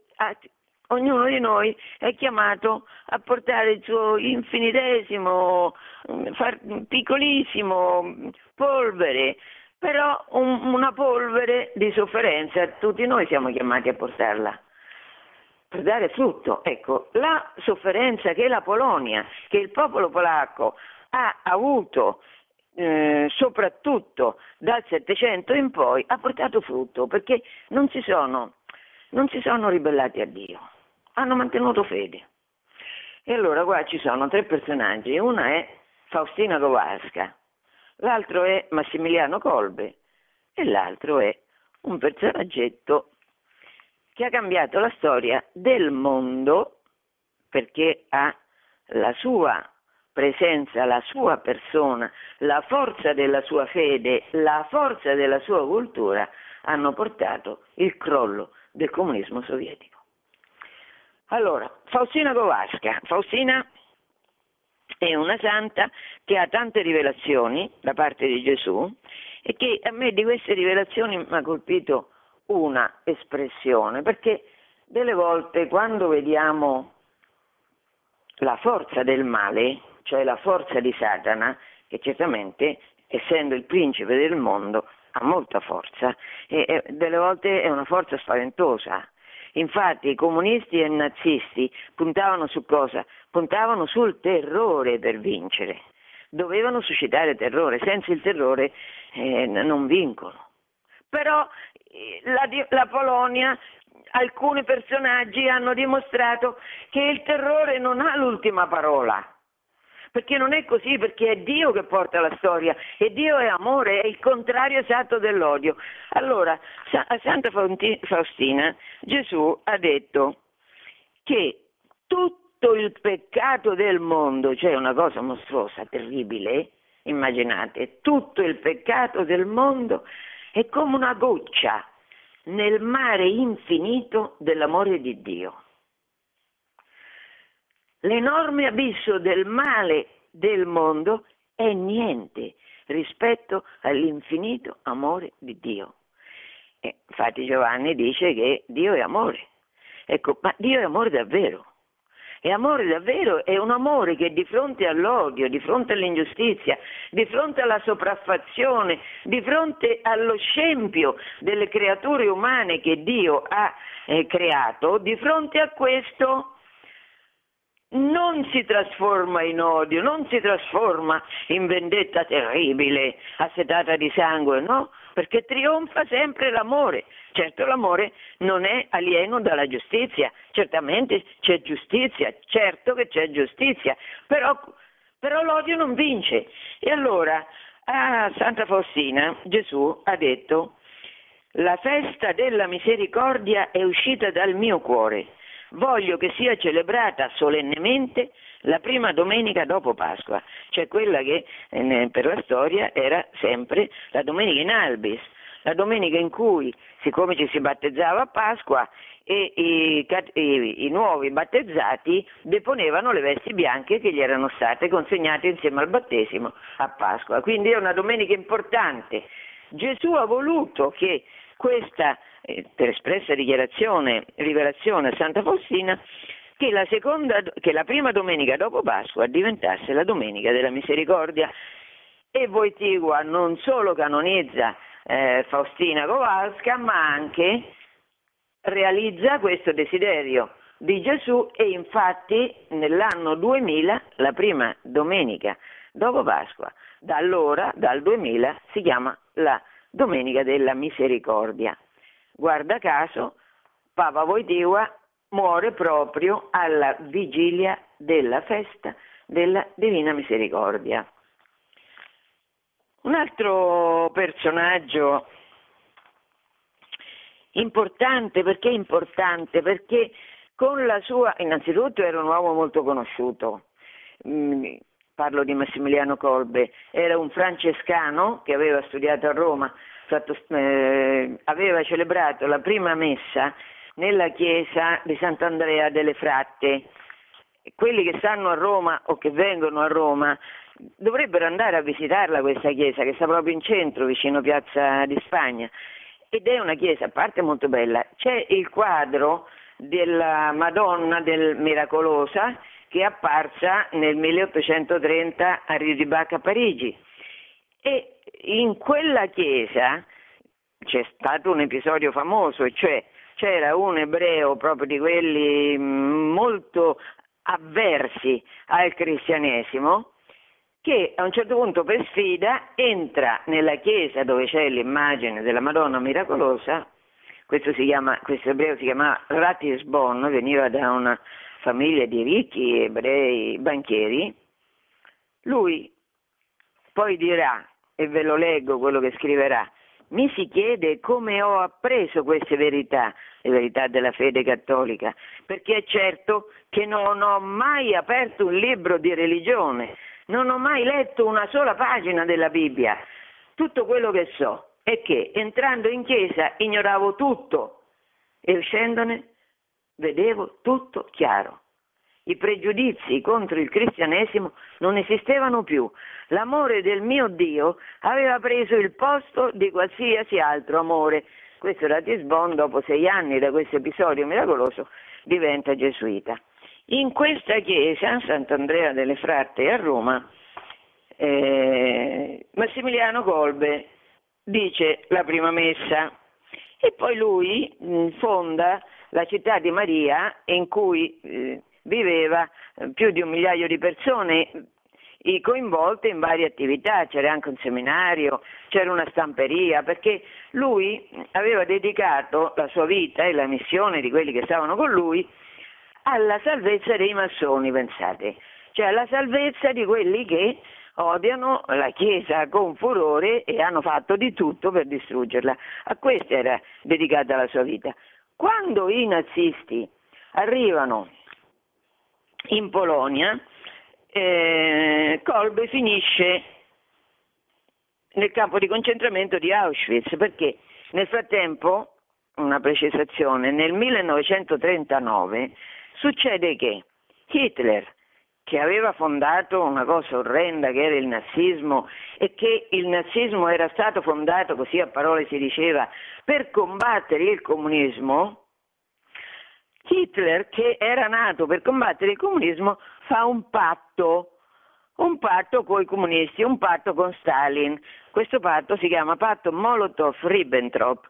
ognuno 0.87 1.25
di 1.25 1.39
noi 1.39 1.75
è 1.97 2.13
chiamato 2.15 2.85
a 3.07 3.19
portare 3.19 3.71
il 3.71 3.83
suo 3.83 4.17
infinitesimo, 4.17 5.75
mm, 6.11 6.81
piccolissimo 6.87 8.31
polvere, 8.55 9.37
però 9.77 10.23
un, 10.29 10.73
una 10.73 10.91
polvere 10.91 11.71
di 11.75 11.91
sofferenza, 11.91 12.67
tutti 12.79 13.05
noi 13.05 13.25
siamo 13.27 13.51
chiamati 13.51 13.89
a 13.89 13.93
portarla 13.93 14.59
per 15.67 15.81
dare 15.81 16.09
frutto. 16.09 16.63
Ecco, 16.63 17.09
la 17.13 17.51
sofferenza 17.57 18.33
che 18.33 18.47
la 18.47 18.61
Polonia, 18.61 19.25
che 19.47 19.57
il 19.57 19.71
popolo 19.71 20.09
polacco 20.09 20.75
ha 21.09 21.39
avuto 21.43 22.21
eh, 22.75 23.27
soprattutto 23.29 24.37
dal 24.57 24.83
Settecento 24.87 25.53
in 25.53 25.71
poi, 25.71 26.03
ha 26.07 26.17
portato 26.17 26.61
frutto 26.61 27.07
perché 27.07 27.41
non 27.69 27.89
si 27.89 28.01
sono, 28.01 28.53
non 29.09 29.27
si 29.29 29.39
sono 29.41 29.69
ribellati 29.69 30.21
a 30.21 30.25
Dio 30.25 30.59
hanno 31.15 31.35
mantenuto 31.35 31.83
fede. 31.83 32.29
E 33.23 33.33
allora 33.33 33.63
qua 33.63 33.83
ci 33.85 33.97
sono 33.99 34.27
tre 34.27 34.43
personaggi, 34.43 35.17
una 35.17 35.53
è 35.53 35.67
Faustina 36.09 36.59
Kowalska, 36.59 37.35
l'altro 37.97 38.43
è 38.43 38.67
Massimiliano 38.69 39.39
Kolbe 39.39 39.97
e 40.53 40.63
l'altro 40.63 41.19
è 41.19 41.37
un 41.81 41.97
personaggetto 41.97 43.11
che 44.13 44.25
ha 44.25 44.29
cambiato 44.29 44.79
la 44.79 44.91
storia 44.97 45.43
del 45.51 45.91
mondo 45.91 46.79
perché 47.49 48.05
ha 48.09 48.33
la 48.89 49.13
sua 49.13 49.69
presenza, 50.13 50.85
la 50.85 51.01
sua 51.07 51.37
persona, 51.37 52.09
la 52.39 52.61
forza 52.67 53.13
della 53.13 53.41
sua 53.41 53.65
fede, 53.65 54.23
la 54.31 54.65
forza 54.69 55.13
della 55.13 55.39
sua 55.39 55.65
cultura 55.65 56.29
hanno 56.61 56.93
portato 56.93 57.63
il 57.75 57.97
crollo 57.97 58.51
del 58.71 58.89
comunismo 58.89 59.41
sovietico. 59.41 59.94
Allora, 61.29 61.71
Faustina 61.85 62.33
Kowalska. 62.33 63.01
Faustina 63.03 63.65
è 64.97 65.15
una 65.15 65.37
santa 65.39 65.89
che 66.23 66.37
ha 66.37 66.47
tante 66.47 66.81
rivelazioni 66.81 67.71
da 67.81 67.93
parte 67.93 68.27
di 68.27 68.43
Gesù 68.43 68.91
e 69.41 69.53
che 69.53 69.79
a 69.81 69.91
me 69.91 70.11
di 70.11 70.23
queste 70.23 70.53
rivelazioni 70.53 71.17
mi 71.17 71.25
ha 71.29 71.41
colpito 71.41 72.09
una 72.47 72.99
espressione, 73.03 74.03
perché 74.03 74.43
delle 74.85 75.13
volte 75.13 75.67
quando 75.67 76.07
vediamo 76.07 76.93
la 78.37 78.57
forza 78.57 79.01
del 79.01 79.23
male, 79.23 79.81
cioè 80.03 80.23
la 80.23 80.35
forza 80.37 80.79
di 80.79 80.93
Satana, 80.97 81.57
che 81.87 81.99
certamente 81.99 82.79
essendo 83.07 83.55
il 83.55 83.63
principe 83.63 84.15
del 84.15 84.35
mondo 84.35 84.87
ha 85.11 85.23
molta 85.23 85.59
forza 85.59 86.15
e, 86.47 86.65
e 86.67 86.83
delle 86.89 87.17
volte 87.17 87.61
è 87.61 87.69
una 87.69 87.85
forza 87.85 88.17
spaventosa, 88.17 89.07
Infatti 89.57 90.09
i 90.09 90.15
comunisti 90.15 90.81
e 90.81 90.85
i 90.85 90.89
nazisti 90.89 91.71
puntavano 91.93 92.47
su 92.47 92.65
cosa? 92.65 93.05
Puntavano 93.29 93.85
sul 93.85 94.19
terrore 94.19 94.99
per 94.99 95.19
vincere. 95.19 95.81
Dovevano 96.29 96.81
suscitare 96.81 97.35
terrore, 97.35 97.79
senza 97.83 98.11
il 98.11 98.21
terrore 98.21 98.71
eh, 99.13 99.45
non 99.45 99.87
vincono. 99.87 100.49
Però 101.07 101.47
eh, 101.91 102.21
la, 102.23 102.47
la 102.69 102.85
Polonia 102.87 103.57
alcuni 104.11 104.63
personaggi 104.63 105.47
hanno 105.47 105.73
dimostrato 105.73 106.57
che 106.89 107.01
il 107.01 107.23
terrore 107.23 107.79
non 107.79 108.01
ha 108.01 108.15
l'ultima 108.17 108.67
parola 108.67 109.34
perché 110.15 110.37
non 110.37 110.53
è 110.53 110.63
così, 110.63 110.97
perché 110.97 111.31
è 111.31 111.35
Dio 111.39 111.73
che 111.73 111.83
porta 111.83 112.21
la 112.21 112.33
storia 112.37 112.73
e 112.97 113.11
Dio 113.11 113.37
è 113.37 113.47
amore, 113.47 113.99
è 113.99 114.07
il 114.07 114.17
contrario 114.19 114.79
esatto 114.79 115.19
dell'odio. 115.19 115.75
Allora, 116.11 116.57
a 117.07 117.19
Santa 117.21 117.51
Faustina 117.51 118.73
Gesù 119.01 119.59
ha 119.65 119.77
detto 119.77 120.37
che 121.21 121.65
tutto 122.07 122.75
il 122.75 122.93
peccato 123.01 123.75
del 123.75 123.99
mondo, 123.99 124.55
cioè 124.55 124.75
una 124.75 124.93
cosa 124.93 125.19
mostruosa, 125.19 125.85
terribile, 125.89 126.69
immaginate, 127.03 127.99
tutto 127.99 128.41
il 128.41 128.55
peccato 128.59 129.25
del 129.25 129.45
mondo 129.45 130.05
è 130.53 130.65
come 130.67 130.95
una 130.95 131.13
goccia 131.15 131.85
nel 132.45 132.79
mare 132.79 133.27
infinito 133.27 134.37
dell'amore 134.39 135.01
di 135.01 135.21
Dio 135.21 135.64
l'enorme 138.05 138.67
abisso 138.67 139.19
del 139.19 139.45
male 139.45 140.07
del 140.31 140.65
mondo 140.65 141.25
è 141.55 141.71
niente 141.73 142.55
rispetto 142.87 143.63
all'infinito 143.81 144.77
amore 144.83 145.33
di 145.39 145.57
Dio. 145.59 145.95
E 146.79 146.97
infatti 147.09 147.45
Giovanni 147.45 147.95
dice 147.95 148.33
che 148.33 148.63
Dio 148.67 148.93
è 148.93 148.99
amore. 148.99 149.47
Ecco, 150.05 150.37
ma 150.41 150.53
Dio 150.57 150.79
è 150.79 150.83
amore 150.83 151.09
davvero. 151.09 151.65
E 152.41 152.51
amore 152.51 152.85
davvero 152.85 153.43
è 153.43 153.57
un 153.57 153.71
amore 153.71 154.15
che 154.15 154.31
di 154.31 154.45
fronte 154.45 154.85
all'odio, 154.85 155.49
di 155.49 155.59
fronte 155.59 155.93
all'ingiustizia, 155.93 156.77
di 157.09 157.25
fronte 157.25 157.61
alla 157.61 157.81
sopraffazione, 157.83 158.99
di 159.23 159.41
fronte 159.41 159.99
allo 160.03 160.37
scempio 160.37 161.15
delle 161.39 161.67
creature 161.69 162.27
umane 162.27 162.81
che 162.81 163.01
Dio 163.01 163.41
ha 163.41 163.73
eh, 164.05 164.27
creato, 164.27 164.99
di 164.99 165.15
fronte 165.15 165.59
a 165.59 165.69
questo 165.69 166.54
non 167.95 168.47
si 168.51 168.63
trasforma 168.65 169.41
in 169.41 169.61
odio, 169.61 170.01
non 170.01 170.27
si 170.29 170.39
trasforma 170.41 171.21
in 171.47 171.65
vendetta 171.65 172.25
terribile, 172.25 173.17
assetata 173.37 173.95
di 173.95 174.11
sangue, 174.15 174.61
no? 174.61 174.91
Perché 175.13 175.45
trionfa 175.45 176.05
sempre 176.07 176.51
l'amore. 176.51 177.05
Certo 177.31 177.65
l'amore 177.65 178.11
non 178.39 178.65
è 178.65 178.87
alieno 178.89 179.39
dalla 179.39 179.67
giustizia, 179.67 180.31
certamente 180.51 181.23
c'è 181.39 181.61
giustizia, 181.61 182.33
certo 182.45 182.93
che 182.93 183.07
c'è 183.07 183.29
giustizia, 183.31 183.95
però, 184.27 184.59
però 185.19 185.41
l'odio 185.41 185.77
non 185.77 185.93
vince. 185.93 186.47
E 186.79 186.91
allora 186.91 187.45
a 187.85 188.31
Santa 188.37 188.65
Faustina 188.65 189.35
Gesù 189.43 190.01
ha 190.03 190.15
detto 190.17 190.77
la 191.57 191.77
festa 191.77 192.33
della 192.33 192.67
misericordia 192.67 193.71
è 193.71 193.83
uscita 193.83 194.31
dal 194.31 194.55
mio 194.55 194.79
cuore 194.79 195.27
voglio 195.75 196.17
che 196.17 196.31
sia 196.35 196.55
celebrata 196.57 197.29
solennemente 197.35 198.31
la 198.61 198.79
prima 198.79 199.11
domenica 199.11 199.65
dopo 199.65 199.93
Pasqua, 199.93 200.41
cioè 200.69 200.87
quella 200.87 201.21
che 201.21 201.45
eh, 201.69 202.09
per 202.11 202.25
la 202.25 202.41
storia 202.41 202.93
era 202.93 203.25
sempre 203.39 203.89
la 204.09 204.23
domenica 204.23 204.59
in 204.59 204.69
albis, 204.69 205.19
la 205.61 205.73
domenica 205.73 206.17
in 206.17 206.29
cui, 206.29 206.73
siccome 207.01 207.35
ci 207.35 207.47
si 207.51 207.59
battezzava 207.59 208.21
a 208.21 208.27
Pasqua, 208.27 208.87
e 209.27 209.53
i, 209.55 210.05
i, 210.33 210.85
i, 210.85 210.89
nuovi 210.89 211.31
battezzati 211.31 212.25
deponevano 212.41 213.11
le 213.11 213.21
vesti 213.21 213.55
bianche 213.55 213.99
che 213.99 214.13
gli 214.13 214.21
erano 214.21 214.49
state 214.49 214.87
consegnate 214.87 215.47
insieme 215.47 215.81
al 215.81 215.89
battesimo 215.89 216.53
a 216.77 216.89
Pasqua. 216.89 217.41
Quindi 217.41 217.71
è 217.71 217.77
una 217.77 217.93
domenica 217.93 218.33
importante. 218.33 219.23
Gesù 219.69 220.11
ha 220.13 220.25
voluto 220.25 220.91
che 220.91 221.23
questa 221.57 222.19
eh, 222.45 222.65
per 222.75 222.89
espressa 222.89 223.33
dichiarazione, 223.33 224.25
rivelazione 224.35 225.09
a 225.09 225.15
Santa 225.17 225.41
Faustina, 225.41 225.99
che 226.57 226.71
la, 226.71 226.85
seconda, 226.89 227.41
che 227.59 227.71
la 227.71 227.83
prima 227.83 228.11
domenica 228.11 228.55
dopo 228.55 228.81
Pasqua 228.81 229.27
diventasse 229.27 229.91
la 229.93 230.03
domenica 230.03 230.51
della 230.51 230.69
misericordia 230.69 231.51
e 232.31 232.47
Wojtyła 232.47 233.21
non 233.23 233.57
solo 233.57 233.93
canonizza 233.93 234.75
eh, 235.03 235.45
Faustina 235.49 236.05
Kowalska, 236.05 236.77
ma 236.77 237.13
anche 237.13 237.73
realizza 238.61 239.39
questo 239.39 239.73
desiderio 239.73 240.55
di 240.77 241.01
Gesù 241.01 241.49
e 241.55 241.69
infatti 241.69 242.53
nell'anno 242.69 243.35
2000, 243.35 244.01
la 244.15 244.31
prima 244.33 244.75
domenica 244.81 245.57
dopo 245.91 246.23
Pasqua, 246.23 246.71
da 246.99 247.17
allora, 247.17 247.71
dal 247.75 248.01
2000, 248.01 248.61
si 248.71 248.81
chiama 248.81 249.17
la 249.33 249.61
Domenica 249.89 250.43
della 250.43 250.73
Misericordia. 250.73 251.77
Guarda 252.37 252.79
caso, 252.79 253.35
Papa 253.93 254.23
Wojtyła 254.23 254.91
muore 255.29 255.71
proprio 255.71 256.49
alla 256.51 256.95
vigilia 256.99 257.77
della 257.97 258.41
festa 258.41 258.93
della 259.25 259.65
Divina 259.75 260.11
Misericordia. 260.11 261.07
Un 263.03 263.15
altro 263.15 264.09
personaggio 264.11 265.27
importante, 267.51 268.43
perché 268.43 268.69
importante? 268.69 269.61
Perché 269.61 270.11
con 270.55 270.85
la 270.85 270.99
sua, 271.01 271.33
innanzitutto 271.37 272.03
era 272.03 272.19
un 272.19 272.27
uomo 272.27 272.53
molto 272.53 272.83
conosciuto, 272.83 273.67
mm, 274.27 274.75
parlo 275.13 275.43
di 275.43 275.53
Massimiliano 275.53 276.17
Colbe, 276.17 276.71
era 276.91 277.17
un 277.17 277.29
francescano 277.29 278.41
che 278.43 278.53
aveva 278.53 278.81
studiato 278.87 279.27
a 279.27 279.31
Roma, 279.33 279.73
fatto, 280.07 280.37
eh, 280.49 281.39
aveva 281.45 281.83
celebrato 281.83 282.45
la 282.47 282.59
prima 282.59 282.93
messa 282.95 283.53
nella 283.95 284.29
chiesa 284.29 284.99
di 285.03 285.15
Sant'Andrea 285.19 285.89
delle 285.89 286.13
Fratte. 286.13 286.83
Quelli 287.75 288.03
che 288.03 288.17
stanno 288.19 288.49
a 288.49 288.55
Roma 288.55 289.01
o 289.05 289.17
che 289.17 289.31
vengono 289.31 289.81
a 289.81 289.87
Roma 289.87 290.37
dovrebbero 290.97 291.45
andare 291.45 291.77
a 291.77 291.81
visitarla 291.81 292.41
questa 292.41 292.71
chiesa 292.71 293.03
che 293.03 293.13
sta 293.15 293.25
proprio 293.25 293.53
in 293.53 293.61
centro, 293.61 294.05
vicino 294.05 294.41
Piazza 294.41 295.05
di 295.05 295.17
Spagna. 295.25 295.69
Ed 296.29 296.47
è 296.47 296.59
una 296.59 296.75
chiesa, 296.75 297.05
a 297.05 297.09
parte 297.09 297.41
molto 297.41 297.69
bella, 297.69 298.05
c'è 298.17 298.45
il 298.49 298.69
quadro 298.69 299.47
della 299.77 300.51
Madonna 300.51 301.21
del 301.21 301.55
Miracolosa 301.57 302.59
che 302.87 302.99
è 302.99 303.03
apparsa 303.03 303.87
nel 303.91 304.15
1830 304.15 305.63
a 305.65 305.75
Ridibac 305.75 306.33
a 306.33 306.39
Parigi. 306.39 306.95
E 307.81 308.14
in 308.45 308.77
quella 308.77 309.27
chiesa 309.27 310.03
c'è 310.83 311.05
stato 311.13 311.51
un 311.51 311.61
episodio 311.61 312.11
famoso, 312.11 312.69
cioè 312.71 313.03
c'era 313.35 313.75
un 313.75 313.97
ebreo 313.97 314.55
proprio 314.55 314.87
di 314.87 314.99
quelli 314.99 315.77
mm, 315.77 316.31
molto 316.31 316.99
avversi 317.43 318.41
al 318.67 318.93
cristianesimo 318.93 320.11
che 320.81 321.13
a 321.15 321.23
un 321.23 321.31
certo 321.31 321.55
punto 321.55 321.83
per 321.83 322.05
sfida 322.11 322.69
entra 322.75 323.41
nella 323.45 323.75
chiesa 323.77 324.23
dove 324.23 324.45
c'è 324.45 324.69
l'immagine 324.69 325.41
della 325.41 325.59
Madonna 325.59 325.99
miracolosa, 325.99 326.87
questo, 327.47 327.71
chiama, 327.71 328.19
questo 328.21 328.49
ebreo 328.49 328.75
si 328.77 328.83
chiamava 328.83 329.19
Ratisbon, 329.27 330.29
veniva 330.29 330.69
da 330.69 330.91
una 330.91 331.19
famiglia 331.61 332.05
di 332.05 332.21
ricchi 332.21 332.83
ebrei 332.83 333.57
banchieri, 333.57 334.35
lui 335.43 335.91
poi 336.93 337.17
dirà, 337.17 337.67
e 337.95 338.07
ve 338.07 338.23
lo 338.23 338.35
leggo 338.35 338.77
quello 338.77 338.99
che 338.99 339.13
scriverà, 339.17 339.69
mi 340.09 340.31
si 340.35 340.47
chiede 340.47 340.99
come 340.99 341.41
ho 341.41 341.59
appreso 341.59 342.23
queste 342.23 342.55
verità, 342.57 343.13
le 343.41 343.49
verità 343.49 343.87
della 343.87 344.11
fede 344.11 344.43
cattolica, 344.43 345.15
perché 345.45 345.77
è 345.77 345.83
certo 345.83 346.51
che 346.69 346.85
non 346.85 347.21
ho 347.21 347.39
mai 347.39 347.95
aperto 347.95 348.45
un 348.45 348.55
libro 348.55 348.97
di 348.97 349.13
religione, 349.13 349.97
non 350.27 350.49
ho 350.49 350.57
mai 350.57 350.83
letto 350.83 351.25
una 351.25 351.47
sola 351.47 351.75
pagina 351.75 352.25
della 352.25 352.49
Bibbia. 352.49 352.97
Tutto 353.55 353.85
quello 353.85 354.11
che 354.11 354.29
so 354.37 354.73
è 354.83 355.01
che 355.01 355.31
entrando 355.33 355.89
in 355.89 356.03
chiesa 356.03 356.53
ignoravo 356.57 357.15
tutto 357.15 357.83
e 358.41 358.57
uscendone 358.57 359.29
vedevo 359.95 360.59
tutto 360.61 361.07
chiaro. 361.11 361.61
I 362.27 362.37
pregiudizi 362.37 363.21
contro 363.21 363.59
il 363.59 363.69
cristianesimo 363.69 364.53
non 364.79 364.97
esistevano 364.97 365.63
più. 365.63 365.89
L'amore 366.29 366.81
del 366.81 367.01
mio 367.01 367.27
Dio 367.27 367.77
aveva 367.99 368.39
preso 368.39 368.75
il 368.75 368.95
posto 368.95 369.51
di 369.53 369.69
qualsiasi 369.69 370.39
altro 370.39 370.79
amore. 370.79 371.25
Questo 371.59 371.85
Ratisbon, 371.85 372.55
dopo 372.55 372.81
sei 372.81 373.07
anni 373.07 373.37
da 373.37 373.51
questo 373.51 373.75
episodio 373.75 374.25
miracoloso, 374.25 374.89
diventa 375.23 375.75
gesuita. 375.75 376.39
In 376.85 377.11
questa 377.13 377.59
chiesa, 377.59 378.19
Sant'Andrea 378.25 378.93
delle 378.93 379.15
Fratte 379.17 379.71
a 379.71 379.75
Roma, 379.75 380.27
eh, 381.17 382.47
Massimiliano 382.53 383.23
Colbe 383.23 383.87
dice 384.43 385.05
la 385.09 385.23
prima 385.23 385.51
messa 385.51 386.11
e 386.79 386.91
poi 386.95 387.15
lui 387.15 387.71
mh, 387.79 388.17
fonda 388.17 388.81
la 389.09 389.25
città 389.25 389.59
di 389.59 389.69
Maria 389.71 390.35
in 390.45 390.67
cui 390.67 391.19
eh, 391.21 391.61
viveva 391.85 392.49
eh, 392.75 392.89
più 392.93 393.11
di 393.11 393.21
un 393.21 393.29
migliaio 393.29 393.67
di 393.67 393.77
persone 393.77 394.49
coinvolte 395.41 396.09
in 396.09 396.19
varie 396.19 396.45
attività, 396.45 397.07
c'era 397.07 397.31
anche 397.31 397.49
un 397.49 397.57
seminario, 397.57 398.41
c'era 398.69 398.91
una 398.91 399.07
stamperia, 399.09 399.81
perché 399.81 400.21
lui 400.51 401.03
aveva 401.31 401.65
dedicato 401.65 402.53
la 402.55 402.67
sua 402.67 402.85
vita 402.85 403.23
e 403.23 403.33
la 403.33 403.47
missione 403.47 404.01
di 404.01 404.11
quelli 404.11 404.31
che 404.31 404.43
stavano 404.43 404.75
con 404.75 404.91
lui 404.91 405.27
alla 406.03 406.39
salvezza 406.43 406.95
dei 406.95 407.13
massoni, 407.15 407.71
pensate, 407.71 408.35
cioè 408.73 408.85
alla 408.85 409.07
salvezza 409.07 409.71
di 409.71 409.83
quelli 409.83 410.25
che 410.25 410.59
odiano 410.97 411.63
la 411.67 411.89
Chiesa 411.89 412.47
con 412.47 412.75
furore 412.75 413.43
e 413.45 413.59
hanno 413.59 413.81
fatto 413.81 414.15
di 414.15 414.31
tutto 414.33 414.69
per 414.69 414.85
distruggerla. 414.85 415.57
A 415.85 415.95
questo 415.95 416.33
era 416.33 416.61
dedicata 416.83 417.35
la 417.35 417.47
sua 417.47 417.63
vita. 417.63 417.93
Quando 418.35 418.89
i 418.89 419.07
nazisti 419.07 419.89
arrivano 420.33 421.09
in 422.47 422.69
Polonia, 422.69 423.39
eh, 424.07 425.19
Kolbe 425.23 425.67
finisce 425.67 426.43
nel 428.13 428.31
campo 428.31 428.59
di 428.59 428.67
concentramento 428.67 429.37
di 429.39 429.51
Auschwitz 429.51 430.15
perché 430.17 430.57
nel 430.91 431.07
frattempo, 431.07 431.95
una 432.35 432.59
precisazione, 432.59 433.51
nel 433.51 433.73
1939 433.73 435.51
succede 435.95 436.55
che 436.55 436.83
Hitler, 437.27 437.93
che 438.43 438.59
aveva 438.59 438.93
fondato 438.93 439.63
una 439.63 439.85
cosa 439.85 440.17
orrenda 440.17 440.71
che 440.71 440.83
era 440.83 440.95
il 440.95 441.07
nazismo 441.07 441.87
e 442.17 442.33
che 442.35 442.67
il 442.71 442.87
nazismo 442.87 443.47
era 443.47 443.67
stato 443.69 444.01
fondato, 444.01 444.55
così 444.55 444.79
a 444.79 444.87
parole 444.87 445.25
si 445.27 445.37
diceva, 445.37 445.89
per 446.23 446.51
combattere 446.51 447.23
il 447.23 447.41
comunismo, 447.41 448.44
Hitler, 449.87 450.49
che 450.49 450.77
era 450.79 451.07
nato 451.07 451.45
per 451.45 451.61
combattere 451.61 452.11
il 452.11 452.17
comunismo, 452.17 452.79
fa 453.07 453.25
un 453.25 453.49
patto, 453.49 454.31
un 454.97 455.17
patto 455.19 455.63
con 455.63 455.81
i 455.81 455.85
comunisti, 455.85 456.43
un 456.43 456.57
patto 456.57 456.93
con 456.93 457.13
Stalin. 457.19 457.79
Questo 458.11 458.39
patto 458.39 458.77
si 458.77 458.87
chiama 458.87 459.15
patto 459.15 459.51
Molotov-Ribbentrop, 459.51 461.07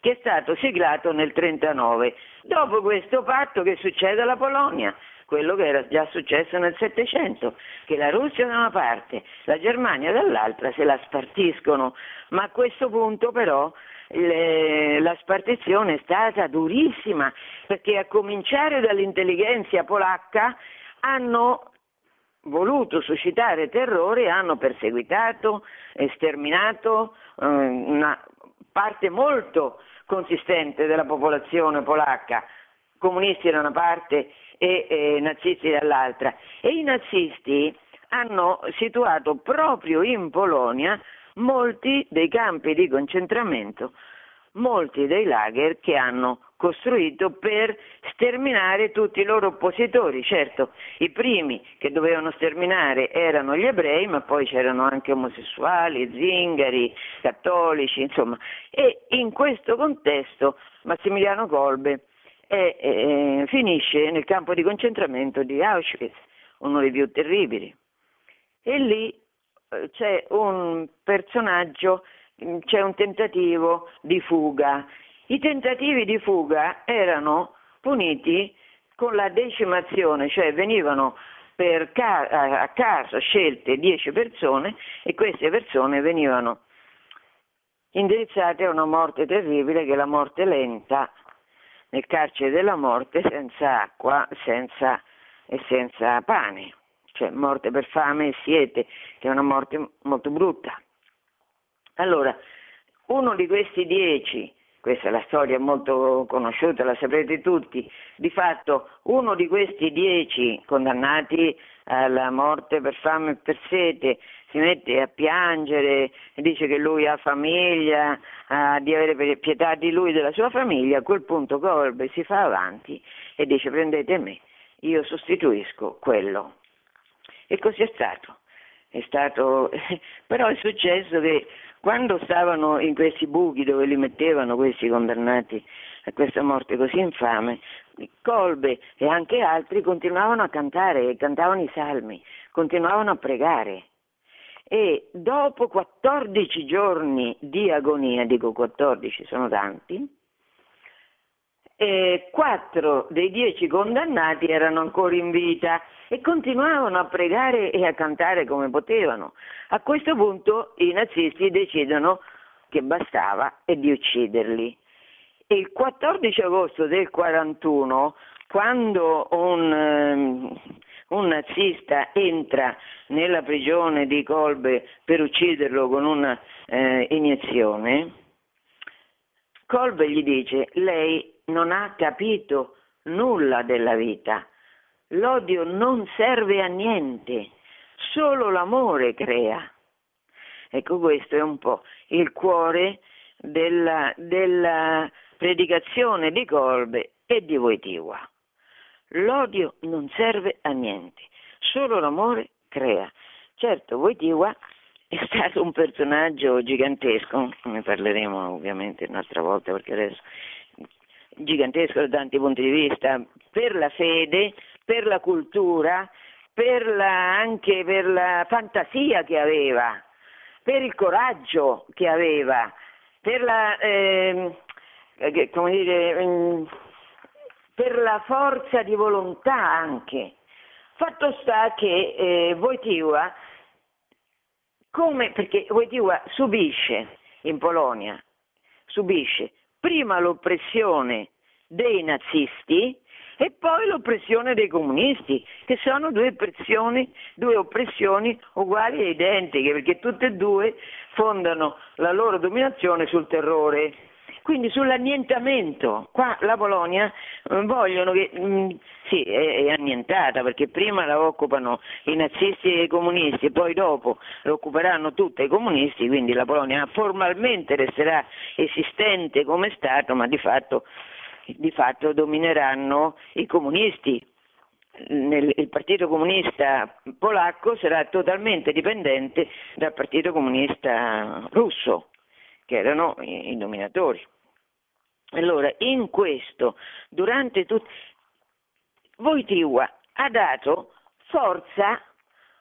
che 0.00 0.12
è 0.12 0.16
stato 0.20 0.54
siglato 0.56 1.12
nel 1.12 1.32
1939. 1.34 2.14
Dopo 2.42 2.82
questo 2.82 3.22
patto 3.22 3.62
che 3.62 3.76
succede 3.80 4.22
alla 4.22 4.36
Polonia? 4.36 4.94
Quello 5.24 5.56
che 5.56 5.66
era 5.66 5.86
già 5.88 6.06
successo 6.10 6.56
nel 6.56 6.74
Settecento, 6.78 7.54
che 7.84 7.98
la 7.98 8.08
Russia 8.08 8.46
da 8.46 8.56
una 8.56 8.70
parte, 8.70 9.22
la 9.44 9.58
Germania 9.58 10.10
dall'altra 10.10 10.72
se 10.72 10.84
la 10.84 10.98
spartiscono, 11.04 11.94
ma 12.30 12.44
a 12.44 12.48
questo 12.48 12.88
punto 12.88 13.30
però 13.30 13.70
le, 14.08 15.00
la 15.00 15.16
spartizione 15.20 15.94
è 15.94 16.00
stata 16.02 16.46
durissima, 16.46 17.32
perché 17.66 17.98
a 17.98 18.06
cominciare 18.06 18.80
dall'intelligenza 18.80 19.84
polacca 19.84 20.56
hanno 21.00 21.72
voluto 22.42 23.00
suscitare 23.00 23.68
terrore 23.68 24.30
hanno 24.30 24.56
perseguitato 24.56 25.64
e 25.92 26.10
sterminato 26.14 27.16
eh, 27.40 27.46
una 27.46 28.18
parte 28.72 29.10
molto 29.10 29.80
consistente 30.06 30.86
della 30.86 31.04
popolazione 31.04 31.82
polacca, 31.82 32.44
comunisti 32.96 33.50
da 33.50 33.60
una 33.60 33.72
parte 33.72 34.32
e 34.56 34.86
eh, 34.88 35.18
nazisti 35.20 35.70
dall'altra. 35.70 36.34
E 36.60 36.70
i 36.70 36.82
nazisti 36.82 37.76
hanno 38.10 38.60
situato 38.78 39.36
proprio 39.36 40.02
in 40.02 40.30
Polonia 40.30 40.98
molti 41.38 42.06
dei 42.10 42.28
campi 42.28 42.74
di 42.74 42.88
concentramento, 42.88 43.92
molti 44.52 45.06
dei 45.06 45.24
lager 45.24 45.78
che 45.80 45.96
hanno 45.96 46.40
costruito 46.56 47.30
per 47.30 47.76
sterminare 48.12 48.90
tutti 48.90 49.20
i 49.20 49.24
loro 49.24 49.48
oppositori. 49.48 50.22
Certo, 50.24 50.72
i 50.98 51.10
primi 51.10 51.64
che 51.78 51.92
dovevano 51.92 52.32
sterminare 52.32 53.10
erano 53.12 53.56
gli 53.56 53.64
ebrei, 53.64 54.06
ma 54.06 54.20
poi 54.20 54.44
c'erano 54.46 54.82
anche 54.82 55.12
omosessuali, 55.12 56.10
zingari, 56.12 56.92
cattolici, 57.22 58.02
insomma. 58.02 58.36
E 58.70 59.04
in 59.10 59.32
questo 59.32 59.76
contesto 59.76 60.58
Massimiliano 60.82 61.46
Kolbe 61.46 62.06
è, 62.46 62.76
è, 62.78 63.44
finisce 63.46 64.10
nel 64.10 64.24
campo 64.24 64.54
di 64.54 64.62
concentramento 64.62 65.44
di 65.44 65.62
Auschwitz, 65.62 66.16
uno 66.58 66.80
dei 66.80 66.90
più 66.90 67.10
terribili. 67.12 67.72
E 68.62 68.78
lì 68.78 69.14
c'è 69.92 70.26
un 70.30 70.88
personaggio, 71.02 72.04
c'è 72.64 72.80
un 72.80 72.94
tentativo 72.94 73.90
di 74.00 74.20
fuga. 74.20 74.86
I 75.26 75.38
tentativi 75.38 76.04
di 76.04 76.18
fuga 76.18 76.82
erano 76.84 77.54
puniti 77.80 78.54
con 78.94 79.14
la 79.14 79.28
decimazione, 79.28 80.28
cioè 80.28 80.52
venivano 80.54 81.16
ca- 81.92 82.28
a 82.60 82.68
caso 82.68 83.18
scelte 83.18 83.76
10 83.78 84.12
persone 84.12 84.76
e 85.02 85.14
queste 85.14 85.50
persone 85.50 86.00
venivano 86.00 86.60
indirizzate 87.92 88.64
a 88.64 88.70
una 88.70 88.84
morte 88.84 89.26
terribile 89.26 89.84
che 89.84 89.92
è 89.92 89.96
la 89.96 90.06
morte 90.06 90.44
lenta 90.44 91.10
nel 91.90 92.06
carcere 92.06 92.50
della 92.50 92.76
morte 92.76 93.22
senza 93.28 93.82
acqua 93.82 94.28
senza, 94.44 95.02
e 95.46 95.60
senza 95.68 96.20
pane, 96.22 96.74
cioè 97.18 97.30
morte 97.30 97.70
per 97.70 97.84
fame 97.86 98.28
e 98.28 98.34
siete, 98.44 98.86
che 99.18 99.28
è 99.28 99.30
una 99.30 99.42
morte 99.42 99.90
molto 100.02 100.30
brutta. 100.30 100.80
Allora, 101.96 102.34
uno 103.06 103.34
di 103.34 103.46
questi 103.48 103.86
dieci, 103.86 104.52
questa 104.80 105.08
è 105.08 105.10
la 105.10 105.24
storia 105.26 105.58
molto 105.58 106.26
conosciuta, 106.28 106.84
la 106.84 106.96
saprete 107.00 107.40
tutti, 107.40 107.90
di 108.16 108.30
fatto 108.30 108.88
uno 109.02 109.34
di 109.34 109.48
questi 109.48 109.90
dieci 109.90 110.62
condannati 110.64 111.58
alla 111.84 112.30
morte 112.30 112.80
per 112.80 112.94
fame 112.94 113.32
e 113.32 113.36
per 113.36 113.58
sete 113.68 114.18
si 114.50 114.58
mette 114.58 115.00
a 115.00 115.08
piangere, 115.08 116.12
dice 116.36 116.66
che 116.68 116.78
lui 116.78 117.06
ha 117.06 117.16
famiglia, 117.16 118.18
ha 118.46 118.78
di 118.78 118.94
avere 118.94 119.36
pietà 119.38 119.74
di 119.74 119.90
lui 119.90 120.10
e 120.10 120.12
della 120.12 120.32
sua 120.32 120.50
famiglia, 120.50 120.98
a 120.98 121.02
quel 121.02 121.22
punto 121.22 121.58
Colbe 121.58 122.08
si 122.12 122.22
fa 122.22 122.44
avanti 122.44 123.02
e 123.34 123.44
dice 123.44 123.70
prendete 123.70 124.16
me, 124.18 124.38
io 124.80 125.02
sostituisco 125.02 125.98
quello. 126.00 126.57
E 127.48 127.58
così 127.58 127.82
è 127.82 127.90
stato. 127.94 128.38
È 128.88 129.02
stato, 129.06 129.70
però 130.26 130.46
è 130.46 130.54
successo 130.56 131.20
che 131.20 131.46
quando 131.80 132.20
stavano 132.24 132.78
in 132.78 132.94
questi 132.94 133.26
buchi 133.26 133.64
dove 133.64 133.86
li 133.86 133.96
mettevano 133.96 134.54
questi 134.56 134.88
condannati 134.88 135.62
a 136.04 136.12
questa 136.12 136.42
morte 136.42 136.76
così 136.76 136.98
infame, 136.98 137.58
Colbe 138.22 138.78
e 138.96 139.06
anche 139.08 139.40
altri 139.40 139.82
continuavano 139.82 140.42
a 140.42 140.48
cantare, 140.48 141.16
cantavano 141.16 141.62
i 141.62 141.70
salmi, 141.74 142.22
continuavano 142.52 143.12
a 143.12 143.16
pregare. 143.16 143.84
E 144.64 145.08
dopo 145.12 145.66
14 145.66 146.66
giorni 146.66 147.36
di 147.40 147.70
agonia, 147.70 148.24
dico 148.26 148.52
14, 148.52 149.24
sono 149.24 149.48
tanti, 149.48 150.17
e 151.80 152.28
quattro 152.32 153.06
dei 153.10 153.30
dieci 153.30 153.68
condannati 153.68 154.46
erano 154.46 154.80
ancora 154.80 155.14
in 155.14 155.30
vita 155.30 155.80
e 156.08 156.20
continuavano 156.20 156.98
a 156.98 157.04
pregare 157.04 157.70
e 157.70 157.86
a 157.86 157.94
cantare 157.94 158.44
come 158.46 158.68
potevano. 158.68 159.34
A 159.68 159.78
questo 159.78 160.16
punto 160.16 160.74
i 160.78 160.92
nazisti 160.92 161.50
decidono 161.50 162.18
che 162.68 162.82
bastava 162.82 163.60
e 163.64 163.78
di 163.78 163.92
ucciderli. 163.92 164.76
Il 165.46 165.70
14 165.70 166.40
agosto 166.40 166.88
del 166.88 167.10
41, 167.10 168.16
quando 168.48 169.28
un, 169.30 169.72
um, 169.72 170.60
un 171.10 171.26
nazista 171.28 172.08
entra 172.12 172.76
nella 173.08 173.42
prigione 173.42 174.08
di 174.08 174.24
Kolbe 174.24 174.84
per 175.04 175.20
ucciderlo 175.20 175.88
con 175.88 176.04
una 176.04 176.36
eh, 176.66 177.06
iniezione, 177.10 178.12
Kolbe 179.64 180.10
gli 180.10 180.24
dice 180.24 180.66
lei 180.72 181.36
non 181.48 181.72
ha 181.72 181.94
capito 181.96 182.76
nulla 183.04 183.62
della 183.62 183.94
vita. 183.94 184.46
L'odio 185.08 185.64
non 185.64 186.06
serve 186.16 186.62
a 186.62 186.66
niente, 186.66 187.50
solo 188.12 188.50
l'amore 188.50 189.14
crea. 189.14 189.70
Ecco, 190.70 190.98
questo 190.98 191.36
è 191.36 191.40
un 191.40 191.58
po' 191.58 191.82
il 192.08 192.32
cuore 192.32 193.00
della, 193.38 194.12
della 194.16 195.10
predicazione 195.36 196.30
di 196.30 196.44
Colbe 196.44 197.12
e 197.26 197.44
di 197.44 197.56
Wojtyła. 197.56 198.18
L'odio 199.12 199.76
non 199.80 200.10
serve 200.14 200.58
a 200.62 200.70
niente, 200.70 201.22
solo 201.60 201.98
l'amore 201.98 202.50
crea. 202.68 203.10
Certo, 203.54 203.96
Wojtyła 203.96 204.54
è 205.08 205.18
stato 205.24 205.62
un 205.62 205.72
personaggio 205.72 206.62
gigantesco, 206.62 207.50
ne 207.64 207.82
parleremo 207.82 208.50
ovviamente 208.50 209.06
un'altra 209.08 209.40
volta 209.40 209.72
perché 209.72 209.94
adesso 209.94 210.20
gigantesco 211.36 212.00
da 212.00 212.08
tanti 212.08 212.38
punti 212.38 212.62
di 212.62 212.70
vista, 212.70 213.20
per 213.50 213.74
la 213.74 213.88
fede, 213.90 214.54
per 214.84 215.06
la 215.06 215.20
cultura, 215.20 216.08
per 216.52 216.86
la, 216.86 217.38
anche 217.38 217.84
per 217.84 218.06
la 218.06 218.46
fantasia 218.48 219.22
che 219.22 219.38
aveva, 219.38 220.02
per 220.62 220.82
il 220.82 220.94
coraggio 220.94 221.86
che 221.94 222.08
aveva, 222.08 222.72
per 223.20 223.42
la, 223.42 223.78
eh, 223.78 224.56
come 225.52 225.70
dire, 225.70 226.24
mm, 226.24 226.64
per 227.74 227.98
la 227.98 228.22
forza 228.26 228.82
di 228.82 228.94
volontà 228.94 229.54
anche. 229.54 230.34
Fatto 230.94 231.36
sta 231.42 231.74
che 231.76 232.14
eh, 232.18 232.56
Wojtyła, 232.58 233.32
come, 234.90 235.30
perché 235.30 235.66
Wojtyła 235.68 236.22
subisce 236.30 237.18
in 237.42 237.58
Polonia, 237.58 238.20
subisce 238.86 239.52
prima 239.80 240.18
l'oppressione 240.18 241.28
dei 241.66 242.02
nazisti 242.02 242.96
e 243.40 243.52
poi 243.56 243.86
l'oppressione 243.86 244.54
dei 244.54 244.66
comunisti, 244.66 245.44
che 245.64 245.78
sono 245.84 246.10
due 246.10 246.34
due 247.34 247.54
oppressioni 247.54 248.38
uguali 248.54 249.00
e 249.00 249.10
identiche, 249.10 249.72
perché 249.72 250.00
tutte 250.00 250.26
e 250.26 250.32
due 250.32 250.74
fondano 251.14 251.76
la 251.96 252.10
loro 252.10 252.38
dominazione 252.38 253.06
sul 253.06 253.28
terrore. 253.28 253.94
Quindi 254.48 254.70
sull'annientamento, 254.70 256.08
qua 256.10 256.34
la 256.40 256.56
Polonia 256.56 257.12
eh, 257.50 257.62
vogliono 257.66 258.12
che, 258.12 258.30
mh, 258.32 258.46
mm, 258.46 258.70
sì, 259.10 259.20
è, 259.20 259.66
è, 259.66 259.70
annientata 259.72 260.42
perché 260.42 260.68
prima 260.68 261.04
la 261.04 261.20
occupano 261.20 261.80
i 262.04 262.16
nazisti 262.16 262.72
e 262.72 262.84
i 262.84 262.86
comunisti 262.86 263.50
poi 263.50 263.74
dopo 263.74 264.16
la 264.44 264.52
occuperanno 264.54 265.12
tutti 265.12 265.42
i 265.42 265.48
comunisti, 265.48 266.08
quindi 266.08 266.32
la 266.32 266.46
Polonia 266.46 266.88
formalmente 266.94 267.76
resterà 267.76 268.24
esistente 268.56 269.44
come 269.44 269.70
Stato, 269.76 270.14
ma 270.14 270.26
di 270.26 270.38
fatto, 270.38 270.84
di 271.44 271.70
fatto 271.70 272.14
domineranno 272.14 273.16
i 273.34 273.44
comunisti. 273.44 274.26
Nel, 275.08 275.52
il 275.56 275.68
Partito 275.68 276.08
Comunista 276.08 276.98
polacco 277.18 277.76
sarà 277.76 278.06
totalmente 278.06 278.72
dipendente 278.72 279.46
dal 279.74 279.92
Partito 279.92 280.32
Comunista 280.32 281.46
russo, 281.50 282.08
che 282.64 282.78
erano 282.78 283.14
i, 283.20 283.50
i 283.50 283.56
dominatori. 283.58 284.26
Allora, 285.30 285.72
in 285.78 286.08
questo, 286.10 286.76
durante 287.08 287.66
tutto, 287.66 287.88
Wojtyła 289.16 289.90
ha 290.14 290.30
dato 290.30 290.92
forza 291.26 292.00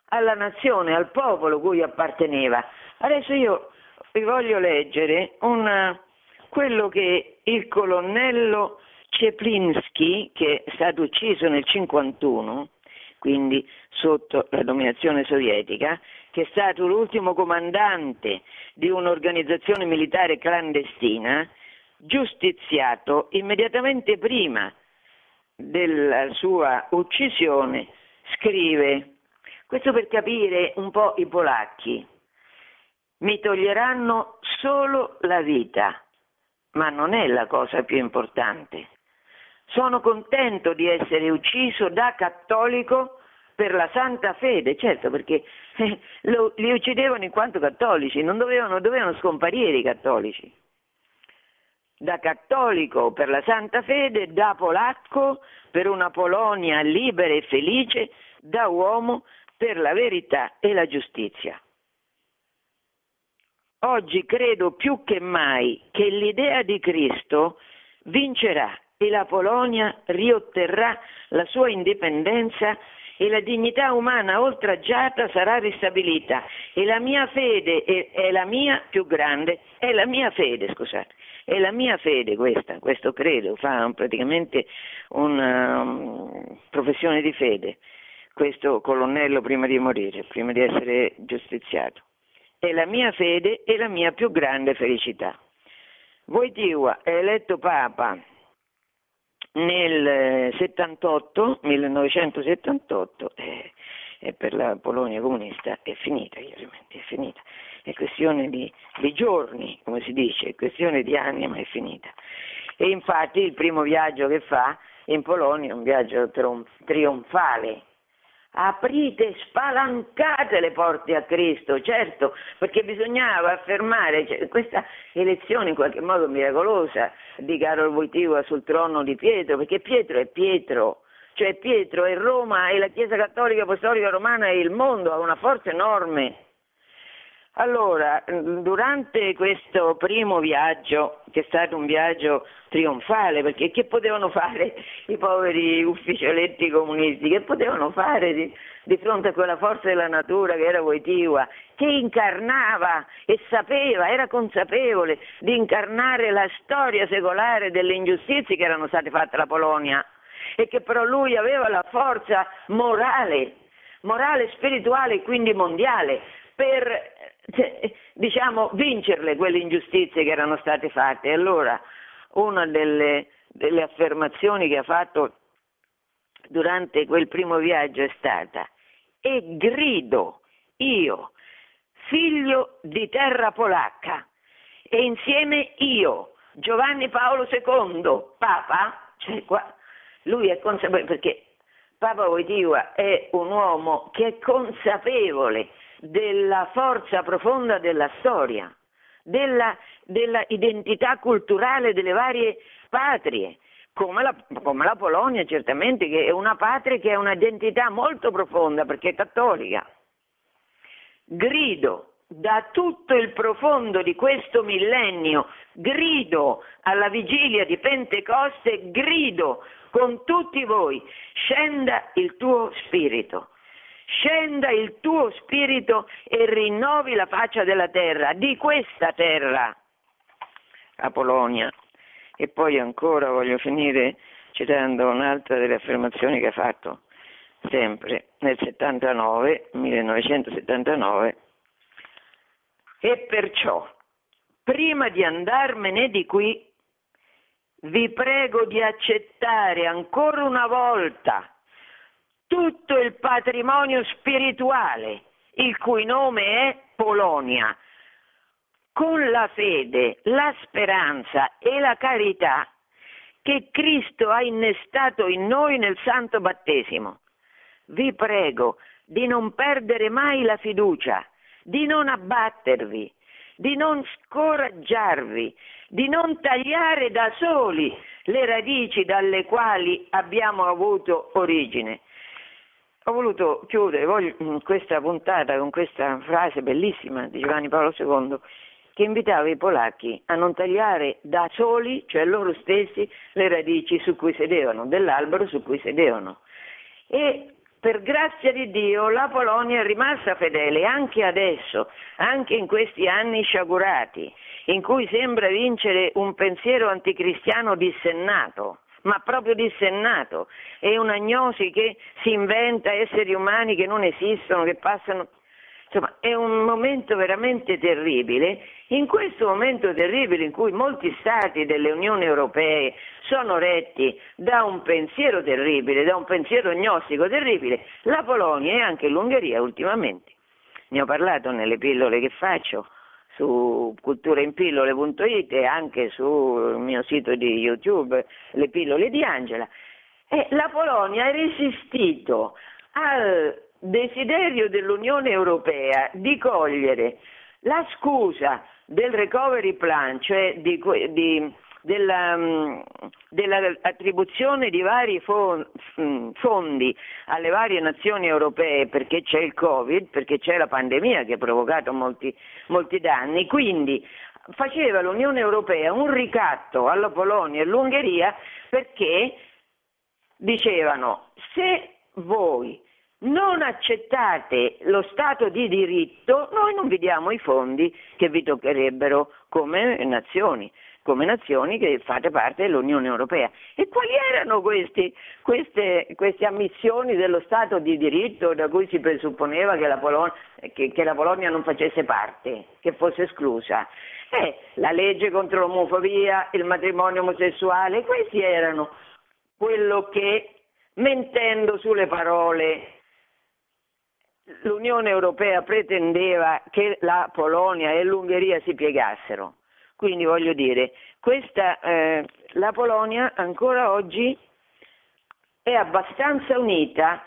alla 0.09 0.33
nazione, 0.33 0.95
al 0.95 1.11
popolo 1.11 1.59
cui 1.59 1.81
apparteneva. 1.81 2.65
Adesso 2.97 3.33
io 3.33 3.71
vi 4.11 4.23
voglio 4.23 4.59
leggere 4.59 5.37
una, 5.41 5.99
quello 6.49 6.89
che 6.89 7.39
il 7.43 7.67
colonnello 7.67 8.79
Ceplinski, 9.09 10.31
che 10.33 10.63
è 10.65 10.71
stato 10.73 11.03
ucciso 11.03 11.47
nel 11.47 11.63
1951, 11.65 12.69
quindi 13.19 13.67
sotto 13.89 14.47
la 14.51 14.63
dominazione 14.63 15.23
sovietica, 15.25 15.99
che 16.31 16.41
è 16.41 16.47
stato 16.51 16.85
l'ultimo 16.85 17.33
comandante 17.33 18.41
di 18.73 18.89
un'organizzazione 18.89 19.85
militare 19.85 20.37
clandestina, 20.37 21.49
giustiziato 21.97 23.27
immediatamente 23.31 24.17
prima 24.17 24.71
della 25.55 26.31
sua 26.33 26.87
uccisione, 26.91 27.87
scrive, 28.35 29.15
questo 29.65 29.91
per 29.91 30.07
capire 30.07 30.73
un 30.75 30.91
po' 30.91 31.15
i 31.17 31.25
polacchi, 31.25 32.05
mi 33.19 33.39
toglieranno 33.39 34.37
solo 34.59 35.17
la 35.21 35.41
vita, 35.41 35.99
ma 36.73 36.89
non 36.89 37.13
è 37.13 37.25
la 37.27 37.47
cosa 37.47 37.81
più 37.83 37.97
importante. 37.97 38.89
Sono 39.65 39.99
contento 39.99 40.73
di 40.73 40.87
essere 40.87 41.29
ucciso 41.29 41.89
da 41.89 42.13
cattolico 42.15 43.19
per 43.55 43.73
la 43.73 43.89
santa 43.91 44.33
fede, 44.33 44.77
certo 44.77 45.09
perché 45.09 45.43
eh, 45.77 45.99
lo, 46.21 46.53
li 46.57 46.71
uccidevano 46.71 47.23
in 47.23 47.31
quanto 47.31 47.59
cattolici, 47.59 48.21
non 48.21 48.37
dovevano, 48.37 48.79
dovevano 48.79 49.17
scomparire 49.17 49.77
i 49.77 49.83
cattolici 49.83 50.53
da 51.97 52.19
cattolico 52.19 53.11
per 53.11 53.29
la 53.29 53.41
santa 53.45 53.81
fede, 53.81 54.31
da 54.31 54.55
polacco 54.57 55.41
per 55.71 55.87
una 55.87 56.09
Polonia 56.11 56.81
libera 56.81 57.33
e 57.33 57.41
felice, 57.43 58.11
da 58.39 58.67
uomo 58.67 59.23
per 59.57 59.77
la 59.77 59.93
verità 59.93 60.57
e 60.59 60.73
la 60.73 60.85
giustizia. 60.85 61.59
Oggi 63.81 64.25
credo 64.25 64.71
più 64.71 65.03
che 65.03 65.19
mai 65.19 65.81
che 65.91 66.09
l'idea 66.09 66.63
di 66.63 66.79
Cristo 66.79 67.59
vincerà 68.05 68.75
e 68.97 69.09
la 69.09 69.25
Polonia 69.25 70.01
riotterrà 70.05 70.99
la 71.29 71.45
sua 71.45 71.69
indipendenza 71.69 72.77
e 73.17 73.29
la 73.29 73.39
dignità 73.39 73.93
umana 73.93 74.41
oltraggiata 74.41 75.29
sarà 75.29 75.57
ristabilita 75.57 76.43
e 76.73 76.85
la 76.85 76.99
mia 76.99 77.27
fede 77.27 77.83
è, 77.83 78.11
è 78.11 78.31
la 78.31 78.45
mia 78.45 78.83
più 78.89 79.05
grande, 79.05 79.59
è 79.79 79.91
la 79.91 80.05
mia 80.05 80.29
fede, 80.31 80.71
scusate, 80.73 81.13
È 81.49 81.57
la 81.59 81.71
mia 81.71 81.95
fede 81.95 82.35
questa, 82.35 82.77
questo 82.79 83.13
credo, 83.13 83.55
fa 83.55 83.89
praticamente 83.95 84.65
una 85.11 85.79
um, 85.79 86.59
professione 86.69 87.21
di 87.21 87.31
fede, 87.31 87.77
questo 88.33 88.81
colonnello 88.81 89.39
prima 89.39 89.65
di 89.65 89.79
morire, 89.79 90.25
prima 90.25 90.51
di 90.51 90.59
essere 90.59 91.13
giustiziato. 91.19 92.01
È 92.59 92.69
la 92.73 92.85
mia 92.85 93.13
fede 93.13 93.63
e 93.63 93.77
la 93.77 93.87
mia 93.87 94.11
più 94.11 94.29
grande 94.29 94.73
felicità. 94.73 95.39
Wojtyła 96.25 96.99
è 97.01 97.15
eletto 97.15 97.57
Papa 97.57 98.21
nel 99.53 100.53
78, 100.57 101.59
1978, 101.61 103.31
eh, 103.35 103.71
e 104.19 104.33
per 104.33 104.53
la 104.53 104.75
Polonia 104.75 105.21
comunista 105.21 105.79
è 105.81 105.93
finita, 105.93 106.41
chiaramente, 106.41 106.97
è 106.97 107.01
finita. 107.05 107.39
È 107.87 107.93
questione 107.93 108.49
di, 108.49 108.69
di 108.99 109.13
giorni, 109.13 109.79
come 109.85 110.01
si 110.01 110.11
dice, 110.11 110.49
è 110.49 110.55
questione 110.55 111.03
di 111.03 111.15
anni, 111.15 111.47
ma 111.47 111.55
è 111.55 111.63
finita. 111.63 112.09
E 112.75 112.89
infatti 112.89 113.39
il 113.39 113.53
primo 113.53 113.81
viaggio 113.83 114.27
che 114.27 114.41
fa 114.41 114.77
in 115.05 115.21
Polonia 115.21 115.69
è 115.69 115.73
un 115.73 115.83
viaggio 115.83 116.29
trionfale, 116.83 117.83
aprite, 118.51 119.35
spalancate 119.47 120.59
le 120.59 120.71
porte 120.71 121.15
a 121.15 121.21
Cristo, 121.21 121.79
certo, 121.79 122.35
perché 122.57 122.83
bisognava 122.83 123.53
affermare 123.53 124.27
cioè, 124.27 124.49
questa 124.49 124.83
elezione 125.13 125.69
in 125.69 125.75
qualche 125.75 126.01
modo 126.01 126.27
miracolosa 126.27 127.13
di 127.37 127.57
Carlo 127.57 127.87
Wojtyła 127.91 128.43
sul 128.43 128.65
trono 128.65 129.01
di 129.03 129.15
Pietro, 129.15 129.55
perché 129.55 129.79
Pietro 129.79 130.19
è 130.19 130.25
Pietro, 130.25 131.03
cioè 131.35 131.53
Pietro 131.53 132.03
è 132.03 132.17
Roma 132.17 132.67
e 132.67 132.79
la 132.79 132.89
Chiesa 132.89 133.15
Cattolica 133.15 133.63
Apostolica 133.63 134.09
Romana 134.09 134.49
e 134.49 134.59
il 134.59 134.71
mondo, 134.71 135.13
ha 135.13 135.19
una 135.19 135.35
forza 135.35 135.69
enorme. 135.69 136.46
Allora, 137.59 138.23
durante 138.27 139.33
questo 139.33 139.95
primo 139.95 140.37
viaggio, 140.39 141.21
che 141.31 141.39
è 141.39 141.45
stato 141.47 141.75
un 141.75 141.87
viaggio 141.87 142.45
trionfale, 142.69 143.41
perché 143.41 143.71
che 143.71 143.85
potevano 143.85 144.29
fare 144.29 144.75
i 145.07 145.17
poveri 145.17 145.83
ufficioletti 145.83 146.69
comunisti? 146.69 147.29
Che 147.29 147.41
potevano 147.41 147.89
fare 147.89 148.33
di, 148.35 148.53
di 148.83 148.97
fronte 148.97 149.29
a 149.29 149.33
quella 149.33 149.57
forza 149.57 149.87
della 149.87 150.07
natura 150.07 150.53
che 150.53 150.67
era 150.67 150.83
Wojtyła, 150.83 151.47
che 151.73 151.85
incarnava 151.85 153.03
e 153.25 153.39
sapeva, 153.49 154.07
era 154.07 154.27
consapevole 154.27 155.17
di 155.39 155.55
incarnare 155.55 156.29
la 156.29 156.47
storia 156.61 157.07
secolare 157.07 157.71
delle 157.71 157.95
ingiustizie 157.95 158.55
che 158.55 158.63
erano 158.63 158.85
state 158.85 159.09
fatte 159.09 159.35
alla 159.35 159.47
Polonia 159.47 160.05
e 160.55 160.67
che 160.67 160.81
però 160.81 161.03
lui 161.03 161.35
aveva 161.35 161.67
la 161.69 161.83
forza 161.89 162.45
morale, 162.67 163.55
morale, 164.01 164.51
spirituale 164.51 165.15
e 165.15 165.21
quindi 165.23 165.55
mondiale 165.55 166.21
per 166.57 167.13
cioè, 167.51 167.91
diciamo, 168.13 168.69
vincerle 168.73 169.35
quelle 169.35 169.59
ingiustizie 169.59 170.23
che 170.23 170.31
erano 170.31 170.57
state 170.57 170.89
fatte. 170.89 171.29
E 171.29 171.33
allora 171.33 171.79
una 172.33 172.65
delle, 172.65 173.27
delle 173.47 173.83
affermazioni 173.83 174.67
che 174.67 174.77
ha 174.77 174.83
fatto 174.83 175.37
durante 176.49 177.05
quel 177.05 177.27
primo 177.27 177.57
viaggio 177.57 178.03
è 178.03 178.11
stata 178.17 178.67
e 179.19 179.57
grido 179.57 180.41
io, 180.77 181.31
figlio 182.07 182.79
di 182.81 183.09
terra 183.09 183.51
polacca, 183.51 184.25
e 184.83 185.03
insieme 185.03 185.73
io, 185.77 186.35
Giovanni 186.53 187.09
Paolo 187.09 187.47
II, 187.49 188.01
Papa, 188.37 189.11
cioè 189.17 189.43
qua, 189.43 189.75
lui 190.23 190.49
è 190.49 190.59
consapevole 190.59 191.03
perché 191.05 191.43
Papa 191.97 192.27
Wojtyła 192.27 192.93
è 192.93 193.29
un 193.31 193.51
uomo 193.51 194.09
che 194.13 194.27
è 194.27 194.39
consapevole 194.39 195.69
della 195.99 196.69
forza 196.73 197.23
profonda 197.23 197.79
della 197.79 198.09
storia, 198.19 198.73
della, 199.23 199.75
della 200.03 200.43
identità 200.47 201.17
culturale 201.17 201.93
delle 201.93 202.11
varie 202.11 202.57
patrie, 202.89 203.57
come 203.93 204.21
la, 204.21 204.35
come 204.61 204.85
la, 204.85 204.95
Polonia 204.95 205.43
certamente, 205.45 206.07
che 206.07 206.25
è 206.25 206.31
una 206.31 206.55
patria 206.55 206.97
che 206.97 207.11
ha 207.11 207.19
un'identità 207.19 207.89
molto 207.89 208.31
profonda 208.31 208.85
perché 208.85 209.09
è 209.09 209.15
cattolica. 209.15 209.87
Grido 211.25 212.13
da 212.27 212.67
tutto 212.71 213.15
il 213.15 213.31
profondo 213.31 214.03
di 214.03 214.13
questo 214.13 214.61
millennio, 214.61 215.47
grido 215.73 216.63
alla 216.81 217.09
vigilia 217.09 217.65
di 217.65 217.77
Pentecoste, 217.77 218.91
grido 218.91 219.63
con 219.89 220.23
tutti 220.25 220.63
voi, 220.65 221.01
scenda 221.33 222.11
il 222.15 222.35
tuo 222.37 222.71
spirito 222.85 223.49
scenda 224.07 224.69
il 224.71 224.99
tuo 225.01 225.31
spirito 225.31 226.07
e 226.23 226.45
rinnovi 226.45 227.13
la 227.13 227.25
faccia 227.25 227.63
della 227.63 227.89
terra, 227.89 228.33
di 228.33 228.55
questa 228.55 229.11
terra, 229.11 229.75
la 230.95 231.11
Polonia. 231.11 231.69
E 232.35 232.47
poi 232.47 232.79
ancora 232.79 233.29
voglio 233.31 233.57
finire 233.57 234.15
citando 234.51 235.09
un'altra 235.09 235.57
delle 235.57 235.75
affermazioni 235.75 236.39
che 236.39 236.47
ha 236.47 236.51
fatto 236.51 237.01
sempre 237.69 238.29
nel 238.39 238.57
79, 238.57 239.69
1979, 239.73 241.37
e 242.99 243.17
perciò, 243.29 243.87
prima 244.63 245.09
di 245.09 245.23
andarmene 245.23 246.09
di 246.09 246.25
qui, 246.25 246.65
vi 247.81 248.09
prego 248.09 248.65
di 248.65 248.81
accettare 248.81 249.85
ancora 249.85 250.43
una 250.43 250.65
volta 250.65 251.56
tutto 252.47 252.97
il 252.97 253.13
patrimonio 253.13 254.03
spirituale, 254.05 255.23
il 255.55 255.77
cui 255.77 256.05
nome 256.05 256.69
è 256.69 256.77
Polonia, 256.95 257.75
con 258.93 259.29
la 259.29 259.47
fede, 259.53 260.19
la 260.23 260.53
speranza 260.63 261.57
e 261.59 261.79
la 261.79 261.95
carità 261.95 262.67
che 263.41 263.69
Cristo 263.71 264.29
ha 264.31 264.41
innestato 264.41 265.27
in 265.27 265.45
noi 265.45 265.77
nel 265.77 265.97
santo 266.03 266.39
battesimo. 266.41 267.19
Vi 267.85 268.13
prego 268.13 268.77
di 269.05 269.27
non 269.27 269.53
perdere 269.53 270.09
mai 270.09 270.41
la 270.41 270.57
fiducia, 270.57 271.25
di 271.63 271.85
non 271.85 272.07
abbattervi, 272.07 273.13
di 273.55 273.75
non 273.75 274.03
scoraggiarvi, 274.03 275.55
di 275.89 276.09
non 276.09 276.39
tagliare 276.41 277.11
da 277.11 277.31
soli 277.37 277.95
le 278.23 278.45
radici 278.45 279.05
dalle 279.05 279.45
quali 279.45 280.05
abbiamo 280.09 280.65
avuto 280.65 281.31
origine, 281.35 282.01
ho 283.09 283.13
voluto 283.13 283.63
chiudere 283.67 284.05
mm, 284.05 284.57
questa 284.63 284.99
puntata 284.99 285.57
con 285.57 285.69
questa 285.69 286.19
frase 286.25 286.61
bellissima 286.61 287.27
di 287.27 287.39
Giovanni 287.39 287.69
Paolo 287.69 287.93
II 287.97 288.37
che 288.93 289.03
invitava 289.03 289.47
i 289.47 289.55
polacchi 289.55 290.21
a 290.25 290.35
non 290.35 290.53
tagliare 290.53 291.19
da 291.21 291.47
soli, 291.53 292.03
cioè 292.07 292.25
loro 292.25 292.53
stessi, 292.61 293.09
le 293.33 293.47
radici 293.47 293.99
su 293.99 294.15
cui 294.15 294.33
sedevano, 294.33 294.87
dell'albero 294.87 295.47
su 295.47 295.61
cui 295.61 295.79
sedevano. 295.79 296.39
E 297.07 297.53
per 297.79 298.01
grazia 298.01 298.51
di 298.51 298.71
Dio 298.71 299.07
la 299.09 299.29
Polonia 299.31 299.81
è 299.81 299.85
rimasta 299.85 300.35
fedele 300.35 300.83
anche 300.83 301.23
adesso, 301.23 301.89
anche 302.17 302.55
in 302.55 302.65
questi 302.65 303.07
anni 303.07 303.43
sciagurati, 303.43 304.33
in 304.65 304.81
cui 304.81 305.07
sembra 305.11 305.47
vincere 305.47 306.11
un 306.15 306.33
pensiero 306.33 306.89
anticristiano 306.89 307.75
dissennato 307.75 308.79
ma 309.07 309.19
proprio 309.23 309.55
dissennato, 309.55 310.47
è 310.79 310.95
un'agnosi 310.97 311.71
che 311.71 311.95
si 312.21 312.31
inventa 312.31 312.91
esseri 312.91 313.33
umani 313.33 313.75
che 313.75 313.87
non 313.87 314.03
esistono, 314.03 314.63
che 314.63 314.75
passano. 314.75 315.27
Insomma, 315.85 316.17
è 316.19 316.33
un 316.33 316.65
momento 316.65 317.15
veramente 317.15 317.79
terribile. 317.79 318.59
In 318.87 319.07
questo 319.07 319.47
momento 319.47 319.93
terribile 319.93 320.43
in 320.43 320.51
cui 320.51 320.73
molti 320.73 321.15
stati 321.19 321.65
delle 321.65 321.91
Unioni 321.91 322.25
Europee 322.25 322.93
sono 323.21 323.57
retti 323.57 324.19
da 324.35 324.65
un 324.65 324.81
pensiero 324.81 325.41
terribile, 325.41 326.03
da 326.03 326.17
un 326.17 326.25
pensiero 326.25 326.73
gnostico 326.73 327.29
terribile, 327.29 327.85
la 328.03 328.23
Polonia 328.23 328.73
e 328.73 328.81
anche 328.81 329.07
l'Ungheria 329.07 329.61
ultimamente. 329.61 330.33
Ne 330.89 331.01
ho 331.01 331.05
parlato 331.05 331.51
nelle 331.51 331.77
pillole 331.77 332.19
che 332.19 332.29
faccio 332.29 332.87
su 333.37 333.95
culturainpillole.it 334.01 335.53
e 335.53 335.65
anche 335.65 336.09
sul 336.09 336.79
mio 336.79 337.03
sito 337.03 337.35
di 337.35 337.59
YouTube, 337.59 338.25
le 338.51 338.69
pillole 338.69 339.09
di 339.09 339.23
Angela. 339.23 339.67
E 340.27 340.47
la 340.49 340.69
Polonia 340.71 341.25
ha 341.25 341.31
resistito 341.31 342.55
al 342.93 343.55
desiderio 343.79 344.67
dell'Unione 344.69 345.29
Europea 345.29 346.09
di 346.13 346.37
cogliere 346.39 347.19
la 347.61 347.85
scusa 347.95 348.63
del 348.85 349.11
recovery 349.11 349.73
plan, 349.73 350.19
cioè 350.19 350.55
di, 350.57 350.81
di 351.11 351.53
della, 351.87 352.35
mm, 352.35 352.79
dell'attribuzione 353.29 354.69
di 354.69 354.81
vari 354.81 355.23
mm, 356.01 356.31
fondi 356.33 356.95
alle 357.27 357.49
varie 357.49 357.79
nazioni 357.79 358.27
europee 358.27 358.87
perché 358.87 359.21
c'è 359.21 359.39
il 359.39 359.53
Covid, 359.53 360.07
perché 360.09 360.37
c'è 360.37 360.57
la 360.57 360.67
pandemia 360.67 361.23
che 361.23 361.33
ha 361.33 361.37
provocato 361.37 361.93
molti, 361.93 362.35
molti 362.67 362.99
danni, 362.99 363.47
quindi 363.47 364.05
faceva 364.49 365.01
l'Unione 365.01 365.39
Europea 365.39 365.93
un 365.93 366.11
ricatto 366.11 366.89
alla 366.89 367.09
Polonia 367.09 367.61
e 367.61 367.63
all'Ungheria 367.63 368.35
perché 368.69 369.35
dicevano 370.35 371.29
se 371.53 371.95
voi 372.15 372.83
non 373.19 373.61
accettate 373.61 374.77
lo 374.81 375.03
Stato 375.11 375.49
di 375.49 375.69
diritto, 375.69 376.49
noi 376.51 376.75
non 376.75 376.87
vi 376.89 376.97
diamo 376.97 377.31
i 377.31 377.39
fondi 377.39 377.93
che 378.17 378.29
vi 378.29 378.43
toccherebbero 378.43 379.31
come 379.49 380.03
nazioni 380.03 380.69
come 381.07 381.23
nazioni 381.23 381.79
che 381.79 382.01
fate 382.03 382.29
parte 382.31 382.63
dell'Unione 382.63 383.07
Europea. 383.07 383.49
E 383.75 383.87
quali 383.87 384.11
erano 384.29 384.59
questi, 384.59 385.15
queste, 385.41 386.05
queste, 386.15 386.45
ammissioni 386.45 387.15
dello 387.15 387.39
Stato 387.45 387.79
di 387.79 387.97
diritto 387.97 388.53
da 388.53 388.67
cui 388.67 388.87
si 388.89 388.99
presupponeva 388.99 389.77
che 389.77 389.87
la, 389.87 389.99
Polonia, 389.99 390.33
che, 390.73 390.91
che 390.91 391.03
la 391.05 391.15
Polonia 391.15 391.49
non 391.49 391.63
facesse 391.63 392.03
parte, 392.03 392.65
che 392.81 392.91
fosse 392.91 393.23
esclusa? 393.23 393.87
Eh, 394.31 394.57
la 394.73 394.91
legge 394.91 395.31
contro 395.31 395.61
l'omofobia, 395.61 396.49
il 396.51 396.65
matrimonio 396.65 397.21
omosessuale, 397.21 398.03
questi 398.03 398.41
erano 398.41 398.89
quello 399.55 400.09
che, 400.09 400.55
mentendo 400.95 401.77
sulle 401.77 402.07
parole, 402.07 402.95
l'Unione 404.63 405.09
Europea 405.09 405.61
pretendeva 405.61 406.61
che 406.69 406.97
la 406.99 407.29
Polonia 407.31 407.93
e 407.93 408.03
l'Ungheria 408.03 408.59
si 408.65 408.75
piegassero. 408.75 409.53
Quindi 409.97 410.25
voglio 410.25 410.53
dire, 410.53 410.91
questa, 411.19 411.79
eh, 411.79 412.23
la 412.49 412.71
Polonia 412.71 413.33
ancora 413.35 413.91
oggi 413.91 414.37
è 415.63 415.73
abbastanza 415.73 416.59
unita 416.59 417.25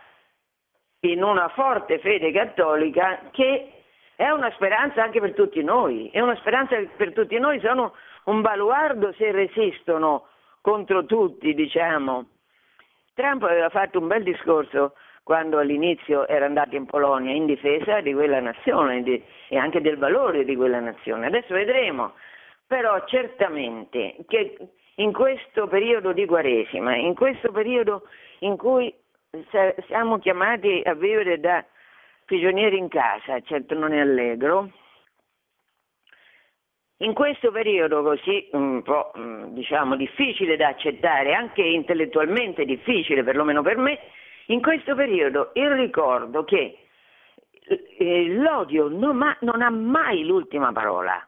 in 1.00 1.24
una 1.24 1.48
forte 1.48 1.98
fede 1.98 2.30
cattolica 2.30 3.22
che 3.32 3.72
è 4.14 4.30
una 4.30 4.52
speranza 4.52 5.02
anche 5.02 5.18
per 5.18 5.34
tutti 5.34 5.60
noi, 5.64 6.10
è 6.12 6.20
una 6.20 6.36
speranza 6.36 6.80
per 6.96 7.12
tutti 7.12 7.36
noi, 7.40 7.58
sono 7.58 7.92
un 8.26 8.40
baluardo 8.40 9.12
se 9.14 9.32
resistono 9.32 10.28
contro 10.60 11.04
tutti, 11.06 11.52
diciamo. 11.54 12.26
Trump 13.14 13.42
aveva 13.42 13.68
fatto 13.68 13.98
un 13.98 14.06
bel 14.06 14.22
discorso 14.22 14.94
quando 15.24 15.58
all'inizio 15.58 16.28
era 16.28 16.46
andato 16.46 16.76
in 16.76 16.86
Polonia 16.86 17.34
in 17.34 17.46
difesa 17.46 18.00
di 18.00 18.14
quella 18.14 18.38
nazione 18.38 19.02
e 19.48 19.58
anche 19.58 19.80
del 19.80 19.98
valore 19.98 20.44
di 20.44 20.54
quella 20.54 20.78
nazione. 20.78 21.26
Adesso 21.26 21.52
vedremo 21.52 22.12
però 22.70 23.04
certamente 23.06 24.14
che 24.28 24.56
in 24.94 25.12
questo 25.12 25.66
periodo 25.66 26.12
di 26.12 26.24
Quaresima, 26.24 26.94
in 26.94 27.16
questo 27.16 27.50
periodo 27.50 28.04
in 28.40 28.56
cui 28.56 28.94
siamo 29.88 30.20
chiamati 30.20 30.80
a 30.84 30.94
vivere 30.94 31.40
da 31.40 31.64
prigionieri 32.24 32.78
in 32.78 32.86
casa, 32.86 33.40
certo 33.40 33.74
non 33.74 33.92
è 33.92 33.98
allegro, 33.98 34.70
in 36.98 37.12
questo 37.12 37.50
periodo 37.50 38.04
così 38.04 38.48
un 38.52 38.82
po' 38.82 39.10
diciamo 39.48 39.96
difficile 39.96 40.56
da 40.56 40.68
accettare, 40.68 41.34
anche 41.34 41.62
intellettualmente 41.62 42.64
difficile 42.64 43.24
perlomeno 43.24 43.62
per 43.62 43.78
me, 43.78 43.98
in 44.46 44.62
questo 44.62 44.94
periodo 44.94 45.50
il 45.54 45.70
ricordo 45.70 46.44
che 46.44 46.86
eh, 47.98 48.26
l'odio 48.28 48.86
non 48.86 49.60
ha 49.60 49.70
mai 49.70 50.24
l'ultima 50.24 50.70
parola. 50.70 51.24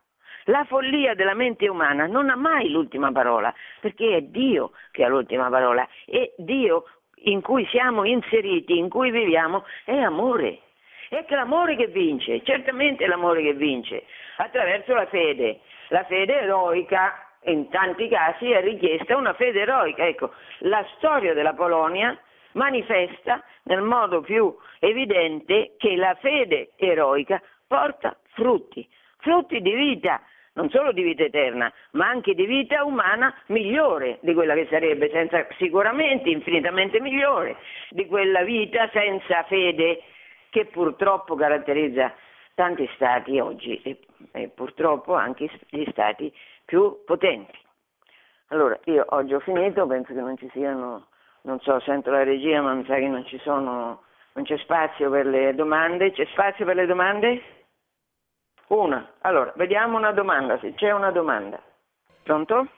La 0.46 0.64
follia 0.64 1.14
della 1.14 1.34
mente 1.34 1.68
umana 1.68 2.06
non 2.06 2.28
ha 2.28 2.36
mai 2.36 2.70
l'ultima 2.70 3.12
parola, 3.12 3.54
perché 3.80 4.16
è 4.16 4.20
Dio 4.22 4.72
che 4.90 5.04
ha 5.04 5.08
l'ultima 5.08 5.48
parola 5.48 5.86
e 6.04 6.34
Dio 6.36 6.84
in 7.24 7.40
cui 7.40 7.66
siamo 7.66 8.04
inseriti, 8.04 8.76
in 8.76 8.88
cui 8.88 9.10
viviamo, 9.10 9.64
è 9.84 9.96
amore. 9.96 10.60
È 11.08 11.24
l'amore 11.28 11.76
che 11.76 11.86
vince, 11.88 12.42
certamente 12.42 13.04
è 13.04 13.06
l'amore 13.06 13.42
che 13.42 13.52
vince, 13.52 14.04
attraverso 14.36 14.94
la 14.94 15.06
fede. 15.06 15.60
La 15.88 16.04
fede 16.04 16.40
eroica, 16.40 17.14
in 17.44 17.68
tanti 17.68 18.08
casi, 18.08 18.50
è 18.50 18.62
richiesta 18.62 19.16
una 19.16 19.34
fede 19.34 19.60
eroica. 19.60 20.06
Ecco, 20.06 20.32
la 20.60 20.84
storia 20.96 21.34
della 21.34 21.52
Polonia 21.52 22.18
manifesta 22.52 23.42
nel 23.64 23.82
modo 23.82 24.22
più 24.22 24.56
evidente 24.78 25.74
che 25.76 25.96
la 25.96 26.14
fede 26.14 26.72
eroica 26.76 27.40
porta 27.66 28.16
frutti, 28.32 28.88
frutti 29.18 29.60
di 29.60 29.74
vita 29.74 30.20
non 30.54 30.68
solo 30.70 30.92
di 30.92 31.02
vita 31.02 31.22
eterna, 31.22 31.72
ma 31.92 32.08
anche 32.08 32.34
di 32.34 32.44
vita 32.44 32.84
umana 32.84 33.34
migliore 33.46 34.18
di 34.20 34.34
quella 34.34 34.54
che 34.54 34.66
sarebbe, 34.68 35.10
senza, 35.10 35.46
sicuramente 35.56 36.28
infinitamente 36.28 37.00
migliore 37.00 37.56
di 37.90 38.06
quella 38.06 38.42
vita 38.42 38.88
senza 38.92 39.42
fede 39.44 40.02
che 40.50 40.66
purtroppo 40.66 41.34
caratterizza 41.34 42.14
tanti 42.54 42.88
stati 42.94 43.38
oggi 43.40 43.80
e, 43.82 43.98
e 44.32 44.48
purtroppo 44.48 45.14
anche 45.14 45.48
gli 45.70 45.86
stati 45.90 46.32
più 46.64 47.02
potenti. 47.06 47.58
Allora, 48.48 48.78
io 48.84 49.06
oggi 49.08 49.32
ho 49.32 49.40
finito, 49.40 49.86
penso 49.86 50.12
che 50.12 50.20
non 50.20 50.36
ci 50.36 50.48
siano, 50.52 51.06
non 51.42 51.58
so, 51.60 51.80
sento 51.80 52.10
la 52.10 52.22
regia, 52.22 52.60
ma 52.60 52.74
mi 52.74 52.84
sa 52.84 52.96
che 52.96 53.08
non 53.08 53.24
ci 53.24 53.38
sono, 53.38 54.02
non 54.34 54.44
c'è 54.44 54.58
spazio 54.58 55.10
per 55.10 55.24
le 55.24 55.54
domande. 55.54 56.12
C'è 56.12 56.26
spazio 56.26 56.66
per 56.66 56.76
le 56.76 56.84
domande? 56.84 57.42
Una. 58.72 59.06
Allora, 59.20 59.52
vediamo 59.56 59.98
una 59.98 60.12
domanda, 60.12 60.58
se 60.58 60.72
c'è 60.74 60.92
una 60.92 61.10
domanda. 61.10 61.60
Pronto? 62.22 62.68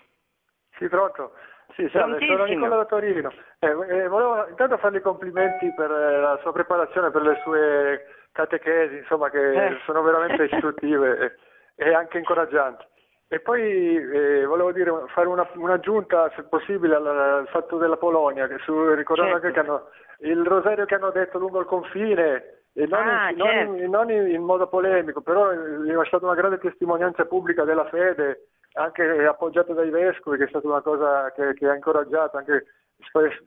Sì, 0.77 0.89
pronto. 0.89 1.33
Sì, 1.75 1.89
salve, 1.93 2.19
sono 2.27 2.45
Nicola 2.45 2.77
da 2.77 2.85
Torino. 2.85 3.33
Eh, 3.61 3.69
eh, 3.69 4.09
volevo 4.09 4.49
intanto 4.49 4.77
fargli 4.79 5.01
complimenti 5.01 5.73
per 5.73 5.91
eh, 5.93 6.21
la 6.21 6.39
sua 6.43 6.53
preparazione, 6.53 7.11
per 7.11 7.23
le 7.23 7.41
sue 7.45 8.07
catechesi, 8.33 8.97
insomma, 8.97 9.31
che 9.31 9.67
eh. 9.67 9.79
sono 9.85 10.03
veramente 10.03 10.45
istruttive 10.53 11.39
e, 11.77 11.85
e, 11.85 11.95
anche 11.95 12.19
incoraggianti. 12.19 12.85
E 13.29 13.39
poi 13.39 13.97
eh, 13.97 14.45
volevo 14.47 14.73
dire, 14.73 14.93
fare 15.09 15.29
una, 15.29 15.49
un'aggiunta, 15.55 16.31
se 16.35 16.43
possibile, 16.43 16.97
al, 16.97 17.07
al, 17.07 17.49
fatto 17.49 17.77
della 17.79 17.97
Polonia, 17.97 18.49
che 18.49 18.59
su, 18.59 18.93
ricordando 18.95 19.39
certo. 19.39 19.47
anche 19.47 19.61
che 19.61 19.67
hanno 19.67 19.89
il 20.19 20.45
rosario 20.45 20.87
che 20.87 20.95
hanno 20.97 21.11
detto 21.11 21.39
lungo 21.39 21.61
il 21.61 21.67
confine, 21.67 22.54
e 22.77 22.87
non, 22.89 23.07
ah, 23.07 23.31
in, 23.31 23.39
certo. 23.39 23.71
non, 23.71 23.79
in, 23.79 23.91
non 23.91 24.11
in, 24.11 24.43
modo 24.43 24.67
polemico, 24.67 25.21
però 25.21 25.49
è 25.49 26.07
stata 26.07 26.25
una 26.25 26.35
grande 26.35 26.59
testimonianza 26.59 27.25
pubblica 27.25 27.63
della 27.63 27.87
fede, 27.87 28.49
anche 28.73 29.03
appoggiata 29.27 29.73
dai 29.73 29.91
vescovi, 29.91 30.39
che 30.39 30.45
è 30.45 30.49
stata 30.49 30.67
una 30.67 30.81
cosa 30.81 31.31
che, 31.33 31.55
che 31.55 31.69
ha 31.69 31.75
incoraggiato, 31.75 32.37
anche 32.37 32.67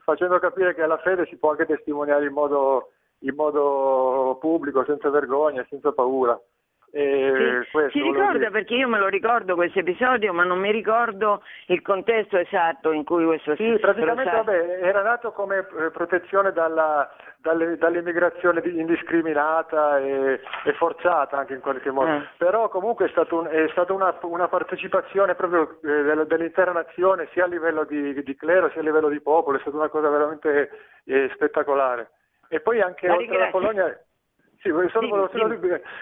facendo 0.03 0.39
capire 0.39 0.73
che 0.73 0.81
alla 0.81 0.97
fede 0.99 1.25
si 1.25 1.37
può 1.37 1.51
anche 1.51 1.65
testimoniare 1.65 2.25
in 2.25 2.31
modo, 2.31 2.91
in 3.19 3.35
modo 3.35 4.37
pubblico, 4.39 4.85
senza 4.85 5.09
vergogna, 5.09 5.65
senza 5.69 5.91
paura. 5.91 6.39
Eh, 6.89 7.67
si, 7.69 7.99
si 7.99 8.01
ricorda 8.01 8.49
perché 8.49 8.75
io 8.75 8.87
me 8.87 8.97
lo 8.97 9.09
ricordo 9.09 9.55
questo 9.55 9.79
episodio, 9.79 10.31
ma 10.31 10.45
non 10.45 10.57
mi 10.57 10.71
ricordo 10.71 11.43
il 11.67 11.81
contesto 11.81 12.37
esatto 12.37 12.93
in 12.93 13.03
cui 13.03 13.25
questo 13.25 13.57
Sì, 13.57 13.77
praticamente 13.79 14.31
vabbè, 14.31 14.79
era 14.81 15.01
nato 15.01 15.33
come 15.33 15.57
eh, 15.57 15.91
protezione 15.91 16.53
dalla, 16.53 17.11
dalle, 17.37 17.77
dall'immigrazione 17.77 18.61
indiscriminata 18.65 19.99
e, 19.99 20.39
e, 20.65 20.73
forzata 20.73 21.37
anche 21.37 21.53
in 21.53 21.61
qualche 21.61 21.91
modo. 21.91 22.11
Eh. 22.11 22.27
Però 22.37 22.69
comunque 22.69 23.07
è, 23.07 23.09
stato 23.09 23.39
un, 23.39 23.47
è 23.47 23.67
stata 23.71 23.93
una, 23.93 24.17
una, 24.21 24.47
partecipazione 24.47 25.35
proprio 25.35 25.79
eh, 25.83 26.25
dell'intera 26.25 26.71
nazione, 26.71 27.29
sia 27.31 27.45
a 27.45 27.47
livello 27.47 27.83
di, 27.85 28.21
di, 28.23 28.35
clero 28.35 28.69
sia 28.71 28.81
a 28.81 28.83
livello 28.83 29.09
di 29.09 29.21
popolo, 29.21 29.57
è 29.57 29.61
stata 29.61 29.77
una 29.77 29.89
cosa 29.89 30.09
veramente 30.09 30.69
eh, 31.05 31.29
spettacolare. 31.33 32.11
E 32.49 32.59
poi 32.59 32.81
anche 32.81 33.09
oltre 33.09 33.35
alla 33.35 33.49
Polonia 33.49 33.99
sì, 34.59 34.69
solo, 34.69 35.29
sì, 35.31 35.37
solo, 35.37 35.59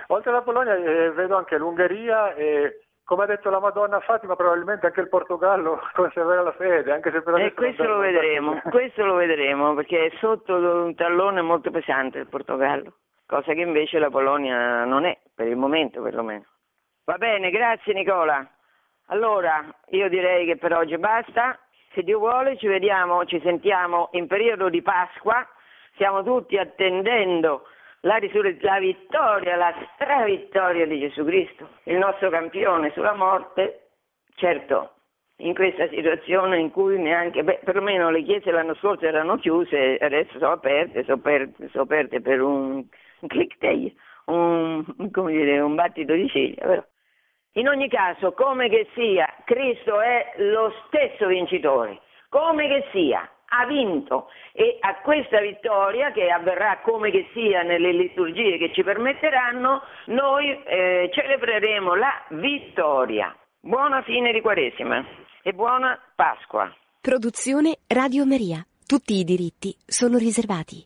oltre 0.08 0.30
alla 0.30 0.42
Polonia 0.42 0.76
eh, 0.76 1.12
vedo 1.12 1.36
anche 1.36 1.58
l'Ungheria 1.58 2.34
e 2.34 2.85
come 3.06 3.24
ha 3.24 3.28
detto 3.28 3.50
la 3.50 3.60
Madonna 3.60 4.02
Fatima 4.02 4.36
probabilmente 4.36 4.88
anche 4.88 5.00
il 5.00 5.10
Portogallo 5.10 5.80
conserverà 5.96 6.42
la 6.42 6.52
fede 6.52 6.92
anche 6.92 7.12
se 7.12 7.22
per 7.22 7.40
e 7.40 7.54
questo 7.54 7.86
lo 7.86 8.00
vedremo 8.00 8.60
questo 8.70 9.06
lo 9.06 9.14
vedremo 9.16 9.74
perché 9.76 10.08
è 10.08 10.12
sotto 10.20 10.56
un 10.56 10.94
tallone 10.96 11.42
molto 11.42 11.72
pesante 11.72 12.20
il 12.20 12.28
Portogallo 12.28 12.94
cosa 13.26 13.54
che 13.54 13.62
invece 13.62 14.00
la 14.00 14.10
Polonia 14.10 14.84
non 14.86 15.06
è 15.06 15.18
per 15.34 15.48
il 15.48 15.56
momento 15.56 16.02
perlomeno. 16.02 16.46
Va 17.06 17.18
bene 17.18 17.52
grazie 17.52 17.94
Nicola. 17.94 18.48
Allora 19.08 19.64
io 19.90 20.10
direi 20.10 20.46
che 20.46 20.58
per 20.58 20.74
oggi 20.74 20.98
basta 20.98 21.60
se 21.94 22.04
Dio 22.04 22.20
vuole 22.20 22.58
ci 22.58 22.68
vediamo 22.68 23.26
ci 23.26 23.40
sentiamo 23.42 24.10
in 24.14 24.28
periodo 24.28 24.70
di 24.70 24.82
Pasqua 24.82 25.48
stiamo 25.94 26.24
tutti 26.24 26.58
attendendo 26.58 27.68
la, 28.06 28.18
risur- 28.18 28.62
la 28.62 28.80
vittoria, 28.80 29.56
la 29.56 29.74
stravittoria 29.96 30.86
di 30.86 31.00
Gesù 31.00 31.26
Cristo, 31.26 31.70
il 31.84 31.98
nostro 31.98 32.30
campione 32.30 32.92
sulla 32.92 33.14
morte, 33.14 33.90
certo 34.36 34.92
in 35.40 35.54
questa 35.54 35.90
situazione 35.90 36.60
in 36.60 36.72
cui 36.72 36.98
neanche, 36.98 37.44
beh, 37.44 37.60
perlomeno 37.64 38.10
le 38.10 38.24
chiese 38.24 38.52
l'anno 38.52 38.76
scorso 38.76 39.06
erano 39.06 39.38
chiuse, 39.38 39.98
adesso 39.98 40.38
sono 40.40 40.54
aperte, 40.54 41.04
sono 41.04 41.18
aperte, 41.18 41.68
sono 41.70 41.84
aperte 41.84 42.22
per 42.22 42.42
un, 42.42 42.86
un 43.20 43.28
click 43.28 43.58
day, 43.60 43.94
un, 44.26 44.84
dire, 44.96 45.60
un 45.60 45.76
battito 45.76 46.14
di 46.14 46.30
ciglia. 46.30 46.66
Però. 46.66 46.86
In 47.54 47.68
ogni 47.68 47.90
caso, 47.90 48.32
come 48.32 48.70
che 48.70 48.88
sia, 48.94 49.28
Cristo 49.44 50.00
è 50.00 50.34
lo 50.38 50.74
stesso 50.88 51.28
vincitore, 51.28 52.00
come 52.30 52.68
che 52.68 52.86
sia, 52.92 53.30
ha 53.48 53.66
vinto 53.66 54.30
e 54.52 54.78
a 54.80 54.96
questa 55.02 55.40
vittoria 55.40 56.12
che 56.12 56.30
avverrà 56.30 56.80
come 56.82 57.12
che 57.12 57.30
sia 57.34 57.62
nelle 57.62 57.92
liturgie 57.92 58.58
che 58.58 58.74
ci 58.74 58.84
permetteranno, 58.84 59.82
noi 60.08 60.50
eh, 60.64 61.10
celebreremo 61.14 61.96
la 61.96 62.26
vittoria. 62.30 63.36
Buona 63.60 64.02
fine 64.04 64.32
di 64.32 64.42
Quaresima 64.42 65.04
e 65.42 65.54
buona 65.54 66.00
Pasqua. 66.16 66.74
Produzione 67.02 67.78
Radio 67.88 68.26
Maria. 68.26 68.66
Tutti 68.86 69.14
i 69.14 69.24
diritti 69.24 69.76
sono 69.86 70.18
riservati. 70.18 70.84